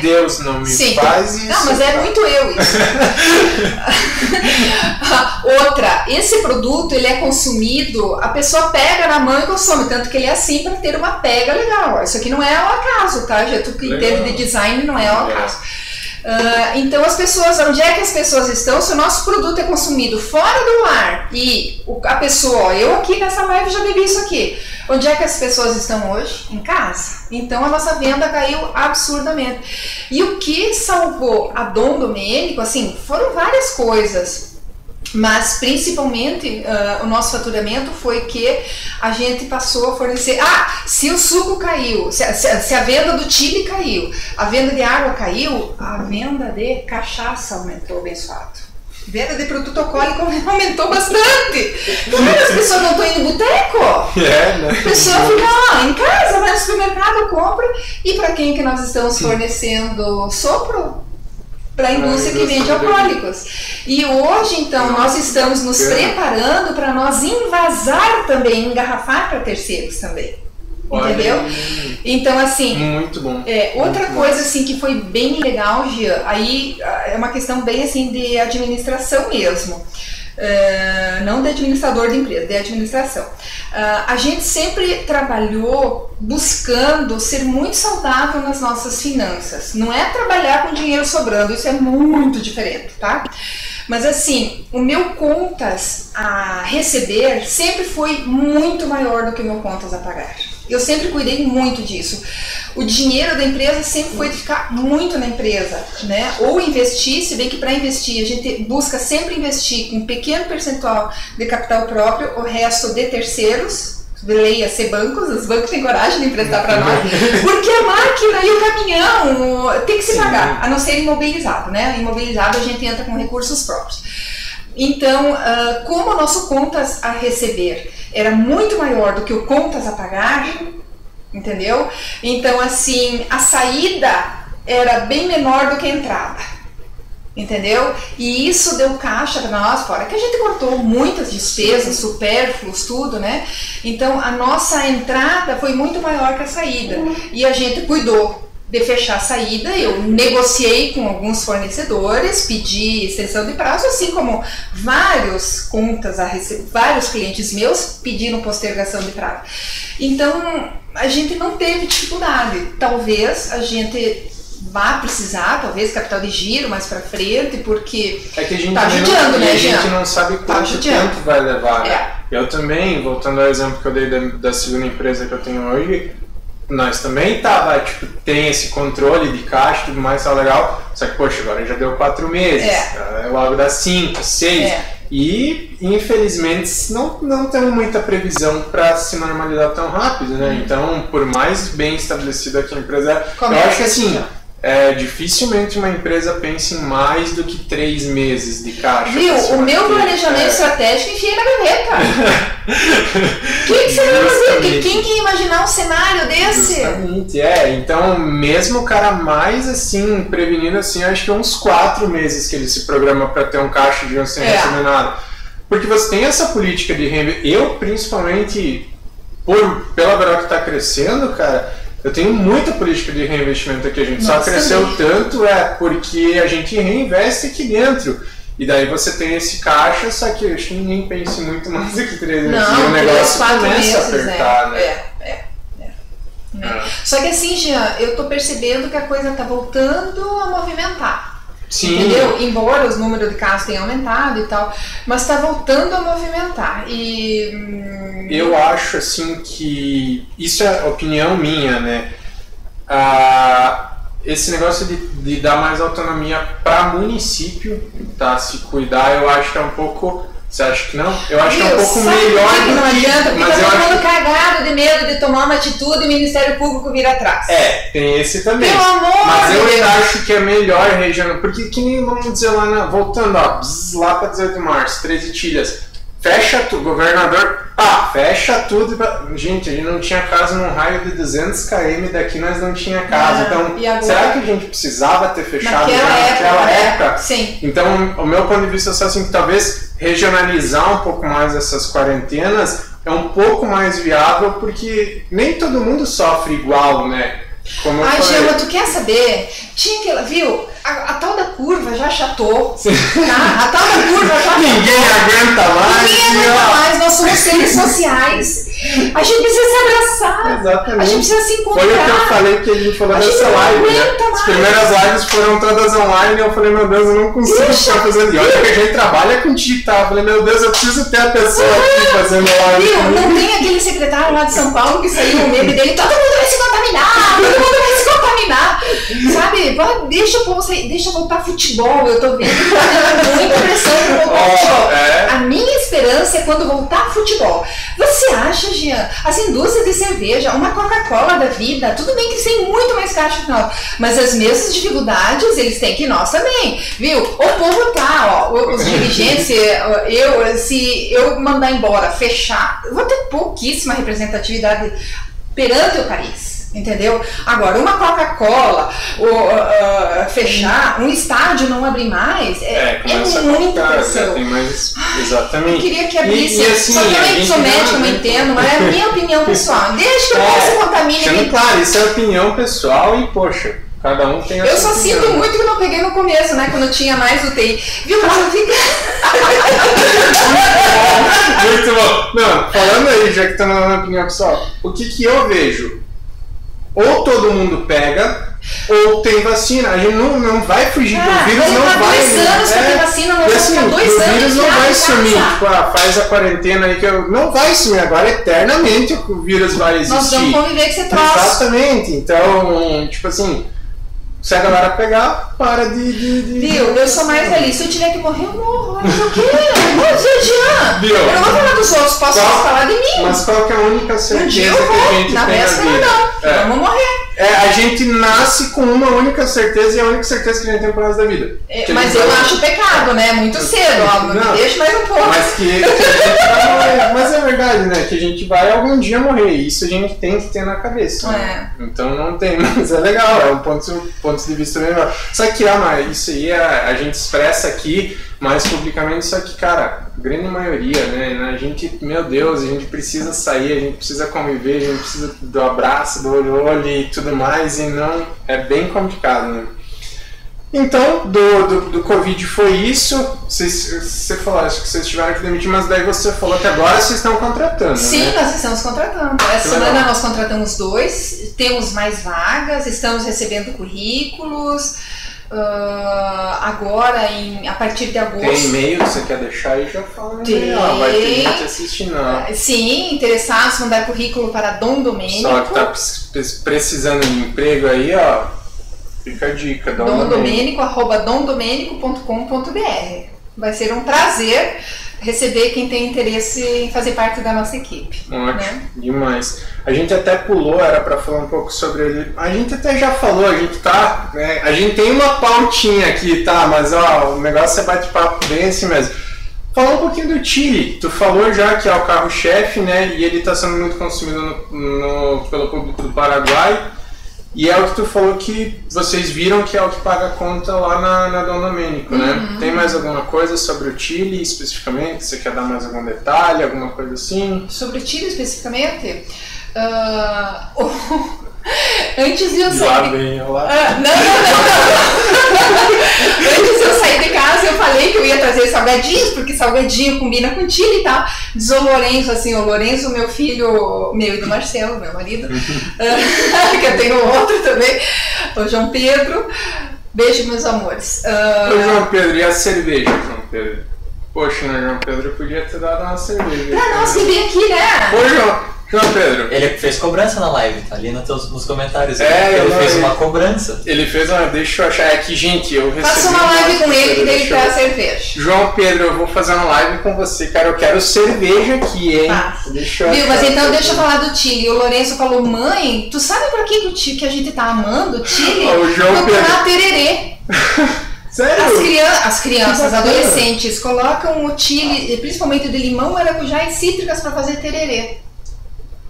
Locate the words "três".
197.64-198.04, 232.18-232.42, 232.90-233.06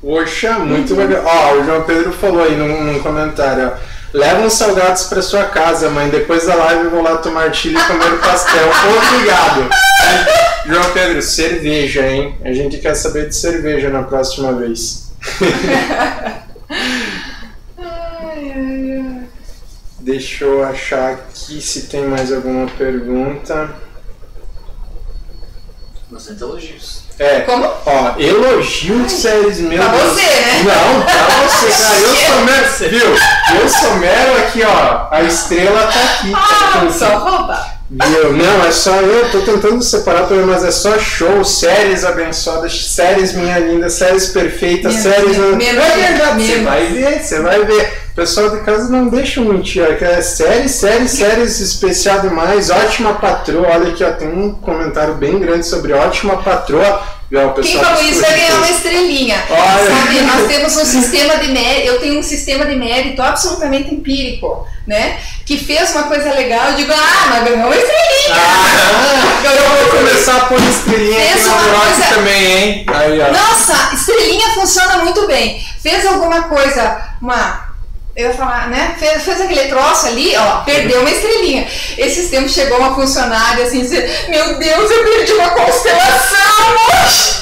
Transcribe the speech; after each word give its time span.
Poxa, 0.01 0.59
muito 0.59 0.95
legal. 0.95 1.23
Ó, 1.25 1.55
o 1.57 1.65
João 1.65 1.83
Pedro 1.83 2.13
falou 2.13 2.43
aí 2.43 2.57
num, 2.57 2.85
num 2.85 3.01
comentário, 3.01 3.73
ó. 3.75 4.01
Leva 4.13 4.41
uns 4.41 4.55
salgados 4.55 5.05
pra 5.05 5.23
sua 5.23 5.45
casa, 5.45 5.89
mãe. 5.91 6.09
Depois 6.09 6.47
da 6.47 6.55
live 6.55 6.85
eu 6.85 6.91
vou 6.91 7.03
lá 7.03 7.19
tomar 7.19 7.55
chile 7.55 7.79
e 7.79 7.85
comer 7.85 8.19
pastel. 8.19 8.69
Obrigado. 9.15 9.71
João 10.67 10.93
Pedro, 10.93 11.23
cerveja, 11.23 12.07
hein? 12.07 12.37
A 12.45 12.53
gente 12.53 12.79
quer 12.79 12.95
saber 12.95 13.29
de 13.29 13.37
cerveja 13.37 13.89
na 13.89 14.03
próxima 14.03 14.53
vez. 14.53 15.13
Ai, 17.79 18.53
ai, 18.53 18.53
ai. 18.57 19.23
Deixa 20.01 20.45
eu 20.45 20.65
achar 20.65 21.13
aqui 21.13 21.61
se 21.61 21.83
tem 21.83 22.05
mais 22.07 22.33
alguma 22.33 22.67
pergunta. 22.67 23.71
Bastante 26.11 26.43
elogios. 26.43 27.01
É, 27.19 27.41
Como? 27.41 27.65
ó, 27.87 28.15
elogio 28.19 29.03
de 29.05 29.13
séries 29.13 29.59
meu 29.61 29.79
Pra 29.79 29.89
você, 29.93 30.23
né? 30.23 30.63
Não, 30.65 31.03
pra 31.03 31.47
você, 31.47 31.67
cara. 31.83 31.99
Eu 32.01 32.17
sou 32.17 32.45
mero, 32.45 32.91
viu? 32.91 33.61
Eu 33.61 33.69
sou 33.69 33.95
mero 33.97 34.39
aqui, 34.39 34.63
ó. 34.65 35.09
A 35.15 35.23
estrela 35.23 35.83
tá 35.87 36.01
aqui. 36.01 36.33
Ah, 36.35 36.71
tá 36.73 36.83
aqui. 36.83 36.99
só 36.99 37.19
rouba. 37.19 37.67
Viu? 37.91 38.33
Não, 38.33 38.65
é 38.65 38.71
só 38.71 38.95
eu, 39.01 39.31
tô 39.33 39.41
tentando 39.41 39.83
separar 39.83 40.27
pra 40.27 40.37
mim, 40.37 40.45
mas 40.47 40.65
é 40.65 40.71
só 40.71 40.97
show, 40.99 41.45
séries 41.45 42.05
abençoadas, 42.05 42.87
séries 42.87 43.33
minha 43.33 43.59
linda, 43.59 43.91
séries 43.91 44.29
perfeitas, 44.29 44.95
Menos, 44.95 45.03
séries. 45.03 45.37
é 45.37 45.41
menos. 45.41 45.85
você 46.47 46.59
vai 46.61 46.87
ver, 46.87 47.21
você 47.23 47.41
vai 47.41 47.65
ver. 47.65 48.00
O 48.13 48.15
pessoal 48.15 48.51
de 48.51 48.61
casa 48.65 48.89
não 48.91 49.09
deixa 49.09 49.41
eu 49.41 49.45
mentir, 49.47 49.83
é 49.83 50.21
séries, 50.21 50.73
séries, 50.73 51.11
séries 51.13 51.61
especial 51.61 52.21
demais, 52.21 52.69
ótima 52.69 53.15
patroa. 53.15 53.69
Olha 53.69 53.93
aqui, 53.93 54.03
ó, 54.05 54.11
tem 54.13 54.29
um 54.29 54.53
comentário 54.55 55.15
bem 55.15 55.39
grande 55.39 55.65
sobre 55.67 55.93
ótima 55.93 56.37
patroa. 56.43 57.03
Viu, 57.31 57.47
o 57.47 57.55
Quem 57.55 57.79
falou 57.79 58.03
isso 58.03 58.21
vai 58.21 58.33
ganhar 58.33 58.57
uma 58.57 58.69
estrelinha. 58.69 59.41
Olha. 59.49 59.97
Sabe, 59.97 60.21
nós 60.23 60.49
temos 60.49 60.77
um 60.77 60.85
sistema 61.01 61.37
de 61.37 61.49
mérito, 61.53 61.87
eu 61.87 62.01
tenho 62.01 62.19
um 62.19 62.23
sistema 62.25 62.67
de 62.67 62.75
mérito 62.75 63.23
absolutamente 63.23 63.95
empírico, 63.95 64.67
né? 64.87 65.17
Que 65.47 65.57
fez 65.57 65.93
uma 65.93 66.03
coisa 66.05 66.35
legal, 66.35 66.71
eu 66.71 66.75
digo, 66.77 66.93
ah, 66.93 67.27
mas 67.31 67.45
ganhou 67.45 67.67
uma 67.67 67.77
estrelinha. 67.77 68.35
Ah, 68.35 69.41
eu 69.45 69.87
vou 69.87 69.99
começar 69.99 70.37
a 70.37 70.41
pôr 70.47 70.59
estrelinha 70.61 71.17
aqui 71.19 71.33
Fez 71.33 71.47
no 71.47 71.53
uma 71.53 71.63
Rock 71.63 71.87
coisa- 71.95 72.15
também, 72.15 72.47
hein? 72.47 72.87
Aí. 72.89 73.19
Nossa, 73.33 73.95
estrelinha 73.95 74.49
funciona 74.49 74.99
muito 74.99 75.25
bem. 75.29 75.65
Fez 75.81 76.05
alguma 76.05 76.43
coisa, 76.43 77.01
uma. 77.23 77.60
Eu 78.21 78.29
ia 78.29 78.35
falar, 78.35 78.69
né? 78.69 78.97
Fez, 78.99 79.25
fez 79.25 79.41
aquele 79.41 79.69
troço 79.69 80.07
ali, 80.07 80.37
ó, 80.37 80.59
perdeu 80.59 81.01
uma 81.01 81.11
estrelinha. 81.11 81.67
Esses 81.97 82.29
tempos 82.29 82.53
chegou 82.53 82.79
uma 82.79 82.95
funcionária 82.95 83.65
assim, 83.65 83.81
dizer, 83.81 84.27
meu 84.29 84.59
Deus, 84.59 84.91
eu 84.91 85.05
perdi 85.05 85.33
uma 85.33 85.49
constelação! 85.51 87.40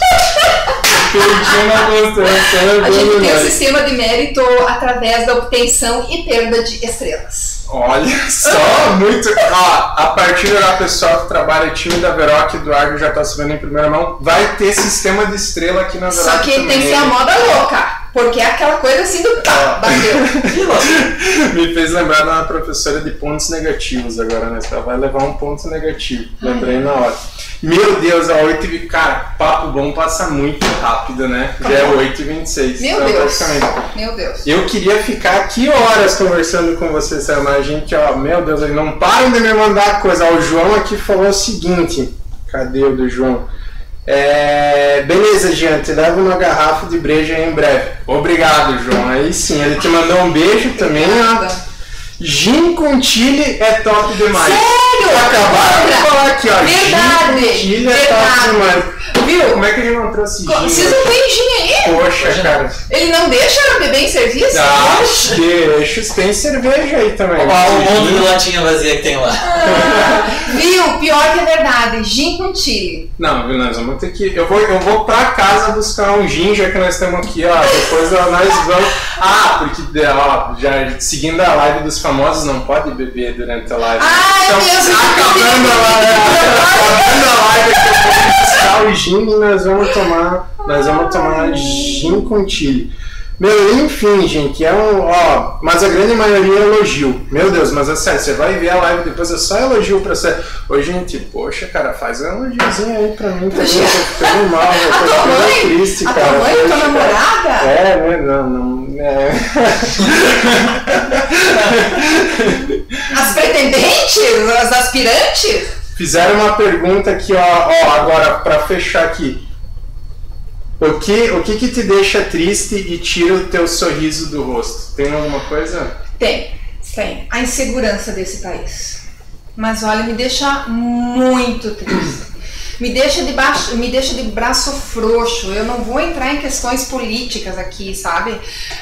Perdi 1.13 1.57
uma 1.65 1.87
constelação. 1.87 2.85
A 2.85 2.91
gente 2.91 3.21
tem 3.21 3.37
um 3.37 3.41
sistema 3.41 3.83
de 3.83 3.93
mérito 3.93 4.41
através 4.67 5.27
da 5.27 5.35
obtenção 5.35 6.07
e 6.11 6.23
perda 6.25 6.63
de 6.63 6.85
estrelas. 6.85 7.59
Olha 7.71 8.31
só, 8.31 8.97
muito. 8.99 9.29
Ó, 9.53 9.95
a 9.97 10.15
partir 10.17 10.57
agora, 10.57 10.79
pessoal 10.79 11.23
que 11.23 11.29
trabalha 11.29 11.71
time 11.71 11.97
da 11.99 12.11
Veroc, 12.13 12.55
Eduardo 12.55 12.97
já 12.99 13.11
tá 13.11 13.23
sabendo 13.23 13.55
em 13.55 13.59
primeira 13.59 13.91
mão, 13.91 14.17
vai 14.21 14.57
ter 14.57 14.73
sistema 14.73 15.27
de 15.27 15.37
estrela 15.37 15.83
aqui 15.83 15.99
na 15.99 16.09
Veroc. 16.09 16.25
Só 16.25 16.39
que 16.39 16.53
também. 16.53 16.69
tem 16.69 16.81
que 16.81 16.87
ser 16.89 16.95
a 16.95 17.05
moda 17.05 17.33
louca, 17.37 18.01
porque 18.13 18.41
é 18.41 18.47
aquela 18.47 18.79
coisa 18.79 19.03
assim 19.03 19.23
do 19.23 19.43
pá, 19.43 19.81
bateu. 19.83 21.53
Me 21.53 21.75
fez 21.75 21.91
lembrar 21.91 22.25
da 22.25 22.45
professora 22.45 23.03
de 23.03 23.11
pontos 23.11 23.51
negativos 23.51 24.19
agora, 24.19 24.47
né? 24.47 24.61
Ela 24.71 24.81
vai 24.81 24.97
levar 24.97 25.25
um 25.25 25.35
ponto 25.35 25.69
negativo. 25.69 26.31
Lembrei 26.41 26.79
na 26.79 26.93
hora. 26.93 27.15
Meu 27.63 28.01
Deus, 28.01 28.31
a 28.31 28.37
8 28.37 28.67
e... 28.67 28.79
Cara, 28.87 29.35
papo 29.37 29.69
bom 29.69 29.93
passa 29.93 30.29
muito 30.29 30.65
rápido, 30.81 31.29
né? 31.29 31.55
Já 31.61 31.71
é 31.71 31.85
8 31.85 32.23
e 32.23 32.25
26. 32.25 32.81
Meu 32.81 32.91
então, 32.91 33.07
Deus. 33.07 33.43
Meu 33.97 34.17
Deus. 34.17 34.47
Eu 34.47 34.65
queria 34.67 35.03
ficar 35.03 35.37
aqui 35.39 35.69
horas 35.69 36.15
conversando 36.15 36.77
com 36.77 36.89
vocês, 36.89 37.27
mas 37.43 37.57
a 37.57 37.63
gente, 37.63 37.95
ó, 37.97 38.17
meu 38.17 38.43
Deus, 38.45 38.63
eles 38.63 38.77
não 38.77 38.93
param 38.99 39.33
de 39.33 39.41
me 39.41 39.53
mandar 39.55 40.01
coisa. 40.01 40.25
Ó, 40.25 40.35
o 40.35 40.43
João 40.43 40.77
aqui 40.77 40.97
falou 40.97 41.29
o 41.29 41.33
seguinte: 41.33 42.15
cadê 42.51 42.85
o 42.85 42.97
do 42.97 43.09
João? 43.09 43.49
É, 44.07 45.03
beleza, 45.03 45.55
Jean, 45.55 45.81
te 45.81 45.93
levo 45.93 46.21
uma 46.21 46.37
garrafa 46.37 46.87
de 46.87 46.99
breja 46.99 47.39
em 47.39 47.53
breve. 47.53 47.91
Obrigado, 48.07 48.83
João. 48.83 49.09
Aí 49.09 49.35
sim, 49.35 49.61
ele 49.61 49.81
te 49.81 49.89
mandou 49.89 50.23
um 50.23 50.33
beijo 50.33 50.71
também. 50.79 51.05
ó. 51.05 51.68
Gin 52.21 52.75
com 52.75 53.01
chile 53.01 53.59
é 53.61 53.81
top 53.85 54.14
demais. 54.16 54.53
Sério? 54.53 55.19
Acabaram 55.19 55.87
de 55.87 55.93
falar 55.93 56.27
aqui, 56.27 56.49
ó. 56.51 56.64
Verdade, 56.64 57.41
Gin 57.41 57.47
com 57.47 57.59
chile 57.59 57.87
é 57.87 57.95
verdade. 57.95 58.27
top 58.27 58.51
demais. 58.51 58.85
Viu? 59.29 59.51
Como 59.51 59.64
é 59.64 59.72
que 59.74 59.81
ele 59.81 59.91
não 59.91 60.11
trouxe 60.11 60.47
gin? 60.47 60.55
Vocês 60.62 60.91
não 60.91 61.05
têm 61.05 61.31
gin 61.31 61.62
aí? 61.62 61.95
Poxa, 61.95 62.43
cara. 62.43 62.72
Ele 62.91 63.12
não 63.12 63.29
deixa 63.29 63.61
ela 63.61 63.81
beber 63.81 64.05
em 64.05 64.09
serviço? 64.09 64.59
Ah, 64.59 65.03
deixa, 65.37 66.14
tem 66.14 66.33
cerveja 66.33 66.97
aí 66.97 67.12
também. 67.12 67.47
Ó, 67.47 67.68
o 67.68 68.01
mundo 68.01 68.14
de 68.14 68.24
latinha 68.24 68.62
vazia 68.62 68.97
que 68.97 69.03
tem 69.03 69.16
lá. 69.16 69.31
Viu? 70.55 70.99
Pior 70.99 71.33
que 71.33 71.41
é 71.41 71.45
verdade. 71.45 72.05
Gin 72.05 72.39
com 72.39 72.55
chile. 72.55 73.11
Não, 73.18 73.47
viu, 73.47 73.59
nós 73.59 73.76
vamos 73.76 74.01
ter 74.01 74.12
que. 74.12 74.35
Eu 74.35 74.49
vou, 74.49 74.61
eu 74.61 74.81
vou 74.81 75.05
pra 75.05 75.26
casa 75.26 75.72
buscar 75.72 76.12
um 76.12 76.26
gin, 76.26 76.55
já 76.55 76.70
que 76.70 76.79
nós 76.79 76.95
estamos 76.95 77.20
aqui, 77.20 77.45
ó. 77.45 77.55
Depois 77.55 78.11
nós 78.11 78.55
vamos. 78.66 78.89
Ah, 79.20 79.59
porque 79.59 80.07
ó, 80.07 80.55
já 80.59 80.99
seguindo 80.99 81.41
a 81.41 81.55
live 81.55 81.81
dos 81.81 82.01
famosos, 82.01 82.45
não 82.45 82.61
pode 82.61 82.93
beber 82.93 83.35
durante 83.35 83.70
a 83.70 83.76
live. 83.76 84.05
Ai, 84.05 84.47
então, 84.47 84.59
Deus, 84.59 84.89
eu 84.89 84.97
acabando 84.97 85.70
a 85.70 85.76
live, 85.83 86.12
acabando 86.62 87.29
a 87.29 87.47
live 87.47 87.59
eu 87.68 88.12
vou 88.12 88.22
buscar 88.41 88.85
o 88.85 88.95
gin 88.95 89.18
nós 89.27 89.64
vamos 89.64 89.91
tomar. 89.93 90.51
Nós 90.66 90.87
vamos 90.87 91.14
tomar 91.14 91.53
gin 91.55 92.23
com 92.23 92.49
chile. 92.49 92.93
Meu, 93.41 93.85
enfim, 93.85 94.27
gente, 94.27 94.64
é 94.64 94.73
um. 94.73 94.99
Ó, 95.01 95.59
mas 95.62 95.85
a 95.85 95.89
grande 95.89 96.12
maioria 96.14 96.59
é 96.59 96.62
elogio. 96.62 97.21
Meu 97.31 97.53
Deus, 97.53 97.71
mas 97.71 97.89
é 97.89 97.95
sério, 97.95 98.19
você 98.21 98.33
vai 98.33 98.55
ver 98.59 98.69
a 98.71 98.75
live 98.83 99.05
depois, 99.05 99.31
é 99.31 99.39
só 99.39 99.57
elogio 99.59 100.01
pra 100.01 100.12
você. 100.16 100.35
Ô, 100.69 100.83
gente, 100.83 101.19
poxa, 101.19 101.66
cara, 101.69 101.93
faz 101.93 102.21
um 102.21 102.47
elogiozinho 102.47 102.97
aí 102.99 103.12
pra 103.16 103.29
mim 103.29 103.49
também. 103.49 103.77
Eu 103.77 103.83
tô 103.85 103.89
ficando 104.27 104.49
mal, 104.51 104.75
eu 104.75 104.91
tô 104.91 104.99
tua 104.99 105.07
ficando 105.07 105.39
mãe? 105.39 105.61
triste, 105.77 106.05
A 106.09 106.12
cara. 106.14 106.27
tua 106.31 106.39
mãe, 106.41 106.53
tua 106.55 106.62
Poxa, 106.62 106.69
cara. 106.69 106.89
namorada? 106.89 107.49
É, 107.71 107.97
né? 107.97 108.16
Não, 108.27 108.51
não. 108.51 108.69
É. 108.99 109.31
As 113.16 113.33
pretendentes? 113.35 114.19
As 114.62 114.73
aspirantes? 114.73 115.78
Fizeram 115.99 116.36
uma 116.36 116.53
pergunta 116.53 117.11
aqui, 117.11 117.34
ó, 117.34 117.40
ó, 117.40 117.90
agora 117.90 118.38
pra 118.38 118.68
fechar 118.68 119.05
aqui. 119.07 119.44
O 120.78 121.01
que, 121.01 121.32
o 121.32 121.42
que 121.42 121.57
que 121.57 121.66
te 121.66 121.82
deixa 121.82 122.22
triste 122.22 122.76
e 122.76 122.99
tira 122.99 123.34
o 123.34 123.49
teu 123.49 123.66
sorriso 123.66 124.30
do 124.30 124.44
rosto? 124.44 124.94
Tem 124.94 125.12
alguma 125.12 125.40
coisa? 125.46 125.96
Tem, 126.16 126.55
tem. 126.94 127.26
A 127.28 127.40
insegurança 127.40 128.12
desse 128.12 128.40
país. 128.40 129.09
Mas 129.57 129.82
olha, 129.82 130.05
me 130.05 130.12
deixa 130.12 130.68
muito 130.68 131.74
triste. 131.74 132.28
Me 132.81 132.91
deixa 132.91 133.24
de 133.24 133.33
baixo, 133.33 133.76
me 133.76 133.89
deixa 133.91 134.14
de 134.14 134.22
braço 134.22 134.70
frouxo. 134.72 135.53
Eu 135.53 135.64
não 135.64 135.79
vou 135.83 135.99
entrar 135.99 136.33
em 136.35 136.39
questões 136.41 136.85
políticas 136.85 137.59
aqui, 137.59 137.95
sabe? 137.95 138.39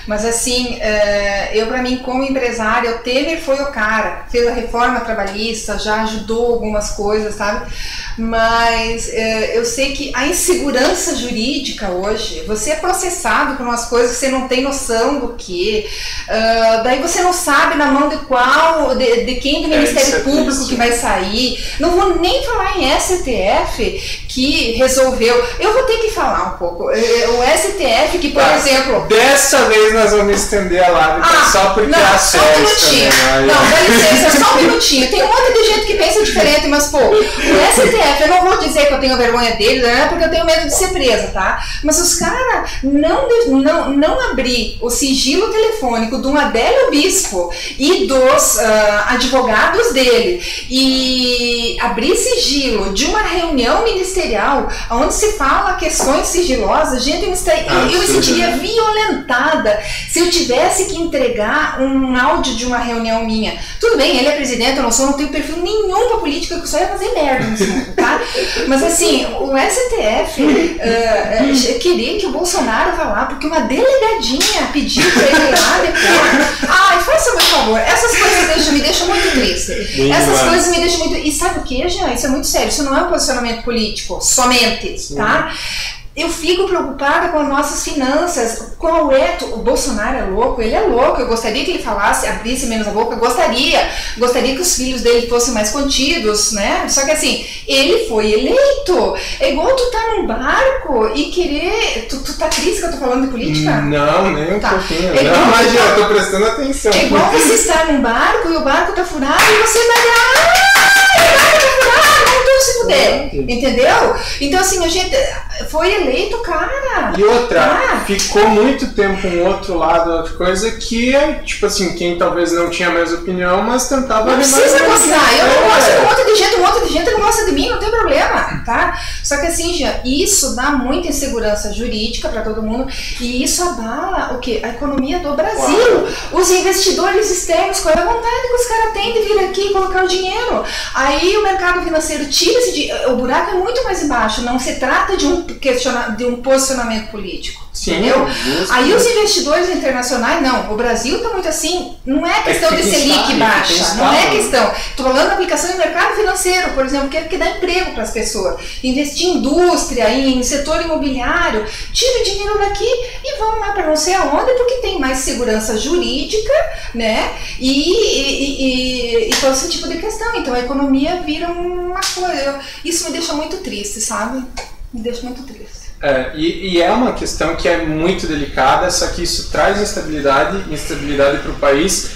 Mas 0.06 0.24
assim, 0.24 0.76
eh, 0.80 1.50
eu 1.54 1.66
para 1.66 1.80
mim 1.82 1.98
como 2.04 2.22
empresária, 2.22 2.90
o 2.96 2.98
Temer 2.98 3.40
foi 3.40 3.56
o 3.62 3.66
cara, 3.72 4.26
fez 4.30 4.46
a 4.46 4.52
reforma 4.52 5.00
trabalhista, 5.00 5.78
já 5.78 6.02
ajudou 6.02 6.52
algumas 6.54 6.90
coisas, 6.90 7.34
sabe? 7.36 7.72
Mas 8.18 9.08
eh, 9.12 9.56
eu 9.56 9.64
sei 9.64 9.92
que 9.92 10.12
a 10.14 10.26
insegurança 10.26 11.16
jurídica 11.16 11.88
hoje, 11.90 12.42
você 12.46 12.72
é 12.72 12.76
processado 12.76 13.56
por 13.56 13.64
umas 13.66 13.86
coisas 13.86 14.12
que 14.12 14.16
você 14.18 14.28
não 14.28 14.46
tem 14.48 14.62
noção 14.62 15.20
do 15.20 15.34
que, 15.34 15.86
ah, 16.28 16.80
daí 16.84 17.00
você 17.00 17.22
não 17.22 17.32
sabe 17.32 17.76
na 17.76 17.86
mão 17.86 18.08
de 18.08 18.16
qual, 18.26 18.94
de, 18.96 19.24
de 19.24 19.34
quem 19.36 19.62
do 19.62 19.72
É, 19.72 19.78
Ministério 19.78 20.16
é 20.16 20.20
Público 20.20 20.50
triste. 20.50 20.68
que 20.68 20.74
vai 20.74 20.92
sair. 20.92 21.64
Não 21.80 21.90
vou 21.90 22.18
nem 22.20 22.44
falar 22.44 22.76
em 22.78 22.90
STF 23.00 23.85
que 23.90 24.25
resolveu. 24.76 25.42
Eu 25.58 25.72
vou 25.72 25.82
ter 25.84 25.98
que 25.98 26.10
falar 26.10 26.54
um 26.54 26.58
pouco. 26.58 26.90
Eh, 26.90 27.26
O 27.28 27.42
STF 27.42 28.18
que, 28.18 28.30
por 28.30 28.42
Tá. 28.42 28.56
exemplo, 28.56 29.00
Dessa 29.08 29.64
vez 29.66 29.92
nós 29.94 30.10
vamos 30.12 30.36
estender 30.42 30.82
a 30.84 30.88
live, 30.88 31.22
ah, 31.22 31.48
só 31.50 31.70
porque 31.70 31.90
não, 31.90 31.98
é 31.98 32.02
a 32.02 32.18
só 32.18 32.38
um 32.38 32.58
minutinho. 32.60 33.10
também. 33.10 33.46
Não, 33.46 33.70
dá 33.70 33.80
licença, 33.88 34.38
só 34.44 34.54
um 34.54 34.62
minutinho. 34.62 35.10
Tem 35.10 35.22
um 35.22 35.28
monte 35.28 35.52
de 35.52 35.64
gente 35.66 35.86
que 35.86 35.94
pensa 35.94 36.22
diferente, 36.22 36.66
mas 36.68 36.86
pô, 36.88 36.98
o 36.98 37.24
STF, 37.24 38.22
eu 38.22 38.28
não 38.28 38.42
vou 38.44 38.58
dizer 38.58 38.86
que 38.86 38.94
eu 38.94 39.00
tenho 39.00 39.16
vergonha 39.16 39.52
dele, 39.56 39.80
né? 39.82 40.06
Porque 40.08 40.24
eu 40.24 40.30
tenho 40.30 40.44
medo 40.46 40.66
de 40.66 40.74
ser 40.74 40.88
presa, 40.88 41.28
tá? 41.28 41.62
Mas 41.82 41.98
os 42.00 42.14
caras 42.14 42.70
não, 42.82 43.28
não, 43.60 43.90
não 43.90 44.30
abrir 44.30 44.78
o 44.80 44.90
sigilo 44.90 45.48
telefônico 45.50 46.20
de 46.20 46.26
um 46.26 46.36
Adélio 46.36 46.90
Bispo 46.90 47.52
e 47.78 48.06
dos 48.06 48.58
ah, 48.58 49.06
advogados 49.10 49.92
dele 49.92 50.42
e 50.70 51.76
abrir 51.80 52.16
sigilo 52.16 52.92
de 52.92 53.06
uma 53.06 53.22
reunião 53.22 53.82
ministerial 53.84 54.25
onde 54.90 55.14
se 55.14 55.32
fala 55.32 55.74
questões 55.74 56.26
sigilosas, 56.26 57.02
gente, 57.04 57.22
eu, 57.22 57.28
me 57.28 57.32
esta- 57.32 57.54
eu, 57.56 58.00
me 58.00 58.06
sentiria 58.06 58.48
né? 58.48 58.58
violentada 58.58 59.78
se 60.10 60.18
eu 60.20 60.30
tivesse 60.30 60.86
que 60.86 60.96
entregar 60.96 61.80
um 61.80 62.16
áudio 62.16 62.54
de 62.56 62.66
uma 62.66 62.78
reunião 62.78 63.24
minha. 63.24 63.56
Tudo 63.80 63.96
bem, 63.96 64.16
ele 64.18 64.28
é 64.28 64.32
presidente, 64.36 64.76
eu 64.76 64.82
não 64.82 64.92
sou, 64.92 65.06
não 65.06 65.12
tenho 65.14 65.28
perfil 65.28 65.58
nenhum 65.58 66.08
pra 66.08 66.18
política, 66.18 66.56
que 66.56 66.62
eu 66.62 66.66
só 66.66 66.78
ia 66.78 66.88
fazer 66.88 67.12
merda 67.12 67.46
nesse 67.46 67.64
mundo, 67.66 67.94
tá? 67.94 68.20
Mas 68.66 68.82
assim, 68.82 69.26
o 69.38 69.52
STF 69.56 70.78
eh, 70.80 71.38
eh, 71.70 71.78
queria 71.78 72.18
que 72.18 72.26
o 72.26 72.32
Bolsonaro 72.32 72.96
vá 72.96 73.04
lá, 73.04 73.26
porque 73.26 73.46
uma 73.46 73.60
delegadinha 73.60 74.68
pediu 74.72 75.08
pra 75.12 75.22
ele 75.22 75.48
ir 75.48 75.50
lá 75.60 75.78
depois. 75.78 76.66
Ai, 76.68 77.00
faça 77.00 77.30
meu 77.32 77.40
favor, 77.40 77.78
essas 77.78 78.16
coisas 78.16 78.46
deixam, 78.54 78.72
me 78.72 78.80
deixam 78.80 79.06
muito 79.08 79.30
triste. 79.32 80.10
Essas 80.10 80.40
coisas 80.42 80.68
me 80.70 80.78
deixam 80.80 80.98
muito. 81.00 81.16
E 81.16 81.32
sabe 81.32 81.60
o 81.60 81.62
que, 81.62 81.88
Jean? 81.88 82.12
Isso 82.12 82.26
é 82.26 82.28
muito 82.28 82.46
sério. 82.46 82.68
Isso 82.68 82.82
não 82.84 82.96
é 82.96 83.02
um 83.02 83.10
posicionamento 83.10 83.62
político, 83.62 84.15
somente, 84.20 84.98
Sim. 84.98 85.16
tá? 85.16 85.52
Eu 86.16 86.30
fico 86.30 86.66
preocupada 86.66 87.28
com 87.28 87.40
as 87.40 87.46
nossas 87.48 87.84
finanças. 87.84 88.72
Qual 88.78 89.12
é? 89.12 89.36
O 89.52 89.58
Bolsonaro 89.58 90.16
é 90.16 90.22
louco, 90.22 90.62
ele 90.62 90.74
é 90.74 90.80
louco. 90.80 91.20
Eu 91.20 91.26
gostaria 91.26 91.62
que 91.62 91.72
ele 91.72 91.82
falasse, 91.82 92.26
abrisse 92.26 92.64
menos 92.68 92.88
a 92.88 92.90
boca. 92.90 93.14
Eu 93.16 93.18
gostaria. 93.18 93.86
Gostaria 94.16 94.54
que 94.54 94.62
os 94.62 94.74
filhos 94.76 95.02
dele 95.02 95.26
fossem 95.28 95.52
mais 95.52 95.72
contidos, 95.72 96.52
né? 96.52 96.86
Só 96.88 97.04
que 97.04 97.10
assim, 97.10 97.46
ele 97.68 98.08
foi 98.08 98.32
eleito. 98.32 99.14
É 99.38 99.50
igual 99.52 99.76
tu 99.76 99.90
tá 99.90 100.14
num 100.16 100.26
barco 100.26 101.10
e 101.14 101.26
querer. 101.26 102.06
Tu, 102.08 102.16
tu 102.20 102.32
tá 102.38 102.48
triste 102.48 102.80
que 102.80 102.86
eu 102.86 102.92
tô 102.92 102.96
falando 102.96 103.26
de 103.26 103.28
política? 103.28 103.82
Não, 103.82 104.30
nem 104.30 104.54
um 104.54 104.58
Tá. 104.58 104.70
pouquinho. 104.70 105.14
É 105.14 105.22
não, 105.22 105.46
mas 105.48 105.70
já 105.70 105.94
tô 105.96 106.06
prestando 106.06 106.46
atenção. 106.46 106.92
É 106.94 107.04
igual 107.04 107.30
você 107.30 107.52
estar 107.56 107.92
num 107.92 108.00
barco 108.00 108.48
e 108.48 108.56
o 108.56 108.60
barco 108.64 108.92
tá 108.92 109.04
furado 109.04 109.42
e 109.52 109.66
você 109.66 109.86
vai 109.86 109.96
"Ah, 109.98 110.48
o 111.18 111.20
barco 111.20 111.60
tá 111.60 111.68
furado, 111.82 112.15
se 112.60 112.72
fuder. 112.80 113.30
Entendeu? 113.34 114.16
Então, 114.40 114.60
assim, 114.60 114.84
a 114.84 114.88
gente 114.88 115.16
foi 115.68 115.92
eleito, 115.94 116.38
cara. 116.38 117.12
E 117.16 117.22
outra, 117.22 117.62
Ah. 117.62 118.00
ficou 118.06 118.48
muito 118.48 118.92
tempo 118.94 119.26
um 119.26 119.46
outro 119.46 119.76
lado, 119.78 120.10
outra 120.10 120.32
coisa, 120.34 120.70
que 120.72 121.12
tipo 121.44 121.66
assim, 121.66 121.94
quem 121.94 122.18
talvez 122.18 122.52
não 122.52 122.70
tinha 122.70 122.88
a 122.88 122.92
mesma 122.92 123.18
opinião, 123.18 123.62
mas 123.62 123.88
tentava 123.88 124.30
Não 124.30 124.36
precisa 124.36 124.78
mais 124.78 124.82
gostar. 125.02 125.38
Eu 125.38 125.46
não 125.46 125.68
gosto 125.68 125.90
de 125.90 125.98
um 125.98 126.04
monte 126.04 126.24
de 126.24 126.36
gente, 126.36 126.54
um 126.56 126.60
monte 126.62 126.86
de 126.86 126.92
gente 126.92 127.10
não 127.10 127.20
gosta 127.20 127.44
de 127.46 127.52
mim, 127.52 127.68
não 127.70 127.78
tem 127.78 127.90
problema, 127.90 128.62
tá? 128.64 128.98
Só 129.22 129.36
que 129.38 129.46
assim, 129.46 129.74
Jean, 129.74 129.94
isso 130.04 130.54
dá 130.54 130.70
muita 130.72 131.08
insegurança 131.08 131.72
jurídica 131.72 132.28
para 132.28 132.42
todo 132.42 132.62
mundo 132.62 132.90
e 133.20 133.42
isso 133.42 133.62
abala 133.62 134.34
o 134.34 134.38
quê? 134.38 134.60
A 134.62 134.68
economia 134.68 135.18
do 135.20 135.34
Brasil. 135.34 136.06
Os 136.32 136.50
investidores 136.50 137.30
externos, 137.30 137.80
qual 137.80 137.94
é 137.94 137.98
a 138.00 138.04
vontade 138.04 138.48
que 138.48 138.54
os 138.54 138.66
caras 138.66 138.92
têm 138.92 139.12
de 139.12 139.20
vir 139.20 139.38
aqui 139.44 139.60
e 139.68 139.72
colocar 139.72 140.04
o 140.04 140.08
dinheiro? 140.08 140.64
Aí 140.94 141.36
o 141.36 141.42
mercado 141.42 141.82
financeiro 141.82 142.26
tira 142.26 142.58
esse 142.58 142.72
dinheiro. 142.72 143.12
O 143.12 143.16
buraco 143.16 143.50
é 143.50 143.54
muito 143.54 143.82
mais 143.84 144.02
embaixo. 144.02 144.42
Não 144.42 144.58
se 144.58 144.76
trata 144.76 145.16
de 145.16 145.26
um, 145.26 145.45
questiona, 145.54 146.10
de 146.16 146.24
um 146.24 146.42
posicionamento 146.42 147.10
político. 147.10 147.66
Sim, 147.76 147.92
Entendeu? 147.92 148.26
Aí 148.70 148.94
os 148.94 149.06
investidores 149.06 149.68
internacionais, 149.68 150.42
não, 150.42 150.72
o 150.72 150.76
Brasil 150.76 151.18
está 151.18 151.28
muito 151.28 151.46
assim, 151.46 151.94
não 152.06 152.26
é 152.26 152.42
questão 152.42 152.70
que 152.70 152.76
de 152.76 152.82
Selic 152.84 153.10
estável, 153.10 153.38
baixa, 153.38 153.94
não 153.94 154.12
é 154.14 154.30
questão. 154.30 154.72
Estou 154.72 155.06
falando 155.06 155.26
da 155.28 155.34
aplicação 155.34 155.70
em 155.70 155.76
mercado 155.76 156.16
financeiro, 156.16 156.70
por 156.72 156.86
exemplo, 156.86 157.10
que 157.10 157.18
é 157.18 157.24
que 157.24 157.36
dá 157.36 157.50
emprego 157.50 157.92
para 157.92 158.04
as 158.04 158.12
pessoas. 158.12 158.58
Investir 158.82 159.26
em 159.26 159.36
indústria, 159.36 160.10
em 160.10 160.42
setor 160.42 160.80
imobiliário, 160.80 161.66
tira 161.92 162.20
o 162.20 162.24
dinheiro 162.24 162.58
daqui 162.58 162.88
e 163.22 163.38
vão 163.38 163.60
lá 163.60 163.72
para 163.72 163.86
não 163.86 163.96
sei 163.96 164.14
aonde, 164.14 164.54
porque 164.54 164.76
tem 164.76 164.98
mais 164.98 165.18
segurança 165.18 165.78
jurídica, 165.78 166.52
né? 166.94 167.30
E, 167.60 167.92
e, 167.92 169.26
e, 169.26 169.30
e 169.30 169.36
todo 169.36 169.52
esse 169.52 169.68
tipo 169.68 169.86
de 169.86 169.98
questão. 169.98 170.34
Então 170.36 170.54
a 170.54 170.60
economia 170.60 171.20
vira 171.26 171.48
uma 171.48 172.00
coisa. 172.00 172.58
Isso 172.82 173.04
me 173.04 173.12
deixa 173.12 173.34
muito 173.34 173.58
triste, 173.58 174.00
sabe? 174.00 174.42
Me 174.96 175.02
deixa 175.02 175.26
muito 175.26 175.42
triste. 175.42 175.90
É, 176.00 176.32
e, 176.34 176.72
e 176.72 176.82
é 176.82 176.90
uma 176.90 177.12
questão 177.12 177.54
que 177.54 177.68
é 177.68 177.84
muito 177.84 178.26
delicada, 178.26 178.90
só 178.90 179.08
que 179.08 179.22
isso 179.22 179.50
traz 179.50 179.78
instabilidade, 179.78 180.72
instabilidade 180.72 181.42
para 181.42 181.50
o 181.50 181.56
país. 181.56 182.12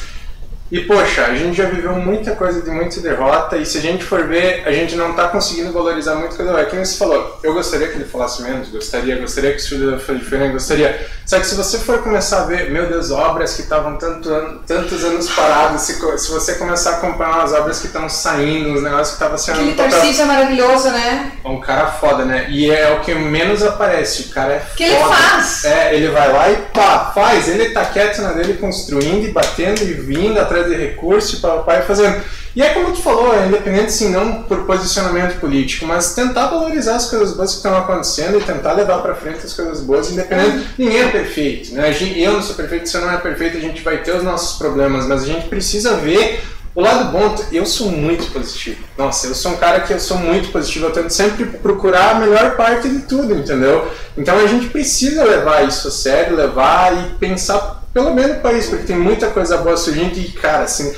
E 0.71 0.81
poxa, 0.83 1.25
a 1.27 1.35
gente 1.35 1.57
já 1.57 1.65
viveu 1.67 1.93
muita 1.95 2.33
coisa 2.37 2.63
de 2.63 2.71
muita 2.71 3.01
derrota 3.01 3.57
e 3.57 3.67
se 3.67 3.79
a 3.79 3.81
gente 3.81 4.05
for 4.05 4.27
ver, 4.27 4.63
a 4.67 4.71
gente 4.73 4.95
não 4.95 5.11
está 5.11 5.29
conseguindo 5.29 5.73
valorizar 5.73 6.15
muito 6.15 6.37
coisa. 6.37 6.53
É 6.61 6.65
que 6.65 6.77
nem 6.77 6.85
você 6.85 6.97
falou, 6.97 7.39
eu 7.43 7.53
gostaria 7.55 7.89
que 7.89 7.95
ele 7.97 8.05
falasse 8.05 8.43
menos, 8.43 8.69
gostaria, 8.69 9.17
gostaria 9.19 9.51
que 9.51 9.57
os 9.59 9.67
filhos 9.67 9.91
da 9.93 9.99
Felipe 9.99 10.49
gostaria. 10.53 11.09
Só 11.27 11.39
que 11.39 11.47
se 11.47 11.55
você 11.55 11.79
for 11.79 12.03
começar 12.03 12.43
a 12.43 12.45
ver, 12.45 12.71
meu 12.71 12.87
Deus, 12.89 13.11
obras 13.11 13.55
que 13.55 13.63
estavam 13.63 13.97
tanto 13.97 14.29
ano- 14.29 14.61
tantos 14.67 15.05
anos 15.05 15.29
paradas, 15.31 15.83
se, 15.83 15.95
se 15.95 16.31
você 16.31 16.55
começar 16.55 16.91
a 16.91 16.97
acompanhar 16.99 17.43
as 17.45 17.53
obras 17.53 17.81
que 17.81 17.87
estão 17.87 18.09
saindo, 18.09 18.73
os 18.75 18.83
negócios 18.83 19.09
que 19.11 19.15
estavam 19.15 19.39
sendo 19.39 19.61
Aquele 19.61 19.75
Tarcísio 19.75 20.23
é 20.23 20.27
maravilhoso, 20.27 20.91
né? 20.91 21.33
é 21.45 21.49
um 21.49 21.61
cara 21.61 21.87
foda, 21.87 22.25
né? 22.25 22.47
E 22.49 22.71
é 22.71 22.93
o 22.93 23.01
que 23.01 23.15
menos 23.15 23.63
aparece. 23.63 24.23
O 24.23 24.29
cara 24.31 24.55
é 24.55 24.63
Que 24.77 24.85
ele 24.85 24.97
foda. 24.97 25.15
faz. 25.15 25.65
É, 25.65 25.95
ele 25.95 26.09
vai 26.09 26.33
lá 26.33 26.51
e 26.51 26.57
pá, 26.75 27.13
faz. 27.15 27.49
Ele 27.49 27.71
tá 27.71 27.85
quieto 27.87 28.21
na 28.23 28.33
dele, 28.33 28.55
construindo 28.55 29.25
e 29.27 29.31
batendo 29.33 29.83
e 29.83 29.93
vindo 29.93 30.39
atrás 30.39 30.60
de 30.65 30.75
recurso 30.75 31.37
e 31.37 31.41
papai 31.41 31.83
fazendo. 31.83 32.21
E 32.55 32.63
é 32.63 32.71
como 32.71 32.93
tu 32.93 33.01
falou, 33.01 33.33
é 33.33 33.47
independente 33.47 33.87
assim, 33.87 34.11
não 34.11 34.43
por 34.43 34.67
posicionamento 34.67 35.39
político, 35.39 35.87
mas 35.87 36.15
tentar 36.15 36.49
valorizar 36.49 36.97
as 36.97 37.09
coisas 37.09 37.37
boas 37.37 37.51
que 37.51 37.57
estão 37.59 37.77
acontecendo 37.77 38.39
e 38.39 38.43
tentar 38.43 38.73
levar 38.73 38.99
pra 39.03 39.15
frente 39.15 39.47
as 39.47 39.53
coisas 39.53 39.81
boas, 39.81 40.11
independente. 40.11 40.67
Ninguém 40.77 41.01
é 41.01 41.09
perfeito, 41.09 41.75
né? 41.75 41.95
Eu 42.17 42.33
não 42.33 42.43
sou 42.43 42.57
perfeito, 42.57 42.89
você 42.89 42.99
não 42.99 43.13
é 43.13 43.19
perfeito, 43.19 43.57
a 43.57 43.61
gente 43.61 43.83
vai 43.83 43.99
ter 43.99 44.17
os 44.17 44.25
nossos 44.25 44.59
problemas, 44.59 45.07
mas 45.07 45.23
a 45.23 45.27
gente 45.27 45.47
precisa 45.47 45.97
ver 45.97 46.43
o 46.81 46.83
lado 46.83 47.13
bom, 47.13 47.35
eu 47.53 47.67
sou 47.67 47.91
muito 47.91 48.33
positivo. 48.33 48.83
Nossa, 48.97 49.27
eu 49.27 49.35
sou 49.35 49.53
um 49.53 49.57
cara 49.57 49.81
que 49.81 49.93
eu 49.93 50.01
sou 50.01 50.17
muito 50.17 50.51
positivo. 50.51 50.87
Eu 50.87 50.93
tento 50.93 51.11
sempre 51.11 51.45
procurar 51.45 52.13
a 52.13 52.15
melhor 52.15 52.57
parte 52.57 52.89
de 52.89 53.01
tudo, 53.01 53.35
entendeu? 53.35 53.91
Então 54.17 54.37
a 54.39 54.47
gente 54.47 54.69
precisa 54.69 55.23
levar 55.23 55.67
isso 55.69 55.89
a 55.89 55.91
sério, 55.91 56.35
levar 56.35 56.93
e 56.97 57.15
pensar 57.15 57.85
pelo 57.93 58.15
menos 58.15 58.37
no 58.37 58.43
país, 58.43 58.67
porque 58.67 58.85
tem 58.85 58.97
muita 58.97 59.27
coisa 59.29 59.59
boa 59.59 59.77
surgindo 59.77 60.17
e, 60.17 60.29
cara, 60.29 60.63
assim, 60.63 60.95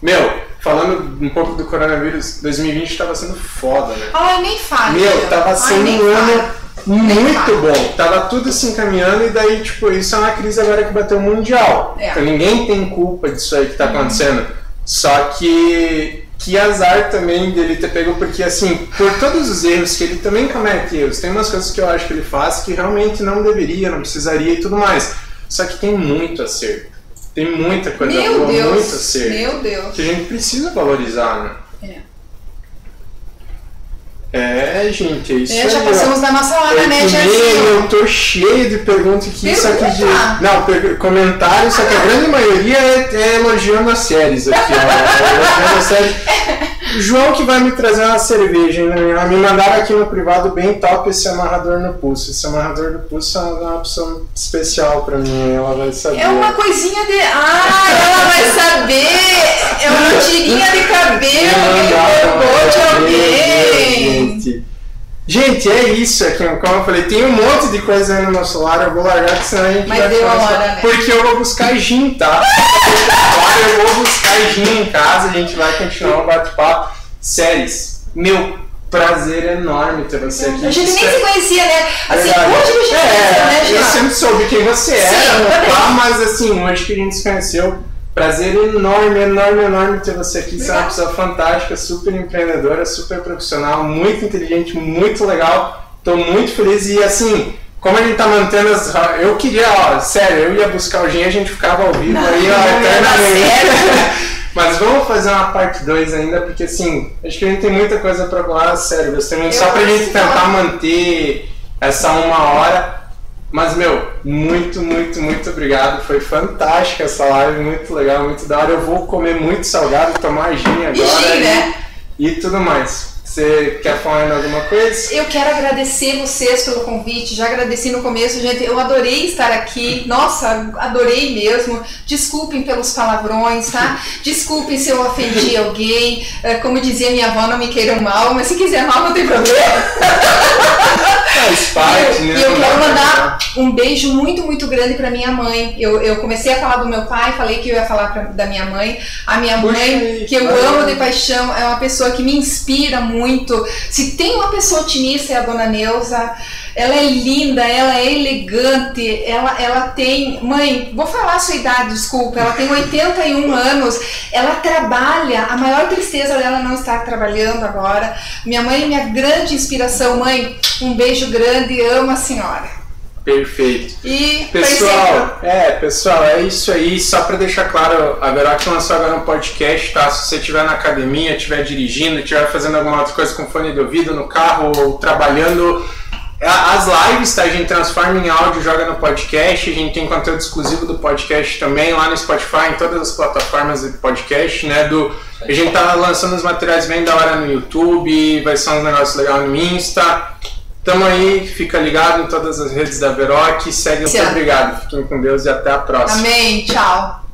meu, 0.00 0.32
falando 0.60 1.18
um 1.20 1.28
pouco 1.28 1.56
do 1.56 1.64
coronavírus, 1.64 2.40
2020 2.40 2.90
estava 2.90 3.14
sendo 3.14 3.34
foda, 3.34 3.94
né? 3.94 4.06
Ai, 4.14 4.40
nem 4.40 4.58
fale. 4.58 5.00
Meu, 5.00 5.28
tava 5.28 5.50
Ai, 5.50 5.56
sendo 5.56 5.90
um 5.90 6.16
ano 6.16 6.50
muito 6.86 7.56
bom. 7.60 7.92
Tava 7.96 8.20
tudo 8.28 8.50
se 8.50 8.68
encaminhando 8.68 9.24
e 9.24 9.30
daí, 9.30 9.60
tipo, 9.62 9.90
isso 9.90 10.14
é 10.14 10.18
uma 10.18 10.30
crise 10.30 10.60
agora 10.60 10.84
que 10.84 10.92
bateu 10.92 11.20
mundial. 11.20 11.96
É. 11.98 12.10
Então 12.10 12.22
ninguém 12.22 12.66
tem 12.66 12.88
culpa 12.88 13.28
disso 13.28 13.56
aí 13.56 13.66
que 13.66 13.76
tá 13.76 13.86
acontecendo. 13.86 14.46
Só 14.88 15.34
que 15.38 16.24
que 16.38 16.56
azar 16.56 17.10
também 17.10 17.50
dele 17.50 17.76
ter 17.76 17.90
pego, 17.90 18.14
porque 18.14 18.42
assim, 18.42 18.88
por 18.96 19.12
todos 19.18 19.50
os 19.50 19.64
erros 19.64 19.96
que 19.96 20.04
ele 20.04 20.16
também 20.20 20.48
comete 20.48 20.96
erros, 20.96 21.18
tem 21.18 21.30
umas 21.30 21.50
coisas 21.50 21.70
que 21.72 21.80
eu 21.80 21.90
acho 21.90 22.06
que 22.06 22.14
ele 22.14 22.22
faz 22.22 22.60
que 22.60 22.72
realmente 22.72 23.22
não 23.22 23.42
deveria, 23.42 23.90
não 23.90 24.00
precisaria 24.00 24.54
e 24.54 24.60
tudo 24.60 24.78
mais. 24.78 25.14
Só 25.46 25.66
que 25.66 25.76
tem 25.78 25.92
muito 25.94 26.42
acerto. 26.42 26.86
Tem 27.34 27.54
muita 27.54 27.90
coisa 27.90 28.18
Meu 28.18 28.32
boa, 28.38 28.46
muito 28.46 28.62
Deus. 28.62 28.94
acerto. 28.94 29.30
Meu 29.30 29.60
Deus. 29.60 29.94
Que 29.94 30.00
a 30.00 30.04
gente 30.06 30.24
precisa 30.28 30.70
valorizar, 30.70 31.44
né? 31.44 31.50
É, 34.30 34.90
gente, 34.92 35.32
é 35.32 35.36
isso 35.36 35.54
É, 35.54 35.70
já 35.70 35.80
passamos 35.80 36.20
da 36.20 36.30
nossa 36.30 36.54
hora, 36.60 36.74
né, 36.76 36.84
e 36.84 36.88
meia, 36.88 37.08
Jacinho? 37.08 37.64
eu 37.64 37.82
tô 37.88 38.06
cheio 38.06 38.68
de 38.68 38.76
perguntas 38.78 39.28
aqui, 39.28 39.56
só 39.56 39.72
que 39.72 39.84
de. 39.92 40.04
Não, 40.42 40.62
per- 40.66 40.98
comentários, 40.98 41.72
só 41.74 41.82
que 41.82 41.96
a 41.96 42.00
grande 42.00 42.28
maioria 42.28 42.76
é, 42.76 43.08
é 43.14 43.34
elogiando 43.36 43.90
as 43.90 44.00
séries 44.00 44.46
aqui, 44.48 44.72
ó. 44.72 44.76
É 44.76 45.34
elogiando 45.34 45.78
as 45.78 45.84
séries. 45.84 46.14
João 46.96 47.32
que 47.32 47.42
vai 47.42 47.60
me 47.60 47.72
trazer 47.72 48.04
uma 48.04 48.18
cerveja, 48.18 48.84
né? 48.86 49.26
Me 49.28 49.36
mandaram 49.36 49.82
aqui 49.82 49.92
no 49.92 50.06
privado 50.06 50.50
bem 50.50 50.74
top 50.74 51.10
esse 51.10 51.28
amarrador 51.28 51.80
no 51.80 51.94
pulso. 51.94 52.30
Esse 52.30 52.46
amarrador 52.46 52.92
no 52.92 52.98
pulso 53.00 53.38
é 53.38 53.42
uma 53.42 53.76
opção 53.76 54.22
especial 54.34 55.04
pra 55.04 55.18
mim, 55.18 55.54
ela 55.54 55.74
vai 55.74 55.92
saber. 55.92 56.20
É 56.20 56.28
uma 56.28 56.52
coisinha 56.52 57.04
de. 57.06 57.20
Ah, 57.20 57.86
ela 57.90 58.24
vai 58.26 58.44
saber! 58.50 59.06
É 59.80 59.90
uma 59.90 60.20
tirinha 60.20 60.70
de 60.70 60.82
cabelo 60.84 61.20
que 61.20 61.94
roubou 61.94 62.70
de 62.70 62.80
alguém! 62.96 64.40
Gente. 64.40 64.57
Gente, 65.30 65.70
é 65.70 65.90
isso 65.90 66.24
aqui, 66.26 66.38
como 66.38 66.74
eu 66.76 66.84
falei, 66.86 67.02
tem 67.02 67.22
um 67.22 67.32
monte 67.32 67.68
de 67.70 67.82
coisa 67.82 68.16
aí 68.16 68.24
no 68.24 68.32
meu 68.32 68.46
celular, 68.46 68.82
eu 68.82 68.94
vou 68.94 69.04
largar 69.04 69.38
que 69.38 69.44
senão 69.44 69.64
a 69.66 69.72
gente 69.72 69.86
Mas 69.86 69.98
vai 69.98 70.08
deu 70.08 70.26
a 70.26 70.32
hora, 70.32 70.58
né? 70.58 70.78
Porque 70.80 71.12
eu 71.12 71.22
vou 71.22 71.36
buscar 71.36 71.76
gin, 71.76 72.14
tá? 72.14 72.40
Agora 72.40 73.68
eu 73.78 73.86
vou 73.88 74.04
buscar 74.04 74.40
gin 74.54 74.80
em 74.80 74.86
casa, 74.86 75.28
a 75.28 75.32
gente 75.32 75.54
vai 75.54 75.70
continuar 75.76 76.22
o 76.22 76.26
bate-papo. 76.26 76.96
Séries, 77.20 78.04
meu 78.14 78.58
prazer 78.90 79.44
enorme 79.58 80.04
ter 80.04 80.18
você 80.18 80.46
aqui. 80.46 80.66
A 80.66 80.70
gente 80.70 80.90
nem 80.92 80.98
se 80.98 81.04
é- 81.04 81.20
conhecia, 81.20 81.64
né? 81.66 81.88
Assim, 82.08 82.22
Verdade. 82.22 82.50
hoje 82.52 82.62
a 82.62 82.72
gente 82.72 82.86
se 82.86 82.94
conheceu, 82.94 83.44
né, 83.44 83.60
É, 83.68 83.72
eu 83.78 83.84
sempre 83.84 84.14
soube 84.14 84.44
quem 84.46 84.64
você 84.64 84.92
Sim, 84.96 85.14
era, 85.14 85.38
eu 85.40 85.44
também. 85.50 85.70
tá? 85.70 85.90
mas 85.90 86.20
assim, 86.22 86.64
hoje 86.64 86.84
que 86.86 86.92
a 86.94 86.96
gente 86.96 87.14
se 87.16 87.22
conheceu, 87.22 87.78
prazer 88.18 88.56
enorme, 88.56 89.20
enorme, 89.20 89.64
enorme 89.64 90.00
ter 90.00 90.14
você 90.14 90.40
aqui. 90.40 90.58
Você 90.58 90.70
é 90.70 90.74
uma 90.74 90.80
Obrigada. 90.82 90.86
pessoa 90.88 91.14
fantástica, 91.14 91.76
super 91.76 92.14
empreendedora, 92.14 92.84
super 92.84 93.20
profissional, 93.20 93.84
muito 93.84 94.24
inteligente, 94.24 94.76
muito 94.76 95.24
legal. 95.24 95.94
Tô 96.02 96.16
muito 96.16 96.50
feliz 96.50 96.88
e 96.88 97.02
assim. 97.02 97.54
Como 97.80 97.96
a 97.96 98.02
gente 98.02 98.16
tá 98.16 98.26
mantendo 98.26 98.74
as. 98.74 98.92
Eu 99.20 99.36
queria, 99.36 99.66
ó, 99.68 100.00
sério, 100.00 100.38
eu 100.38 100.54
ia 100.56 100.68
buscar 100.68 101.04
o 101.04 101.08
Gin 101.08 101.20
e 101.20 101.24
a 101.24 101.30
gente 101.30 101.50
ficava 101.50 101.84
ao 101.84 101.92
vivo 101.92 102.12
Não, 102.12 102.26
aí, 102.26 102.50
ó, 102.50 102.80
eternamente. 102.80 104.28
Mas 104.52 104.78
vamos 104.78 105.06
fazer 105.06 105.30
uma 105.30 105.52
parte 105.52 105.84
2 105.84 106.14
ainda, 106.14 106.40
porque 106.40 106.64
assim, 106.64 107.12
acho 107.24 107.38
que 107.38 107.44
a 107.44 107.48
gente 107.48 107.60
tem 107.60 107.70
muita 107.70 107.98
coisa 107.98 108.24
pra 108.24 108.42
falar, 108.42 108.74
sério, 108.74 109.14
gostei 109.14 109.38
muito. 109.38 109.54
Só 109.54 109.66
pra 109.66 109.82
acho 109.82 109.90
gente 109.90 110.06
tentar 110.06 110.48
manter 110.48 111.48
essa 111.80 112.10
uma 112.10 112.54
hora. 112.54 112.97
Mas, 113.50 113.76
meu, 113.76 114.10
muito, 114.24 114.82
muito, 114.82 115.22
muito 115.22 115.50
obrigado. 115.50 116.04
Foi 116.04 116.20
fantástica 116.20 117.04
essa 117.04 117.24
live, 117.24 117.60
muito 117.60 117.94
legal, 117.94 118.24
muito 118.24 118.46
da 118.46 118.58
hora. 118.58 118.72
Eu 118.72 118.82
vou 118.82 119.06
comer 119.06 119.40
muito 119.40 119.64
salgado, 119.64 120.20
tomar 120.20 120.54
gin 120.54 120.86
agora 120.86 121.36
e, 121.36 121.40
né? 121.40 121.74
e 122.18 122.30
tudo 122.32 122.60
mais. 122.60 123.17
Você 123.28 123.78
quer 123.82 123.98
falar 124.02 124.26
em 124.26 124.32
alguma 124.32 124.62
coisa? 124.62 125.12
Eu 125.14 125.26
quero 125.26 125.50
agradecer 125.54 126.16
vocês 126.18 126.62
pelo 126.64 126.80
convite. 126.80 127.34
Já 127.34 127.44
agradeci 127.46 127.90
no 127.90 128.02
começo, 128.02 128.40
gente. 128.40 128.64
Eu 128.64 128.80
adorei 128.80 129.26
estar 129.26 129.52
aqui. 129.52 130.04
Nossa, 130.06 130.72
adorei 130.78 131.34
mesmo. 131.34 131.80
Desculpem 132.06 132.62
pelos 132.62 132.92
palavrões, 132.94 133.70
tá? 133.70 134.00
Desculpem 134.24 134.78
se 134.78 134.88
eu 134.88 135.02
ofendi 135.02 135.56
alguém. 135.58 136.26
É, 136.42 136.54
Como 136.54 136.80
dizia 136.80 137.10
minha 137.10 137.26
avó, 137.26 137.46
não 137.46 137.58
me 137.58 137.68
queiram 137.68 138.00
mal, 138.00 138.32
mas 138.32 138.46
se 138.46 138.54
quiser 138.56 138.86
mal, 138.86 139.02
não 139.04 139.12
tem 139.12 139.26
problema. 139.26 139.58
Faz 141.34 141.66
parte, 141.74 142.22
E 142.22 142.24
né? 142.26 142.34
eu, 142.34 142.38
e 142.38 142.42
eu 142.42 142.56
quero 142.56 142.78
mandar 142.80 143.38
um 143.58 143.70
beijo 143.72 144.12
muito, 144.14 144.42
muito 144.42 144.66
grande 144.66 144.94
para 144.94 145.10
minha 145.10 145.30
mãe. 145.30 145.76
Eu, 145.78 146.00
eu 146.02 146.16
comecei 146.16 146.52
a 146.54 146.56
falar 146.60 146.76
do 146.78 146.88
meu 146.88 147.02
pai, 147.02 147.34
falei 147.36 147.58
que 147.58 147.68
eu 147.68 147.74
ia 147.74 147.84
falar 147.84 148.08
pra- 148.12 148.22
da 148.24 148.46
minha 148.46 148.64
mãe. 148.64 148.98
A 149.26 149.36
minha 149.36 149.58
Puxa 149.58 149.72
mãe, 149.72 149.82
aí, 149.94 150.24
que 150.28 150.34
eu 150.34 150.48
amo 150.66 150.86
de 150.86 150.96
paixão, 150.96 151.54
é 151.56 151.64
uma 151.66 151.76
pessoa 151.76 152.10
que 152.12 152.22
me 152.22 152.34
inspira 152.34 153.00
muito. 153.02 153.17
Se 153.90 154.12
tem 154.16 154.36
uma 154.36 154.50
pessoa 154.50 154.82
otimista, 154.82 155.32
é 155.32 155.36
a 155.36 155.42
dona 155.42 155.66
Neuza. 155.66 156.34
Ela 156.74 156.94
é 156.94 157.04
linda, 157.04 157.66
ela 157.66 157.98
é 157.98 158.12
elegante, 158.12 159.24
ela, 159.24 159.60
ela 159.60 159.88
tem. 159.88 160.42
Mãe, 160.42 160.92
vou 160.94 161.06
falar 161.06 161.34
a 161.34 161.40
sua 161.40 161.56
idade, 161.56 161.90
desculpa. 161.90 162.38
Ela 162.38 162.52
tem 162.52 162.70
81 162.70 163.52
anos, 163.52 163.98
ela 164.32 164.56
trabalha. 164.56 165.44
A 165.44 165.56
maior 165.56 165.88
tristeza 165.88 166.38
dela 166.38 166.60
não 166.60 166.74
estar 166.74 167.04
trabalhando 167.04 167.64
agora. 167.64 168.16
Minha 168.46 168.62
mãe 168.62 168.82
é 168.82 168.86
minha 168.86 169.08
grande 169.08 169.54
inspiração. 169.54 170.18
Mãe, 170.18 170.56
um 170.80 170.94
beijo 170.94 171.30
grande, 171.30 171.80
amo 171.80 172.10
a 172.10 172.16
senhora. 172.16 172.77
Perfeito. 173.28 173.94
E 174.02 174.48
Pessoal, 174.50 175.38
é, 175.42 175.72
pessoal, 175.72 176.24
é 176.24 176.40
isso 176.40 176.72
aí. 176.72 176.98
Só 176.98 177.24
para 177.24 177.36
deixar 177.36 177.64
claro, 177.64 178.16
a 178.22 178.30
Veroc 178.30 178.66
lançou 178.66 178.96
agora 178.96 179.16
um 179.16 179.20
podcast, 179.20 179.92
tá? 179.92 180.10
Se 180.10 180.28
você 180.28 180.36
estiver 180.36 180.64
na 180.64 180.72
academia, 180.72 181.36
estiver 181.36 181.62
dirigindo, 181.62 182.20
estiver 182.20 182.50
fazendo 182.50 182.78
alguma 182.78 183.00
outra 183.00 183.12
coisa 183.12 183.34
com 183.34 183.46
fone 183.46 183.72
de 183.72 183.80
ouvido 183.80 184.14
no 184.14 184.26
carro 184.28 184.72
ou 184.74 184.96
trabalhando, 184.96 185.86
as 186.40 186.86
lives, 186.86 187.34
tá? 187.34 187.42
A 187.42 187.48
gente 187.48 187.66
transforma 187.66 188.18
em 188.18 188.30
áudio, 188.30 188.62
joga 188.62 188.86
no 188.86 188.94
podcast. 188.94 189.68
A 189.68 189.74
gente 189.74 189.92
tem 189.92 190.06
conteúdo 190.06 190.38
exclusivo 190.38 190.86
do 190.86 190.94
podcast 190.94 191.58
também 191.58 191.92
lá 191.92 192.08
no 192.08 192.16
Spotify, 192.16 192.70
em 192.70 192.78
todas 192.78 193.10
as 193.10 193.12
plataformas 193.12 193.82
de 193.82 193.98
podcast, 193.98 194.66
né? 194.66 194.84
Do, 194.84 195.14
a 195.42 195.52
gente 195.52 195.70
tá 195.72 195.92
lançando 195.92 196.34
os 196.34 196.42
materiais 196.42 196.86
bem 196.86 197.04
da 197.04 197.14
hora 197.14 197.36
no 197.36 197.52
YouTube, 197.52 198.40
vai 198.40 198.56
ser 198.56 198.70
uns 198.70 198.84
negócios 198.84 199.16
legais 199.16 199.46
no 199.46 199.54
Insta. 199.54 200.32
Tamo 200.88 201.04
aí, 201.04 201.46
fica 201.46 201.78
ligado 201.78 202.22
em 202.22 202.26
todas 202.28 202.58
as 202.58 202.72
redes 202.72 202.98
da 202.98 203.12
Veroc. 203.12 203.60
Segue, 203.70 204.06
muito 204.06 204.26
obrigado. 204.26 204.84
Fiquem 204.84 205.06
com 205.06 205.20
Deus 205.20 205.44
e 205.44 205.50
até 205.50 205.70
a 205.70 205.76
próxima. 205.76 206.20
Amém. 206.20 206.64
Tchau. 206.64 207.27